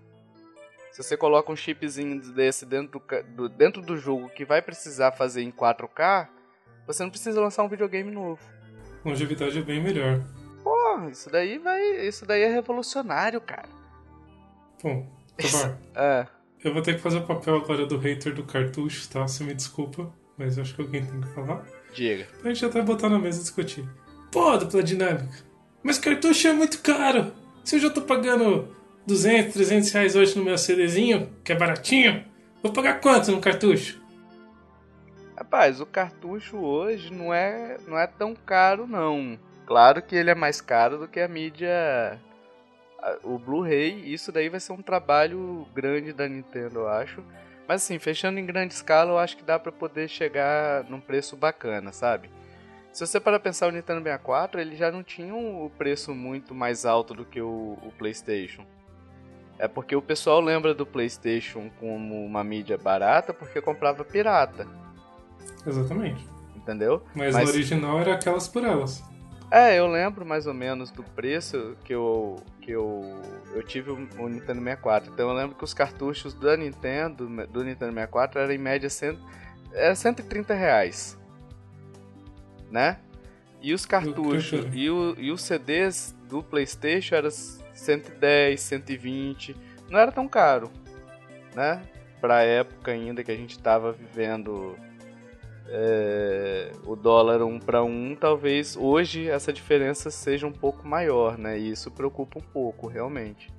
Se 0.92 1.02
você 1.02 1.16
coloca 1.16 1.52
um 1.52 1.56
chipzinho 1.56 2.20
desse 2.32 2.66
dentro 2.66 3.00
do, 3.34 3.48
dentro 3.48 3.80
do 3.80 3.96
jogo 3.96 4.28
que 4.28 4.44
vai 4.44 4.60
precisar 4.60 5.12
fazer 5.12 5.42
em 5.42 5.50
4K, 5.50 6.28
você 6.86 7.02
não 7.02 7.10
precisa 7.10 7.40
lançar 7.40 7.62
um 7.62 7.68
videogame 7.68 8.10
novo. 8.10 8.42
Longevidade 9.04 9.58
é 9.58 9.62
bem 9.62 9.80
melhor. 9.80 10.20
Pô, 10.62 11.08
isso 11.10 11.30
daí 11.30 11.58
vai. 11.58 11.80
Isso 12.06 12.26
daí 12.26 12.42
é 12.42 12.48
revolucionário, 12.48 13.40
cara. 13.40 13.68
Bom, 14.82 15.08
Tabar. 15.36 15.78
é. 15.94 16.26
Eu 16.64 16.72
vou 16.72 16.82
ter 16.82 16.94
que 16.94 17.00
fazer 17.00 17.18
o 17.18 17.26
papel 17.26 17.56
agora 17.56 17.86
do 17.86 17.96
hater 17.96 18.34
do 18.34 18.42
cartucho, 18.42 19.08
tá? 19.08 19.22
Você 19.22 19.44
me 19.44 19.54
desculpa, 19.54 20.12
mas 20.36 20.58
acho 20.58 20.74
que 20.74 20.82
alguém 20.82 21.06
tem 21.06 21.20
que 21.20 21.28
falar. 21.28 21.64
Diga. 21.94 22.26
Pra 22.40 22.52
gente 22.52 22.64
até 22.64 22.82
botar 22.82 23.08
na 23.08 23.18
mesa 23.18 23.40
discutir. 23.40 23.88
Pô, 24.30 24.56
dupla 24.56 24.82
dinâmica. 24.82 25.28
Mas 25.82 25.98
cartucho 25.98 26.48
é 26.48 26.52
muito 26.52 26.80
caro. 26.80 27.32
Se 27.64 27.76
eu 27.76 27.80
já 27.80 27.90
tô 27.90 28.02
pagando 28.02 28.74
200, 29.06 29.54
300 29.54 29.90
reais 29.90 30.16
hoje 30.16 30.36
no 30.36 30.44
meu 30.44 30.58
CDzinho, 30.58 31.30
que 31.42 31.52
é 31.52 31.56
baratinho, 31.56 32.24
vou 32.62 32.72
pagar 32.72 33.00
quanto 33.00 33.32
no 33.32 33.40
cartucho? 33.40 34.00
Rapaz, 35.36 35.80
o 35.80 35.86
cartucho 35.86 36.56
hoje 36.56 37.12
não 37.12 37.32
é, 37.32 37.78
não 37.86 37.98
é 37.98 38.06
tão 38.06 38.34
caro 38.34 38.86
não. 38.86 39.38
Claro 39.66 40.02
que 40.02 40.16
ele 40.16 40.30
é 40.30 40.34
mais 40.34 40.60
caro 40.60 40.98
do 40.98 41.08
que 41.08 41.20
a 41.20 41.28
mídia 41.28 42.20
o 43.22 43.38
Blu-ray, 43.38 44.12
isso 44.12 44.32
daí 44.32 44.48
vai 44.48 44.60
ser 44.60 44.72
um 44.72 44.82
trabalho 44.82 45.66
grande 45.74 46.12
da 46.12 46.28
Nintendo, 46.28 46.80
eu 46.80 46.88
acho. 46.88 47.22
Mas 47.68 47.82
assim, 47.82 47.98
fechando 47.98 48.40
em 48.40 48.46
grande 48.46 48.72
escala, 48.72 49.10
eu 49.10 49.18
acho 49.18 49.36
que 49.36 49.44
dá 49.44 49.58
para 49.58 49.70
poder 49.70 50.08
chegar 50.08 50.84
num 50.84 51.00
preço 51.00 51.36
bacana, 51.36 51.92
sabe? 51.92 52.30
Se 52.90 53.06
você 53.06 53.20
para 53.20 53.38
pensar 53.38 53.68
o 53.68 53.70
Nintendo 53.70 54.02
64, 54.02 54.58
ele 54.58 54.74
já 54.74 54.90
não 54.90 55.02
tinha 55.02 55.34
o 55.34 55.70
preço 55.76 56.14
muito 56.14 56.54
mais 56.54 56.86
alto 56.86 57.12
do 57.12 57.26
que 57.26 57.42
o, 57.42 57.78
o 57.82 57.92
PlayStation. 57.98 58.64
É 59.58 59.68
porque 59.68 59.94
o 59.94 60.00
pessoal 60.00 60.40
lembra 60.40 60.72
do 60.72 60.86
PlayStation 60.86 61.70
como 61.78 62.24
uma 62.24 62.42
mídia 62.42 62.78
barata 62.78 63.34
porque 63.34 63.60
comprava 63.60 64.02
pirata. 64.02 64.66
Exatamente. 65.66 66.26
Entendeu? 66.56 67.02
Mas, 67.14 67.34
Mas... 67.34 67.50
o 67.50 67.52
original 67.52 68.00
era 68.00 68.14
aquelas 68.14 68.48
por 68.48 68.64
elas. 68.64 69.02
É, 69.50 69.78
eu 69.78 69.86
lembro 69.86 70.26
mais 70.26 70.46
ou 70.46 70.52
menos 70.52 70.90
do 70.90 71.02
preço 71.02 71.76
que 71.84 71.94
eu 71.94 72.36
que 72.60 72.70
eu 72.70 73.22
eu 73.54 73.62
tive 73.62 73.90
o, 73.90 74.28
Nintendo 74.28 74.60
64. 74.60 75.10
Então 75.10 75.30
eu 75.30 75.34
lembro 75.34 75.56
que 75.56 75.64
os 75.64 75.72
cartuchos 75.72 76.34
da 76.34 76.56
Nintendo 76.56 77.26
do 77.46 77.64
Nintendo 77.64 77.92
64 77.92 78.40
eram 78.40 78.52
em 78.52 78.58
média 78.58 78.90
cento, 78.90 79.20
era 79.72 79.94
130 79.94 80.52
reais, 80.52 81.18
né? 82.70 82.98
E 83.60 83.72
os 83.72 83.86
cartuchos 83.86 84.66
e, 84.72 84.90
o, 84.90 85.14
e 85.18 85.32
os 85.32 85.42
CDs 85.42 86.14
do 86.28 86.42
PlayStation 86.42 87.14
eram 87.14 87.30
110, 87.30 88.60
120. 88.60 89.56
Não 89.88 89.98
era 89.98 90.12
tão 90.12 90.28
caro, 90.28 90.70
né? 91.54 91.82
Pra 92.20 92.42
época 92.42 92.90
ainda 92.92 93.24
que 93.24 93.32
a 93.32 93.36
gente 93.36 93.52
estava 93.52 93.92
vivendo 93.92 94.76
é, 95.68 96.72
o 96.84 96.96
dólar 96.96 97.42
um 97.42 97.58
para 97.58 97.82
um, 97.82 98.16
talvez 98.18 98.76
hoje 98.76 99.28
essa 99.28 99.52
diferença 99.52 100.10
seja 100.10 100.46
um 100.46 100.52
pouco 100.52 100.86
maior, 100.86 101.36
né? 101.36 101.58
E 101.58 101.70
isso 101.70 101.90
preocupa 101.90 102.38
um 102.38 102.42
pouco, 102.42 102.86
realmente. 102.86 103.52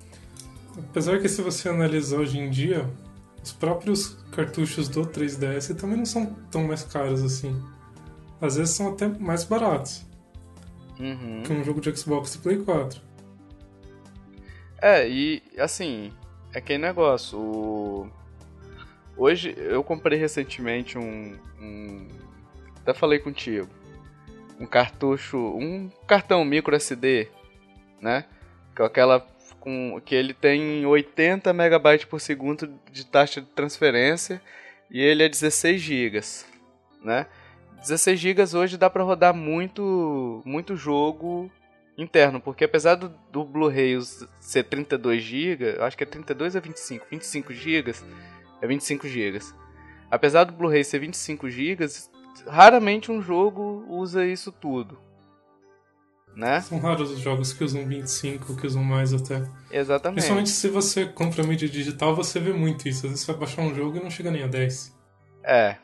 Apesar 0.76 1.20
que 1.20 1.28
se 1.28 1.42
você 1.42 1.68
analisar 1.68 2.18
hoje 2.18 2.38
em 2.38 2.50
dia, 2.50 2.88
os 3.42 3.52
próprios 3.52 4.18
cartuchos 4.32 4.88
do 4.88 5.02
3DS 5.02 5.74
também 5.76 5.98
não 5.98 6.06
são 6.06 6.26
tão 6.50 6.64
mais 6.64 6.82
caros 6.82 7.22
assim. 7.22 7.60
Às 8.40 8.56
vezes 8.56 8.74
são 8.74 8.88
até 8.88 9.06
mais 9.06 9.44
baratos 9.44 10.04
uhum. 10.98 11.42
que 11.44 11.52
um 11.52 11.64
jogo 11.64 11.80
de 11.80 11.94
Xbox 11.96 12.34
e 12.34 12.38
Play 12.38 12.58
4. 12.58 13.00
É, 14.82 15.08
e 15.08 15.42
assim, 15.58 16.12
é 16.52 16.58
aquele 16.58 16.78
negócio, 16.78 17.38
o 17.38 18.10
Hoje 19.16 19.54
eu 19.58 19.84
comprei 19.84 20.18
recentemente 20.18 20.96
um, 20.96 21.36
um, 21.60 22.08
até 22.78 22.94
falei 22.94 23.18
contigo, 23.18 23.68
um 24.58 24.66
cartucho, 24.66 25.38
um 25.38 25.90
cartão 26.06 26.44
micro 26.44 26.74
SD, 26.74 27.28
né? 28.00 28.24
Com 28.76 28.84
aquela 28.84 29.26
com 29.58 30.00
que 30.04 30.14
ele 30.14 30.32
tem 30.32 30.86
80 30.86 31.52
megabytes 31.52 32.06
por 32.06 32.18
segundo 32.20 32.72
de 32.90 33.04
taxa 33.04 33.42
de 33.42 33.46
transferência 33.48 34.40
e 34.90 35.00
ele 35.00 35.22
é 35.22 35.28
16 35.28 35.80
GB, 35.80 36.20
né? 37.04 37.26
16 37.80 38.18
GB 38.18 38.56
hoje 38.56 38.76
dá 38.76 38.88
para 38.90 39.04
rodar 39.04 39.34
muito 39.34 40.42
muito 40.44 40.76
jogo 40.76 41.50
interno, 41.96 42.40
porque 42.40 42.64
apesar 42.64 42.94
do, 42.94 43.08
do 43.30 43.44
Blu-ray 43.44 43.98
ser 44.40 44.64
32 44.64 45.22
GB, 45.22 45.76
acho 45.80 45.96
que 45.96 46.04
é 46.04 46.06
32 46.06 46.56
a 46.56 46.60
25, 46.60 47.06
25 47.10 47.52
GB, 47.52 47.94
é 48.62 48.66
25 48.66 49.06
GB. 49.06 49.40
Apesar 50.10 50.44
do 50.44 50.52
Blu-ray 50.52 50.82
ser 50.82 50.98
25 50.98 51.48
GB, 51.48 51.86
raramente 52.46 53.12
um 53.12 53.22
jogo 53.22 53.84
usa 53.88 54.26
isso 54.26 54.50
tudo. 54.50 54.98
Né? 56.34 56.60
São 56.60 56.78
raros 56.78 57.10
os 57.10 57.18
jogos 57.18 57.52
que 57.52 57.62
usam 57.64 57.86
25, 57.86 58.56
que 58.56 58.66
usam 58.66 58.82
mais 58.82 59.12
até. 59.12 59.42
Exatamente. 59.70 60.16
Principalmente 60.16 60.50
se 60.50 60.68
você 60.68 61.04
compra 61.04 61.42
mídia 61.42 61.68
digital, 61.68 62.14
você 62.14 62.38
vê 62.38 62.52
muito 62.52 62.88
isso. 62.88 63.06
Às 63.06 63.12
vezes 63.12 63.24
você 63.24 63.32
vai 63.32 63.40
baixar 63.40 63.62
um 63.62 63.74
jogo 63.74 63.96
e 63.96 64.02
não 64.02 64.10
chega 64.10 64.30
nem 64.30 64.42
a 64.42 64.46
10. 64.46 64.96
É. 65.44 65.76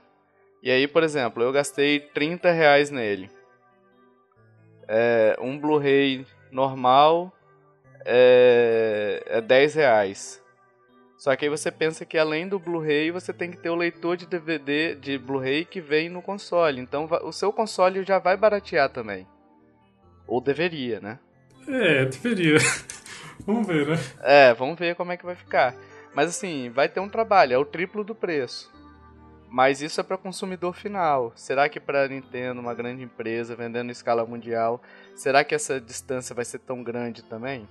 E 0.63 0.71
aí, 0.71 0.87
por 0.89 1.03
exemplo, 1.03 1.43
eu 1.43 1.53
gastei 1.53 2.01
30 2.01 2.51
reais 2.51 2.91
nele. 2.91 3.29
É, 4.89 5.37
um 5.41 5.59
Blu-ray 5.59 6.25
normal 6.51 7.33
é, 8.05 9.23
é 9.27 9.41
10 9.41 9.75
reais. 9.75 10.43
Só 11.17 11.35
que 11.35 11.47
aí 11.47 11.51
você 11.51 11.71
pensa 11.71 12.05
que 12.05 12.19
além 12.19 12.47
do 12.47 12.59
Blu-ray, 12.59 13.11
você 13.11 13.33
tem 13.33 13.51
que 13.51 13.57
ter 13.57 13.71
o 13.71 13.75
leitor 13.75 14.17
de 14.17 14.27
DVD 14.27 14.95
de 14.95 15.17
Blu-ray 15.17 15.65
que 15.65 15.81
vem 15.81 16.09
no 16.09 16.21
console. 16.21 16.81
Então 16.81 17.09
o 17.23 17.33
seu 17.33 17.53
console 17.53 18.05
já 18.05 18.19
vai 18.19 18.37
baratear 18.37 18.91
também. 18.91 19.27
Ou 20.27 20.41
deveria, 20.41 21.01
né? 21.01 21.19
É, 21.67 22.05
deveria. 22.05 22.59
vamos 23.47 23.67
ver, 23.67 23.87
né? 23.87 23.97
É, 24.23 24.55
vamos 24.55 24.79
ver 24.79 24.95
como 24.95 25.13
é 25.13 25.17
que 25.17 25.25
vai 25.25 25.35
ficar. 25.35 25.75
Mas 26.15 26.31
assim, 26.31 26.71
vai 26.71 26.89
ter 26.89 27.01
um 27.01 27.09
trabalho, 27.09 27.55
é 27.55 27.59
o 27.59 27.65
triplo 27.65 28.05
do 28.05 28.15
preço. 28.15 28.71
Mas 29.49 29.81
isso 29.81 30.01
é 30.01 30.05
para 30.05 30.19
consumidor 30.19 30.75
final. 30.75 31.33
Será 31.35 31.69
que 31.69 31.81
para 31.81 32.09
Nintendo, 32.09 32.61
uma 32.61 32.75
grande 32.75 33.03
empresa 33.03 33.57
vendendo 33.57 33.89
em 33.89 33.93
escala 33.93 34.27
mundial, 34.27 34.83
será 35.15 35.45
que 35.45 35.55
essa 35.55 35.81
distância 35.81 36.35
vai 36.35 36.45
ser 36.45 36.59
tão 36.59 36.83
grande 36.83 37.23
também? 37.23 37.67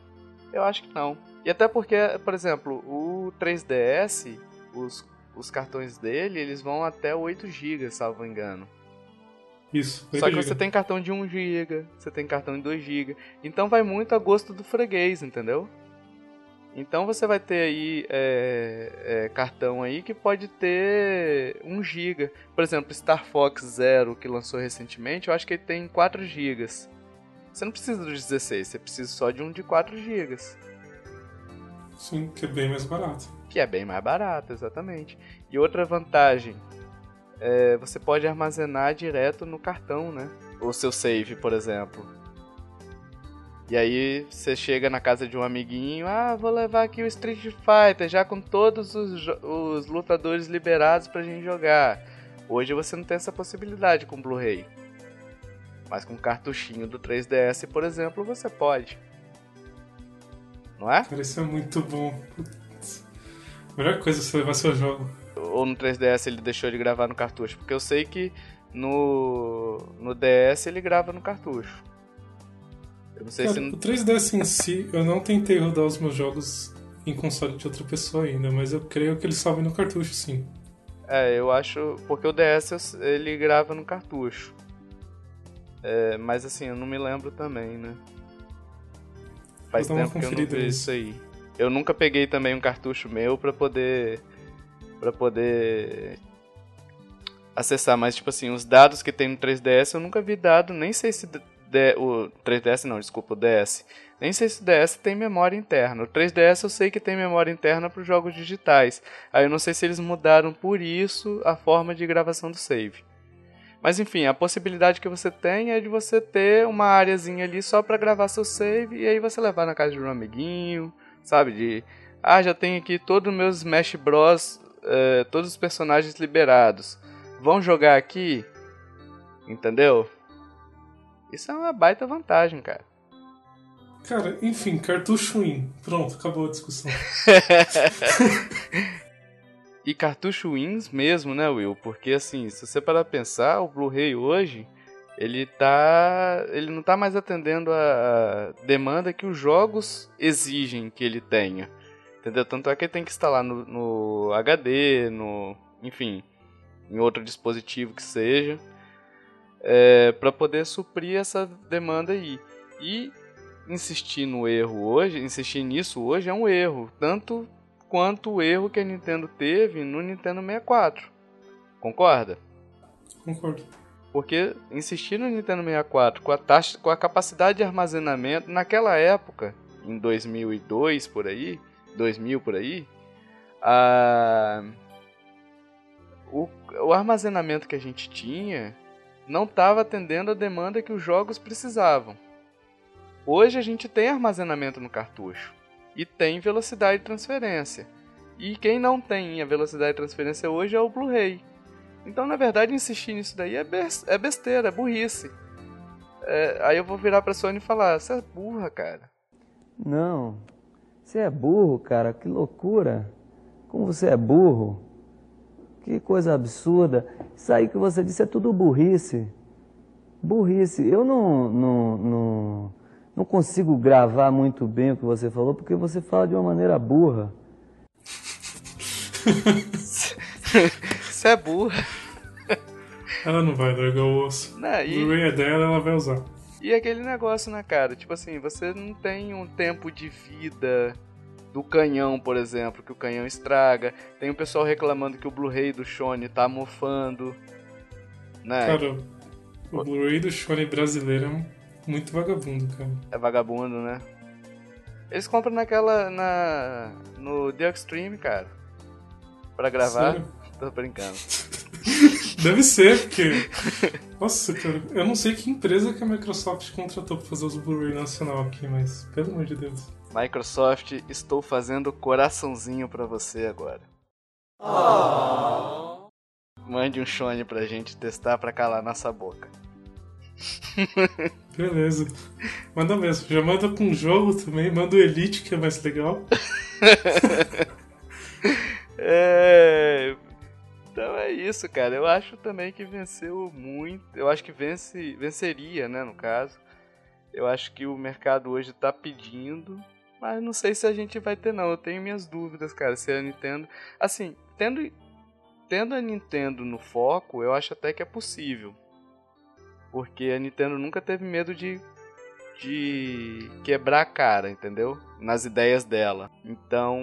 Eu 0.54 0.64
acho 0.64 0.84
que 0.84 0.94
não. 0.94 1.18
E 1.46 1.50
até 1.52 1.68
porque, 1.68 1.96
por 2.24 2.34
exemplo, 2.34 2.78
o 2.88 3.32
3DS, 3.40 4.40
os, 4.74 5.08
os 5.36 5.52
cartões 5.52 5.96
dele, 5.96 6.40
eles 6.40 6.60
vão 6.60 6.84
até 6.84 7.16
8 7.16 7.48
GB, 7.48 7.92
salvo 7.92 8.26
engano. 8.26 8.68
Isso. 9.72 10.10
Só 10.12 10.30
que 10.30 10.36
você 10.36 10.56
tem 10.56 10.72
cartão 10.72 11.00
de 11.00 11.12
1 11.12 11.28
GB, 11.28 11.86
você 12.00 12.10
tem 12.10 12.26
cartão 12.26 12.56
de 12.56 12.64
2 12.64 12.82
GB. 12.82 13.16
Então 13.44 13.70
vai 13.70 13.84
muito 13.84 14.16
a 14.16 14.18
gosto 14.18 14.54
do 14.54 14.64
freguês, 14.64 15.22
entendeu? 15.22 15.70
Então 16.76 17.06
você 17.06 17.28
vai 17.28 17.40
ter 17.40 17.62
aí 17.62 18.06
é, 18.10 18.92
é, 19.06 19.30
cartão 19.30 19.84
aí 19.84 20.02
que 20.02 20.14
pode 20.14 20.48
ter 20.48 21.62
1 21.64 21.84
GB. 21.84 22.32
Por 22.56 22.64
exemplo, 22.64 22.94
Star 22.94 23.24
Fox 23.24 23.64
Zero, 23.64 24.16
que 24.16 24.28
lançou 24.28 24.60
recentemente, 24.60 25.28
eu 25.28 25.34
acho 25.34 25.46
que 25.46 25.54
ele 25.54 25.64
tem 25.64 25.88
4 25.88 26.26
GB. 26.26 26.68
Você 26.68 27.64
não 27.64 27.72
precisa 27.72 28.04
dos 28.04 28.26
16, 28.26 28.68
você 28.68 28.80
precisa 28.80 29.10
só 29.10 29.30
de 29.30 29.44
um 29.44 29.52
de 29.52 29.62
4 29.62 29.96
GB. 29.98 30.38
Sim, 31.98 32.30
que 32.36 32.46
é 32.46 32.48
bem 32.48 32.70
mais 32.70 32.86
barato. 32.86 33.26
Que 33.50 33.60
é 33.60 33.68
bem 33.68 33.86
mais 33.86 34.04
barato, 34.04 34.54
exatamente. 34.54 35.18
E 35.50 35.58
outra 35.58 35.86
vantagem, 35.86 36.56
é, 37.40 37.78
você 37.78 38.00
pode 38.00 38.28
armazenar 38.28 38.94
direto 38.94 39.46
no 39.46 39.58
cartão, 39.58 40.12
né? 40.12 40.30
O 40.62 40.74
seu 40.74 40.92
save, 40.92 41.36
por 41.36 41.54
exemplo. 41.54 42.06
E 43.70 43.76
aí 43.76 44.28
você 44.30 44.56
chega 44.56 44.90
na 44.92 45.00
casa 45.00 45.28
de 45.28 45.36
um 45.36 45.42
amiguinho, 45.42 46.06
ah, 46.08 46.36
vou 46.36 46.52
levar 46.52 46.84
aqui 46.84 47.02
o 47.02 47.08
Street 47.08 47.42
Fighter, 47.42 48.08
já 48.08 48.24
com 48.24 48.40
todos 48.40 48.94
os, 48.94 49.28
os 49.42 49.88
lutadores 49.88 50.46
liberados 50.46 51.08
pra 51.08 51.24
gente 51.24 51.44
jogar. 51.44 52.00
Hoje 52.48 52.74
você 52.76 52.96
não 52.96 53.04
tem 53.04 53.16
essa 53.16 53.32
possibilidade 53.32 54.06
com 54.06 54.22
Blu-ray. 54.22 54.68
Mas 55.90 56.06
com 56.06 56.14
o 56.14 56.18
cartuchinho 56.18 56.86
do 56.86 57.00
3DS, 57.00 57.68
por 57.68 57.84
exemplo, 57.84 58.24
você 58.24 58.50
pode 58.50 59.00
não 60.80 60.92
é? 60.92 61.04
Cara, 61.04 61.22
isso 61.22 61.40
é 61.40 61.44
muito 61.44 61.82
bom. 61.82 62.20
Putz. 62.36 63.06
Melhor 63.78 64.00
coisa 64.00 64.20
é 64.20 64.24
você 64.24 64.38
levar 64.38 64.54
seu 64.54 64.76
jogo. 64.76 65.10
Ou 65.36 65.66
no 65.66 65.76
3DS 65.76 66.28
ele 66.28 66.42
deixou 66.42 66.72
de 66.72 66.78
gravar 66.78 67.08
no 67.08 67.16
cartucho, 67.16 67.58
porque 67.58 67.74
eu 67.74 67.80
sei 67.80 68.06
que 68.06 68.32
no, 68.74 69.78
no 70.00 70.14
DS 70.14 70.68
ele 70.68 70.82
grava 70.82 71.12
no 71.12 71.22
cartucho. 71.22 71.84
Eu 73.16 73.24
não 73.24 73.32
sei 73.32 73.46
Cara, 73.46 73.60
se. 73.60 73.70
O 73.70 73.78
3DS 73.78 74.34
em 74.34 74.44
si, 74.44 74.90
eu 74.92 75.04
não 75.04 75.20
tentei 75.20 75.58
rodar 75.58 75.86
os 75.86 75.98
meus 75.98 76.14
jogos 76.14 76.74
em 77.06 77.14
console 77.14 77.56
de 77.56 77.68
outra 77.68 77.84
pessoa 77.84 78.26
ainda, 78.26 78.52
mas 78.52 78.74
eu 78.74 78.82
creio 78.82 79.16
que 79.18 79.26
ele 79.26 79.34
salve 79.34 79.62
no 79.62 79.72
cartucho, 79.72 80.14
sim. 80.14 80.46
É, 81.08 81.38
eu 81.38 81.52
acho. 81.52 81.96
Porque 82.08 82.28
o 82.28 82.34
DS 82.34 82.96
ele 82.96 83.38
grava 83.38 83.74
no 83.74 83.86
cartucho. 83.86 84.54
É, 85.84 86.18
mas 86.18 86.44
assim, 86.46 86.66
eu 86.66 86.76
não 86.76 86.88
me 86.88 86.98
lembro 86.98 87.32
também, 87.32 87.78
né? 87.78 87.96
Faz 89.76 89.88
tempo 89.88 90.20
que 90.20 90.26
eu 90.26 90.32
não 90.32 90.46
vi 90.46 90.68
isso 90.68 90.92
aí. 90.92 91.14
Eu 91.58 91.70
nunca 91.70 91.94
peguei 91.94 92.28
também 92.28 92.54
um 92.56 92.60
cartucho 92.60 93.10
meu 93.10 93.38
pra 93.38 93.52
poder. 93.52 94.22
para 95.00 95.12
poder. 95.12 96.18
acessar, 97.56 97.98
mas 97.98 98.16
tipo 98.16 98.30
assim, 98.30 98.50
os 98.50 98.66
dados 98.66 99.04
que 99.04 99.12
tem 99.12 99.28
no 99.28 99.38
3DS 99.38 99.94
eu 99.94 100.00
nunca 100.00 100.22
vi 100.22 100.36
dado, 100.36 100.74
nem 100.74 100.92
sei 100.94 101.12
se 101.12 101.26
o 101.98 102.30
3DS 102.46 102.86
não, 102.86 103.00
desculpa, 103.00 103.34
o 103.34 103.38
DS. 103.38 103.86
Nem 104.20 104.32
sei 104.32 104.48
se 104.48 104.62
o 104.62 104.66
DS 104.66 104.96
tem 104.96 105.14
memória 105.14 105.58
interna. 105.58 106.04
O 106.04 106.08
3DS 106.08 106.64
eu 106.64 106.70
sei 106.70 106.90
que 106.90 107.02
tem 107.02 107.18
memória 107.18 107.52
interna 107.52 107.90
para 107.90 108.02
os 108.02 108.08
jogos 108.08 108.34
digitais. 108.34 109.02
Aí 109.32 109.44
eu 109.44 109.50
não 109.50 109.60
sei 109.60 109.74
se 109.74 109.86
eles 109.86 110.00
mudaram 110.00 110.54
por 110.54 110.82
isso 110.82 111.42
a 111.44 111.56
forma 111.56 111.94
de 111.94 112.08
gravação 112.08 112.50
do 112.50 112.58
save. 112.58 113.04
Mas 113.86 114.00
enfim, 114.00 114.26
a 114.26 114.34
possibilidade 114.34 115.00
que 115.00 115.08
você 115.08 115.30
tem 115.30 115.70
é 115.70 115.80
de 115.80 115.88
você 115.88 116.20
ter 116.20 116.66
uma 116.66 116.86
áreazinha 116.86 117.46
ali 117.46 117.62
só 117.62 117.84
para 117.84 117.98
gravar 117.98 118.28
seu 118.28 118.44
save 118.44 118.98
e 118.98 119.08
aí 119.08 119.20
você 119.20 119.40
levar 119.40 119.68
na 119.68 119.76
casa 119.76 119.92
de 119.92 120.00
um 120.00 120.10
amiguinho, 120.10 120.92
sabe? 121.24 121.52
De 121.52 121.84
ah, 122.24 122.42
já 122.42 122.56
tenho 122.56 122.80
aqui 122.80 122.98
todos 122.98 123.32
os 123.32 123.38
meus 123.38 123.58
Smash 123.58 123.94
Bros, 123.94 124.60
uh, 124.78 125.24
todos 125.30 125.52
os 125.52 125.56
personagens 125.56 126.16
liberados. 126.16 126.98
Vão 127.40 127.62
jogar 127.62 127.96
aqui? 127.96 128.44
Entendeu? 129.48 130.10
Isso 131.32 131.52
é 131.52 131.54
uma 131.54 131.72
baita 131.72 132.08
vantagem, 132.08 132.64
cara. 132.64 132.84
Cara, 134.08 134.40
enfim, 134.42 134.80
cartucho 134.80 135.42
win. 135.42 135.72
Pronto, 135.84 136.16
acabou 136.16 136.48
a 136.48 136.50
discussão. 136.50 136.92
e 139.86 139.94
cartucho 139.94 140.54
wins 140.54 140.90
mesmo, 140.90 141.36
né, 141.36 141.48
Will? 141.48 141.76
Porque 141.76 142.14
assim, 142.14 142.50
se 142.50 142.66
você 142.66 142.82
parar 142.82 143.06
pensar, 143.06 143.62
o 143.62 143.68
Blu-ray 143.68 144.16
hoje, 144.16 144.68
ele 145.18 145.46
tá. 145.46 146.46
ele 146.50 146.72
não 146.72 146.82
tá 146.82 146.98
mais 146.98 147.16
atendendo 147.16 147.72
a 147.72 148.54
demanda 148.64 149.14
que 149.14 149.26
os 149.26 149.38
jogos 149.38 150.12
exigem 150.20 150.90
que 150.90 151.04
ele 151.04 151.22
tenha. 151.22 151.70
Entendeu? 152.20 152.44
Tanto 152.44 152.70
é 152.70 152.76
que 152.76 152.86
ele 152.86 152.92
tem 152.92 153.04
que 153.04 153.12
instalar 153.12 153.44
no, 153.44 153.66
no 153.66 154.34
HD, 154.34 155.10
no. 155.12 155.56
enfim, 155.84 156.24
em 156.90 157.00
outro 157.00 157.24
dispositivo 157.24 157.94
que 157.94 158.02
seja 158.02 158.58
é, 159.66 160.12
para 160.12 160.32
poder 160.32 160.66
suprir 160.66 161.18
essa 161.18 161.50
demanda 161.70 162.14
aí. 162.14 162.40
E 162.80 163.12
insistir 163.68 164.28
no 164.28 164.48
erro 164.48 164.86
hoje, 164.86 165.20
insistir 165.20 165.64
nisso 165.64 166.04
hoje 166.04 166.30
é 166.30 166.34
um 166.34 166.48
erro, 166.48 166.92
tanto 167.00 167.48
quanto 167.96 168.30
o 168.30 168.42
erro 168.42 168.70
que 168.70 168.82
a 168.82 168.84
Nintendo 168.84 169.26
teve 169.26 169.86
no 169.86 170.02
Nintendo 170.02 170.42
64. 170.42 171.10
Concorda? 171.80 172.38
Concordo. 173.24 173.64
Porque 174.12 174.54
insistir 174.70 175.18
no 175.18 175.30
Nintendo 175.30 175.64
64 175.64 176.22
com 176.22 176.34
a 176.34 176.38
taxa, 176.38 176.78
com 176.78 176.90
a 176.90 176.98
capacidade 176.98 177.60
de 177.60 177.64
armazenamento 177.64 178.52
naquela 178.52 178.98
época, 178.98 179.56
em 179.86 179.98
2002 179.98 181.08
por 181.08 181.26
aí, 181.26 181.58
2000 181.96 182.42
por 182.42 182.56
aí, 182.56 182.86
a 183.62 184.62
o, 186.30 186.50
o 186.82 186.92
armazenamento 186.92 187.66
que 187.66 187.78
a 187.78 187.80
gente 187.80 188.10
tinha 188.10 188.76
não 189.26 189.46
estava 189.46 189.80
atendendo 189.80 190.32
a 190.32 190.34
demanda 190.34 190.82
que 190.82 190.92
os 190.92 191.02
jogos 191.02 191.38
precisavam. 191.38 192.18
Hoje 193.26 193.58
a 193.58 193.62
gente 193.62 193.88
tem 193.88 194.10
armazenamento 194.10 194.82
no 194.82 194.90
cartucho 194.90 195.56
e 195.96 196.06
tem 196.06 196.40
velocidade 196.40 197.00
de 197.00 197.06
transferência. 197.06 197.88
E 198.38 198.56
quem 198.58 198.80
não 198.80 199.00
tem 199.00 199.42
a 199.42 199.46
velocidade 199.46 199.92
de 199.92 199.98
transferência 199.98 200.50
hoje 200.50 200.76
é 200.76 200.80
o 200.80 200.90
Blu-ray. 200.90 201.42
Então, 202.06 202.26
na 202.26 202.36
verdade, 202.36 202.74
insistir 202.74 203.14
nisso 203.14 203.36
daí 203.36 203.56
é, 203.56 203.66
é 204.08 204.18
besteira, 204.18 204.68
é 204.68 204.72
burrice. 204.72 205.32
É, 206.24 206.60
aí 206.64 206.78
eu 206.78 206.84
vou 206.84 206.98
virar 206.98 207.22
pra 207.22 207.34
Sony 207.34 207.58
e 207.58 207.62
falar: 207.62 208.00
Você 208.00 208.14
é 208.14 208.22
burra, 208.22 208.70
cara. 208.70 209.10
Não, 209.78 210.38
você 211.04 211.20
é 211.20 211.30
burro, 211.30 211.80
cara, 211.80 212.14
que 212.14 212.28
loucura. 212.28 213.12
Como 213.70 213.86
você 213.86 214.08
é 214.08 214.18
burro. 214.18 214.82
Que 215.84 216.00
coisa 216.00 216.34
absurda. 216.34 217.06
Isso 217.36 217.54
aí 217.54 217.68
que 217.68 217.78
você 217.78 218.04
disse 218.04 218.24
é 218.24 218.26
tudo 218.26 218.52
burrice. 218.52 219.28
Burrice. 220.22 220.88
Eu 220.88 221.06
não, 221.06 221.52
não, 221.52 221.98
não, 221.98 222.74
não 223.16 223.24
consigo 223.24 223.78
gravar 223.78 224.32
muito 224.32 224.68
bem 224.68 224.92
o 224.92 224.98
que 224.98 225.06
você 225.06 225.30
falou, 225.32 225.54
porque 225.54 225.74
você 225.76 226.02
fala 226.02 226.28
de 226.28 226.36
uma 226.36 226.44
maneira 226.44 226.78
burra. 226.78 227.32
Você 231.02 231.30
é 231.30 231.36
burra. 231.36 231.86
Ela 233.26 233.42
não 233.42 233.56
vai 233.56 233.76
largar 233.76 234.04
o 234.04 234.26
osso. 234.26 234.60
Não, 234.60 234.84
e... 234.84 235.04
O 235.04 235.14
é 235.14 235.32
dela, 235.32 235.66
ela 235.66 235.80
vai 235.80 235.96
usar. 235.96 236.24
E 236.62 236.74
aquele 236.74 237.02
negócio, 237.04 237.52
né, 237.52 237.64
cara? 237.64 237.96
Tipo 237.96 238.14
assim, 238.14 238.40
você 238.40 238.74
não 238.74 238.94
tem 238.94 239.34
um 239.34 239.48
tempo 239.48 239.92
de 239.92 240.10
vida 240.10 240.94
do 241.54 241.64
canhão, 241.64 242.20
por 242.20 242.36
exemplo, 242.36 242.84
que 242.84 242.92
o 242.92 242.96
canhão 242.96 243.26
estraga. 243.26 243.94
Tem 244.20 244.30
o 244.30 244.36
pessoal 244.36 244.66
reclamando 244.66 245.18
que 245.18 245.28
o 245.28 245.32
Blu-ray 245.32 245.72
do 245.72 245.86
Shone 245.86 246.28
tá 246.28 246.48
mofando. 246.48 247.36
Né? 248.44 248.68
Cara, 248.68 248.98
o 249.72 249.84
Blu-ray 249.84 250.20
do 250.20 250.30
Shone 250.30 250.66
brasileiro 250.66 251.26
é 251.26 251.46
muito 251.88 252.12
vagabundo, 252.12 252.68
cara. 252.76 252.90
É 253.12 253.18
vagabundo, 253.18 253.82
né? 253.82 254.02
Eles 255.12 255.28
compram 255.28 255.54
naquela. 255.54 256.10
na. 256.10 256.92
no 257.18 257.52
The 257.54 257.70
Extreme, 257.70 258.18
cara. 258.18 258.48
Pra 259.56 259.70
gravar. 259.70 260.14
Sério? 260.14 260.28
Tô 260.60 260.72
brincando. 260.72 261.18
Deve 262.42 262.64
ser, 262.64 263.02
porque. 263.02 263.50
Nossa, 264.20 264.54
cara, 264.54 264.82
eu 264.92 265.06
não 265.06 265.16
sei 265.16 265.36
que 265.36 265.50
empresa 265.50 265.94
que 265.94 266.04
a 266.04 266.08
Microsoft 266.08 266.72
contratou 266.72 267.18
pra 267.18 267.26
fazer 267.26 267.46
os 267.46 267.58
Blu-ray 267.58 267.94
nacional 267.94 268.42
aqui, 268.42 268.68
mas 268.68 269.08
pelo 269.14 269.32
amor 269.32 269.46
de 269.46 269.56
Deus. 269.56 269.88
Microsoft, 270.14 270.94
estou 271.10 271.42
fazendo 271.42 271.92
coraçãozinho 271.92 272.88
para 272.88 273.06
você 273.06 273.48
agora. 273.48 273.82
Oh. 274.62 276.08
Mande 276.68 277.00
um 277.02 277.06
Shone 277.06 277.44
pra 277.44 277.66
gente 277.66 277.98
testar 277.98 278.38
pra 278.38 278.54
calar 278.54 278.82
nossa 278.82 279.12
boca. 279.12 279.50
Beleza. 281.58 282.08
Manda 282.76 282.96
mesmo. 282.96 283.28
Já 283.30 283.42
manda 283.42 283.70
com 283.70 283.94
jogo 283.94 284.36
também. 284.36 284.72
Manda 284.72 284.96
o 284.96 285.00
Elite, 285.00 285.44
que 285.44 285.54
é 285.54 285.58
mais 285.58 285.82
legal. 285.82 286.26
é... 288.98 290.16
Então 290.92 291.16
é 291.18 291.32
isso, 291.32 291.68
cara. 291.70 291.96
Eu 291.96 292.06
acho 292.06 292.38
também 292.38 292.72
que 292.72 292.86
venceu 292.86 293.52
muito. 293.54 294.04
Eu 294.16 294.30
acho 294.30 294.44
que 294.44 294.52
vence, 294.52 295.16
venceria, 295.16 295.88
né, 295.88 296.04
no 296.04 296.14
caso. 296.14 296.58
Eu 297.34 297.48
acho 297.48 297.74
que 297.74 297.86
o 297.86 297.98
mercado 297.98 298.50
hoje 298.50 298.74
tá 298.74 298.94
pedindo 298.94 299.82
mas 300.26 300.42
não 300.42 300.54
sei 300.54 300.74
se 300.74 300.88
a 300.88 300.92
gente 300.92 301.20
vai 301.20 301.36
ter, 301.36 301.54
não. 301.54 301.70
Eu 301.70 301.78
tenho 301.78 302.02
minhas 302.02 302.26
dúvidas, 302.26 302.74
cara. 302.74 302.96
Se 302.96 303.12
a 303.12 303.22
Nintendo. 303.22 303.70
Assim, 304.00 304.36
tendo, 304.58 304.92
tendo 305.70 305.94
a 305.94 306.02
Nintendo 306.02 306.66
no 306.66 306.80
foco, 306.80 307.44
eu 307.44 307.54
acho 307.54 307.74
até 307.74 307.94
que 307.94 308.02
é 308.02 308.06
possível. 308.06 308.76
Porque 309.96 310.26
a 310.26 310.38
Nintendo 310.38 310.78
nunca 310.78 311.00
teve 311.00 311.24
medo 311.24 311.56
de 311.56 311.80
de 312.60 313.50
quebrar 313.64 314.02
a 314.02 314.06
cara, 314.06 314.50
entendeu? 314.50 314.98
Nas 315.22 315.46
ideias 315.46 315.86
dela. 315.86 316.30
Então, 316.44 317.02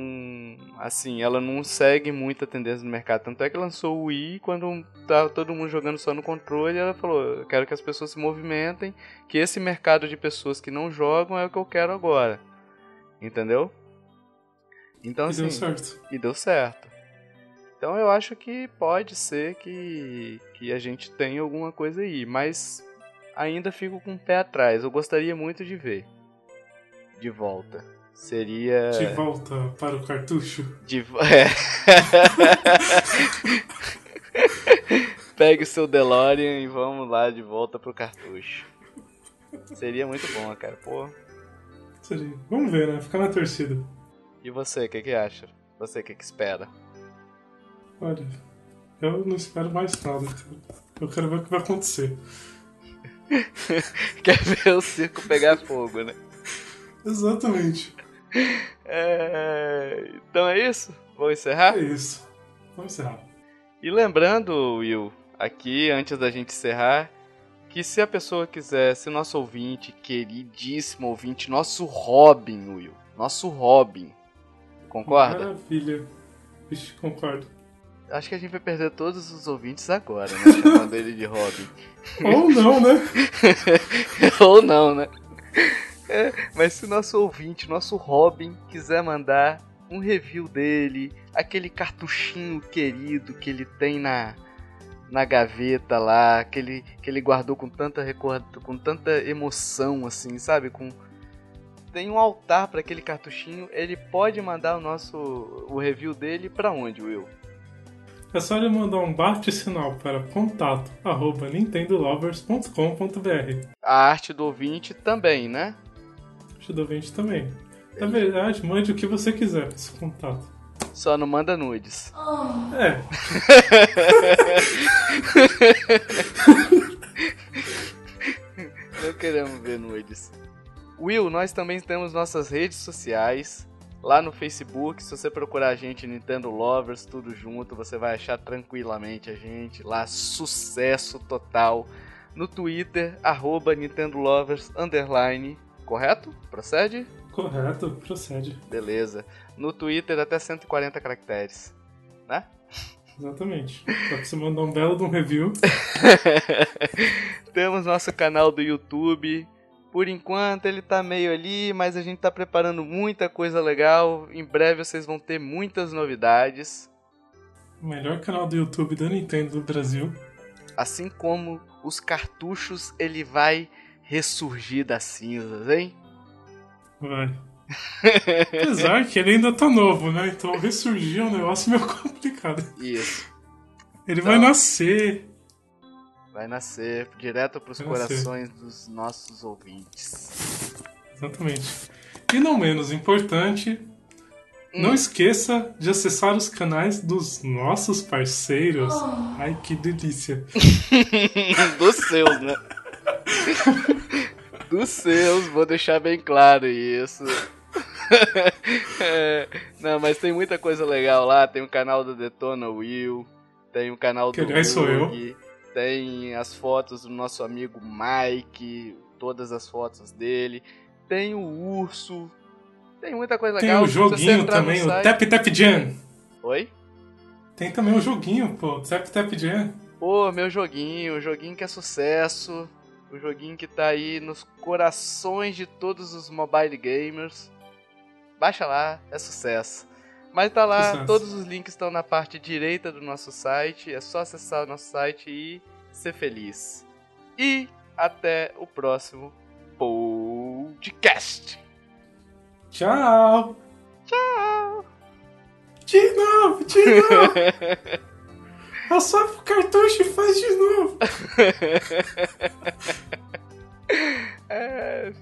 assim, 0.79 1.23
ela 1.23 1.41
não 1.41 1.65
segue 1.65 2.13
muito 2.13 2.45
a 2.45 2.47
tendência 2.47 2.85
do 2.85 2.91
mercado. 2.91 3.23
Tanto 3.23 3.43
é 3.43 3.49
que 3.49 3.57
lançou 3.57 3.99
o 3.99 4.05
Wii 4.05 4.41
quando 4.41 4.85
tava 5.07 5.31
todo 5.31 5.55
mundo 5.55 5.71
jogando 5.71 5.97
só 5.97 6.13
no 6.13 6.23
controle. 6.23 6.77
Ela 6.77 6.93
falou: 6.93 7.23
Eu 7.23 7.47
quero 7.47 7.67
que 7.67 7.73
as 7.73 7.81
pessoas 7.81 8.11
se 8.11 8.19
movimentem. 8.19 8.95
Que 9.27 9.39
esse 9.39 9.59
mercado 9.59 10.07
de 10.07 10.17
pessoas 10.17 10.61
que 10.61 10.71
não 10.71 10.91
jogam 10.91 11.39
é 11.39 11.47
o 11.47 11.51
que 11.51 11.57
eu 11.57 11.65
quero 11.65 11.95
agora. 11.95 12.39
Entendeu? 13.23 13.73
Então, 15.03 15.29
e 15.29 15.31
assim, 15.31 15.43
deu 15.43 15.51
certo. 15.51 16.01
E 16.11 16.19
deu 16.19 16.35
certo. 16.35 16.92
Então 17.83 17.99
eu 17.99 18.09
acho 18.09 18.37
que 18.37 18.69
pode 18.79 19.17
ser 19.17 19.57
que, 19.57 20.41
que 20.55 20.73
a 20.73 20.79
gente 20.79 21.11
tenha 21.11 21.41
alguma 21.41 21.73
coisa 21.73 22.03
aí, 22.03 22.25
mas 22.25 22.81
ainda 23.35 23.73
fico 23.73 24.01
com 24.01 24.15
o 24.15 24.19
pé 24.19 24.37
atrás. 24.37 24.85
Eu 24.85 24.91
gostaria 24.93 25.35
muito 25.35 25.65
de 25.65 25.75
ver. 25.75 26.07
De 27.19 27.29
volta. 27.29 27.85
Seria. 28.15 28.93
De 28.93 29.07
volta 29.07 29.75
para 29.81 29.97
o 29.97 30.07
cartucho? 30.07 30.63
De 30.87 31.01
é. 31.27 31.49
Pegue 35.35 35.65
o 35.65 35.67
seu 35.67 35.89
DeLorean 35.89 36.61
e 36.61 36.69
vamos 36.69 37.11
lá 37.11 37.31
de 37.31 37.43
volta 37.43 37.81
pro 37.81 37.93
cartucho. 37.93 38.65
Seria 39.75 40.07
muito 40.07 40.33
bom, 40.35 40.55
cara. 40.55 40.79
Pô, 40.85 41.11
Seria. 42.01 42.33
Vamos 42.49 42.71
ver, 42.71 42.87
né? 42.87 43.01
Ficar 43.01 43.19
na 43.19 43.29
torcida. 43.29 43.77
E 44.41 44.53
você, 44.53 44.85
o 44.85 44.89
que, 44.89 45.03
que 45.03 45.15
acha? 45.15 45.49
Você, 45.81 45.99
o 45.99 46.05
que, 46.05 46.15
que 46.15 46.23
espera? 46.23 46.69
Olha, 48.03 48.27
eu 49.01 49.25
não 49.25 49.37
espero 49.37 49.71
mais 49.71 49.93
nada, 50.03 50.27
cara. 50.27 50.83
Eu 51.01 51.09
quero 51.09 51.31
ver 51.31 51.37
o 51.37 51.45
que 51.45 51.51
vai 51.51 51.61
acontecer. 51.61 52.19
Quer 54.25 54.43
ver 54.43 54.73
o 54.75 54.81
circo 54.81 55.23
pegar 55.23 55.57
fogo, 55.57 56.03
né? 56.03 56.13
Exatamente. 57.07 57.95
É... 58.85 60.11
Então 60.29 60.49
é 60.49 60.69
isso? 60.69 60.93
Vamos 61.17 61.35
encerrar? 61.35 61.79
É 61.79 61.81
isso. 61.81 62.29
Vamos 62.77 62.93
encerrar. 62.93 63.21
E 63.81 63.89
lembrando, 63.89 64.79
Will, 64.79 65.13
aqui, 65.39 65.89
antes 65.89 66.19
da 66.19 66.29
gente 66.29 66.49
encerrar, 66.49 67.09
que 67.69 67.85
se 67.85 68.01
a 68.01 68.07
pessoa 68.07 68.49
quiser, 68.49 68.97
se 68.97 69.09
nosso 69.11 69.39
ouvinte, 69.39 69.93
queridíssimo 69.93 71.07
ouvinte, 71.07 71.49
nosso 71.49 71.85
Robin, 71.85 72.69
Will, 72.69 72.95
nosso 73.17 73.49
Robin, 73.49 74.13
concorda? 74.89 75.47
Maravilha. 75.47 76.05
Vixe, 76.69 76.95
concordo. 76.95 77.62
Acho 78.13 78.29
que 78.29 78.35
a 78.35 78.39
gente 78.39 78.51
vai 78.51 78.61
perder 78.61 78.91
todos 78.91 79.33
os 79.33 79.49
ouvintes 79.49 79.89
agora, 79.89 80.31
né? 80.31 80.53
Chamando 80.63 80.95
ele 80.95 81.13
de 81.13 81.25
Robin. 81.25 81.67
Ou 82.23 82.51
não, 82.51 82.81
né? 82.81 83.09
Ou 84.39 84.61
não, 84.61 84.95
né? 84.95 85.09
É, 86.09 86.31
mas 86.55 86.75
se 86.75 86.87
nosso 86.87 87.19
ouvinte, 87.19 87.69
nosso 87.69 87.97
Robin, 87.97 88.55
quiser 88.69 89.03
mandar 89.03 89.61
um 89.91 89.99
review 89.99 90.47
dele, 90.47 91.11
aquele 91.35 91.71
cartuchinho 91.71 92.61
querido 92.61 93.33
que 93.35 93.49
ele 93.49 93.65
tem 93.65 93.99
na, 93.99 94.35
na 95.11 95.25
gaveta 95.25 95.99
lá, 95.99 96.45
que 96.45 96.59
ele, 96.59 96.85
que 97.03 97.09
ele 97.09 97.21
guardou 97.21 97.57
com 97.57 97.69
tanta 97.69 98.03
recordo, 98.03 98.61
com 98.61 98.77
tanta 98.77 99.11
emoção, 99.25 100.07
assim, 100.07 100.39
sabe? 100.39 100.69
Com 100.69 100.91
tem 101.93 102.11
um 102.11 102.19
altar 102.19 102.69
para 102.69 102.81
aquele 102.81 103.03
cartuchinho. 103.03 103.69
Ele 103.71 103.97
pode 103.97 104.41
mandar 104.41 104.77
o 104.79 104.81
nosso 104.81 105.67
o 105.69 105.79
review 105.79 106.15
dele 106.15 106.49
para 106.49 106.73
onde, 106.73 107.03
Will? 107.03 107.29
É 108.35 108.41
só 108.41 108.57
ele 108.57 108.71
mandar 108.71 108.97
um 108.99 109.13
bate-sinal 109.13 109.97
para 109.97 110.23
contato 110.23 110.91
arroba 111.05 111.51
nintendolovers.com.br. 111.51 113.67
A 113.83 113.95
arte 113.95 114.33
do 114.33 114.47
ouvinte 114.47 114.95
também, 114.95 115.51
né? 115.51 115.75
A 116.41 116.45
arte 116.55 116.73
do 116.73 116.81
ouvinte 116.81 117.13
também. 117.13 117.53
Na 118.01 118.07
verdade, 118.07 118.65
mande 118.65 118.91
o 118.91 118.95
que 118.95 119.07
você 119.07 119.33
quiser 119.33 119.67
para 119.67 119.75
esse 119.75 119.93
contato. 119.93 120.51
Só 120.95 121.19
não 121.19 121.27
manda 121.27 121.59
nudes. 121.59 122.11
Oh. 122.17 122.75
É. 122.75 123.03
não 129.05 129.13
queremos 129.13 129.61
ver 129.61 129.79
nudes. 129.79 130.33
Will, 130.99 131.29
nós 131.29 131.53
também 131.53 131.79
temos 131.81 132.15
nossas 132.15 132.49
redes 132.49 132.79
sociais 132.79 133.69
lá 134.03 134.21
no 134.21 134.33
Facebook. 134.33 135.03
Se 135.03 135.17
você 135.17 135.31
procurar 135.31 135.69
a 135.69 135.75
gente 135.77 136.07
Nintendo 136.07 136.51
Lovers, 136.51 137.07
tudo 137.07 137.35
junto, 137.35 137.77
você 137.77 137.97
vai 137.97 138.15
achar 138.17 138.37
tranquilamente 138.37 139.31
a 139.31 139.35
gente. 139.35 139.83
Lá, 139.83 140.07
sucesso 140.07 141.19
total. 141.21 141.87
No 142.35 142.49
Twitter, 142.49 143.17
arroba 143.23 143.75
Nintendo 143.75 144.19
Lovers, 144.19 144.73
underline, 144.77 145.57
correto? 145.85 146.35
Procede? 146.51 147.07
Correto, 147.31 147.91
procede. 147.91 148.59
Beleza. 148.69 149.25
No 149.57 149.73
Twitter, 149.73 150.19
até 150.19 150.39
140 150.39 151.01
caracteres, 151.01 151.75
né? 152.29 152.45
Exatamente. 153.19 153.85
Pode 154.09 154.27
você 154.27 154.37
mandar 154.37 154.63
um 154.63 154.73
belo 154.73 154.97
de 154.97 155.03
um 155.03 155.11
review. 155.11 155.53
Temos 157.53 157.85
nosso 157.85 158.13
canal 158.13 158.51
do 158.51 158.63
YouTube, 158.63 159.47
por 159.93 160.09
enquanto 160.09 160.65
ele 160.65 160.81
tá 160.81 161.03
meio 161.03 161.31
ali, 161.33 161.73
mas 161.75 161.97
a 161.97 162.03
gente 162.03 162.19
tá 162.19 162.31
preparando 162.31 162.83
muita 162.83 163.29
coisa 163.29 163.61
legal. 163.61 164.27
Em 164.33 164.43
breve 164.43 164.83
vocês 164.83 165.05
vão 165.05 165.19
ter 165.19 165.39
muitas 165.39 165.93
novidades. 165.93 166.91
O 167.81 167.87
melhor 167.87 168.21
canal 168.21 168.47
do 168.47 168.57
YouTube 168.57 168.97
da 168.97 169.09
Nintendo 169.09 169.51
do 169.51 169.61
Brasil. 169.61 170.11
Assim 170.75 171.11
como 171.11 171.61
os 171.85 172.01
cartuchos, 172.01 172.95
ele 172.99 173.23
vai 173.23 173.69
ressurgir 174.03 174.87
das 174.87 175.05
cinzas, 175.05 175.69
hein? 175.69 175.95
Vai. 176.99 177.31
Apesar 178.49 179.05
que 179.05 179.19
ele 179.19 179.33
ainda 179.33 179.53
tá 179.53 179.69
novo, 179.69 180.11
né? 180.11 180.29
Então 180.29 180.59
ressurgir 180.59 181.21
é 181.21 181.25
um 181.25 181.31
negócio 181.31 181.71
meio 181.71 181.85
complicado. 181.87 182.65
Isso. 182.81 183.27
Ele 184.09 184.21
então... 184.21 184.33
vai 184.33 184.41
nascer. 184.41 185.29
Vai 186.33 186.49
nascer 186.49 187.09
direto 187.19 187.61
para 187.61 187.73
os 187.73 187.81
corações 187.81 188.49
nascer. 188.49 188.65
dos 188.65 188.89
nossos 188.89 189.45
ouvintes. 189.45 190.73
Exatamente. 191.15 191.91
E 192.33 192.41
não 192.41 192.57
menos 192.57 192.91
importante, 192.91 193.79
hum. 194.75 194.81
não 194.81 194.95
esqueça 194.95 195.75
de 195.79 195.91
acessar 195.91 196.35
os 196.35 196.49
canais 196.49 197.01
dos 197.01 197.43
nossos 197.43 198.01
parceiros. 198.01 198.95
Oh. 198.95 199.35
Ai, 199.39 199.59
que 199.63 199.77
delícia. 199.77 200.43
dos 201.79 201.97
seus, 201.97 202.41
né? 202.41 202.55
dos 204.71 204.89
seus, 204.89 205.47
vou 205.49 205.67
deixar 205.67 206.01
bem 206.01 206.19
claro 206.19 206.67
isso. 206.67 207.25
é, 209.01 209.49
não, 209.81 210.01
mas 210.01 210.17
tem 210.17 210.33
muita 210.33 210.57
coisa 210.57 210.87
legal 210.87 211.27
lá. 211.27 211.47
Tem 211.47 211.61
o 211.61 211.69
canal 211.69 212.03
do 212.03 212.15
Detona 212.15 212.71
Will, 212.71 213.27
tem 213.71 213.91
o 213.91 213.99
canal 213.99 214.33
do. 214.33 214.47
Que 214.47 214.65
sou 214.65 214.89
eu 214.89 215.13
tem 215.73 216.35
as 216.35 216.55
fotos 216.55 217.03
do 217.03 217.09
nosso 217.09 217.43
amigo 217.43 217.81
Mike, 217.81 218.97
todas 219.19 219.53
as 219.53 219.69
fotos 219.69 220.13
dele, 220.13 220.63
tem 221.09 221.35
o 221.35 221.41
urso, 221.41 222.31
tem 223.01 223.15
muita 223.15 223.39
coisa 223.39 223.59
tem 223.59 223.69
legal. 223.69 223.85
Tem 223.85 223.91
o 223.91 223.93
joguinho 223.93 224.47
também, 224.47 224.83
o 224.83 225.03
Tap 225.03 225.21
Tap 225.21 225.47
Jam. 225.53 225.95
Oi? 226.43 226.69
Tem 227.57 227.71
também 227.71 227.95
o 227.95 228.01
joguinho, 228.01 228.57
pô, 228.57 228.81
Tap 228.81 229.07
Tap 229.09 229.33
Jam. 229.37 229.73
Pô, 229.99 230.31
meu 230.33 230.51
joguinho, 230.51 231.17
o 231.17 231.21
joguinho 231.21 231.55
que 231.55 231.65
é 231.65 231.69
sucesso, 231.69 232.69
o 233.11 233.19
joguinho 233.19 233.57
que 233.57 233.67
tá 233.67 233.87
aí 233.87 234.19
nos 234.21 234.43
corações 234.61 235.55
de 235.55 235.67
todos 235.67 236.15
os 236.15 236.31
mobile 236.31 236.77
gamers. 236.77 237.51
Baixa 238.41 238.67
lá, 238.67 239.01
é 239.11 239.19
sucesso. 239.19 239.87
Mas 240.33 240.51
tá 240.51 240.65
lá, 240.65 240.93
Sucesso. 240.93 241.07
todos 241.07 241.33
os 241.35 241.45
links 241.45 241.75
estão 241.75 241.91
na 241.91 242.03
parte 242.03 242.39
direita 242.39 242.91
do 242.91 243.01
nosso 243.01 243.31
site. 243.31 243.93
É 243.93 244.01
só 244.01 244.21
acessar 244.21 244.65
o 244.65 244.67
nosso 244.67 244.91
site 244.91 245.31
e 245.31 245.63
ser 245.93 246.15
feliz. 246.15 246.87
E 247.39 247.69
até 247.97 248.53
o 248.57 248.67
próximo 248.67 249.33
podcast. 249.77 251.63
Tchau! 252.71 253.57
Tchau! 254.07 254.85
De 255.85 256.13
novo, 256.13 256.65
de 256.65 256.85
novo! 256.85 257.33
Assopra 258.91 259.37
o 259.37 259.43
cartucho 259.43 260.03
e 260.03 260.05
faz 260.05 260.41
de 260.41 260.55
novo! 260.55 260.99
é... 264.49 265.13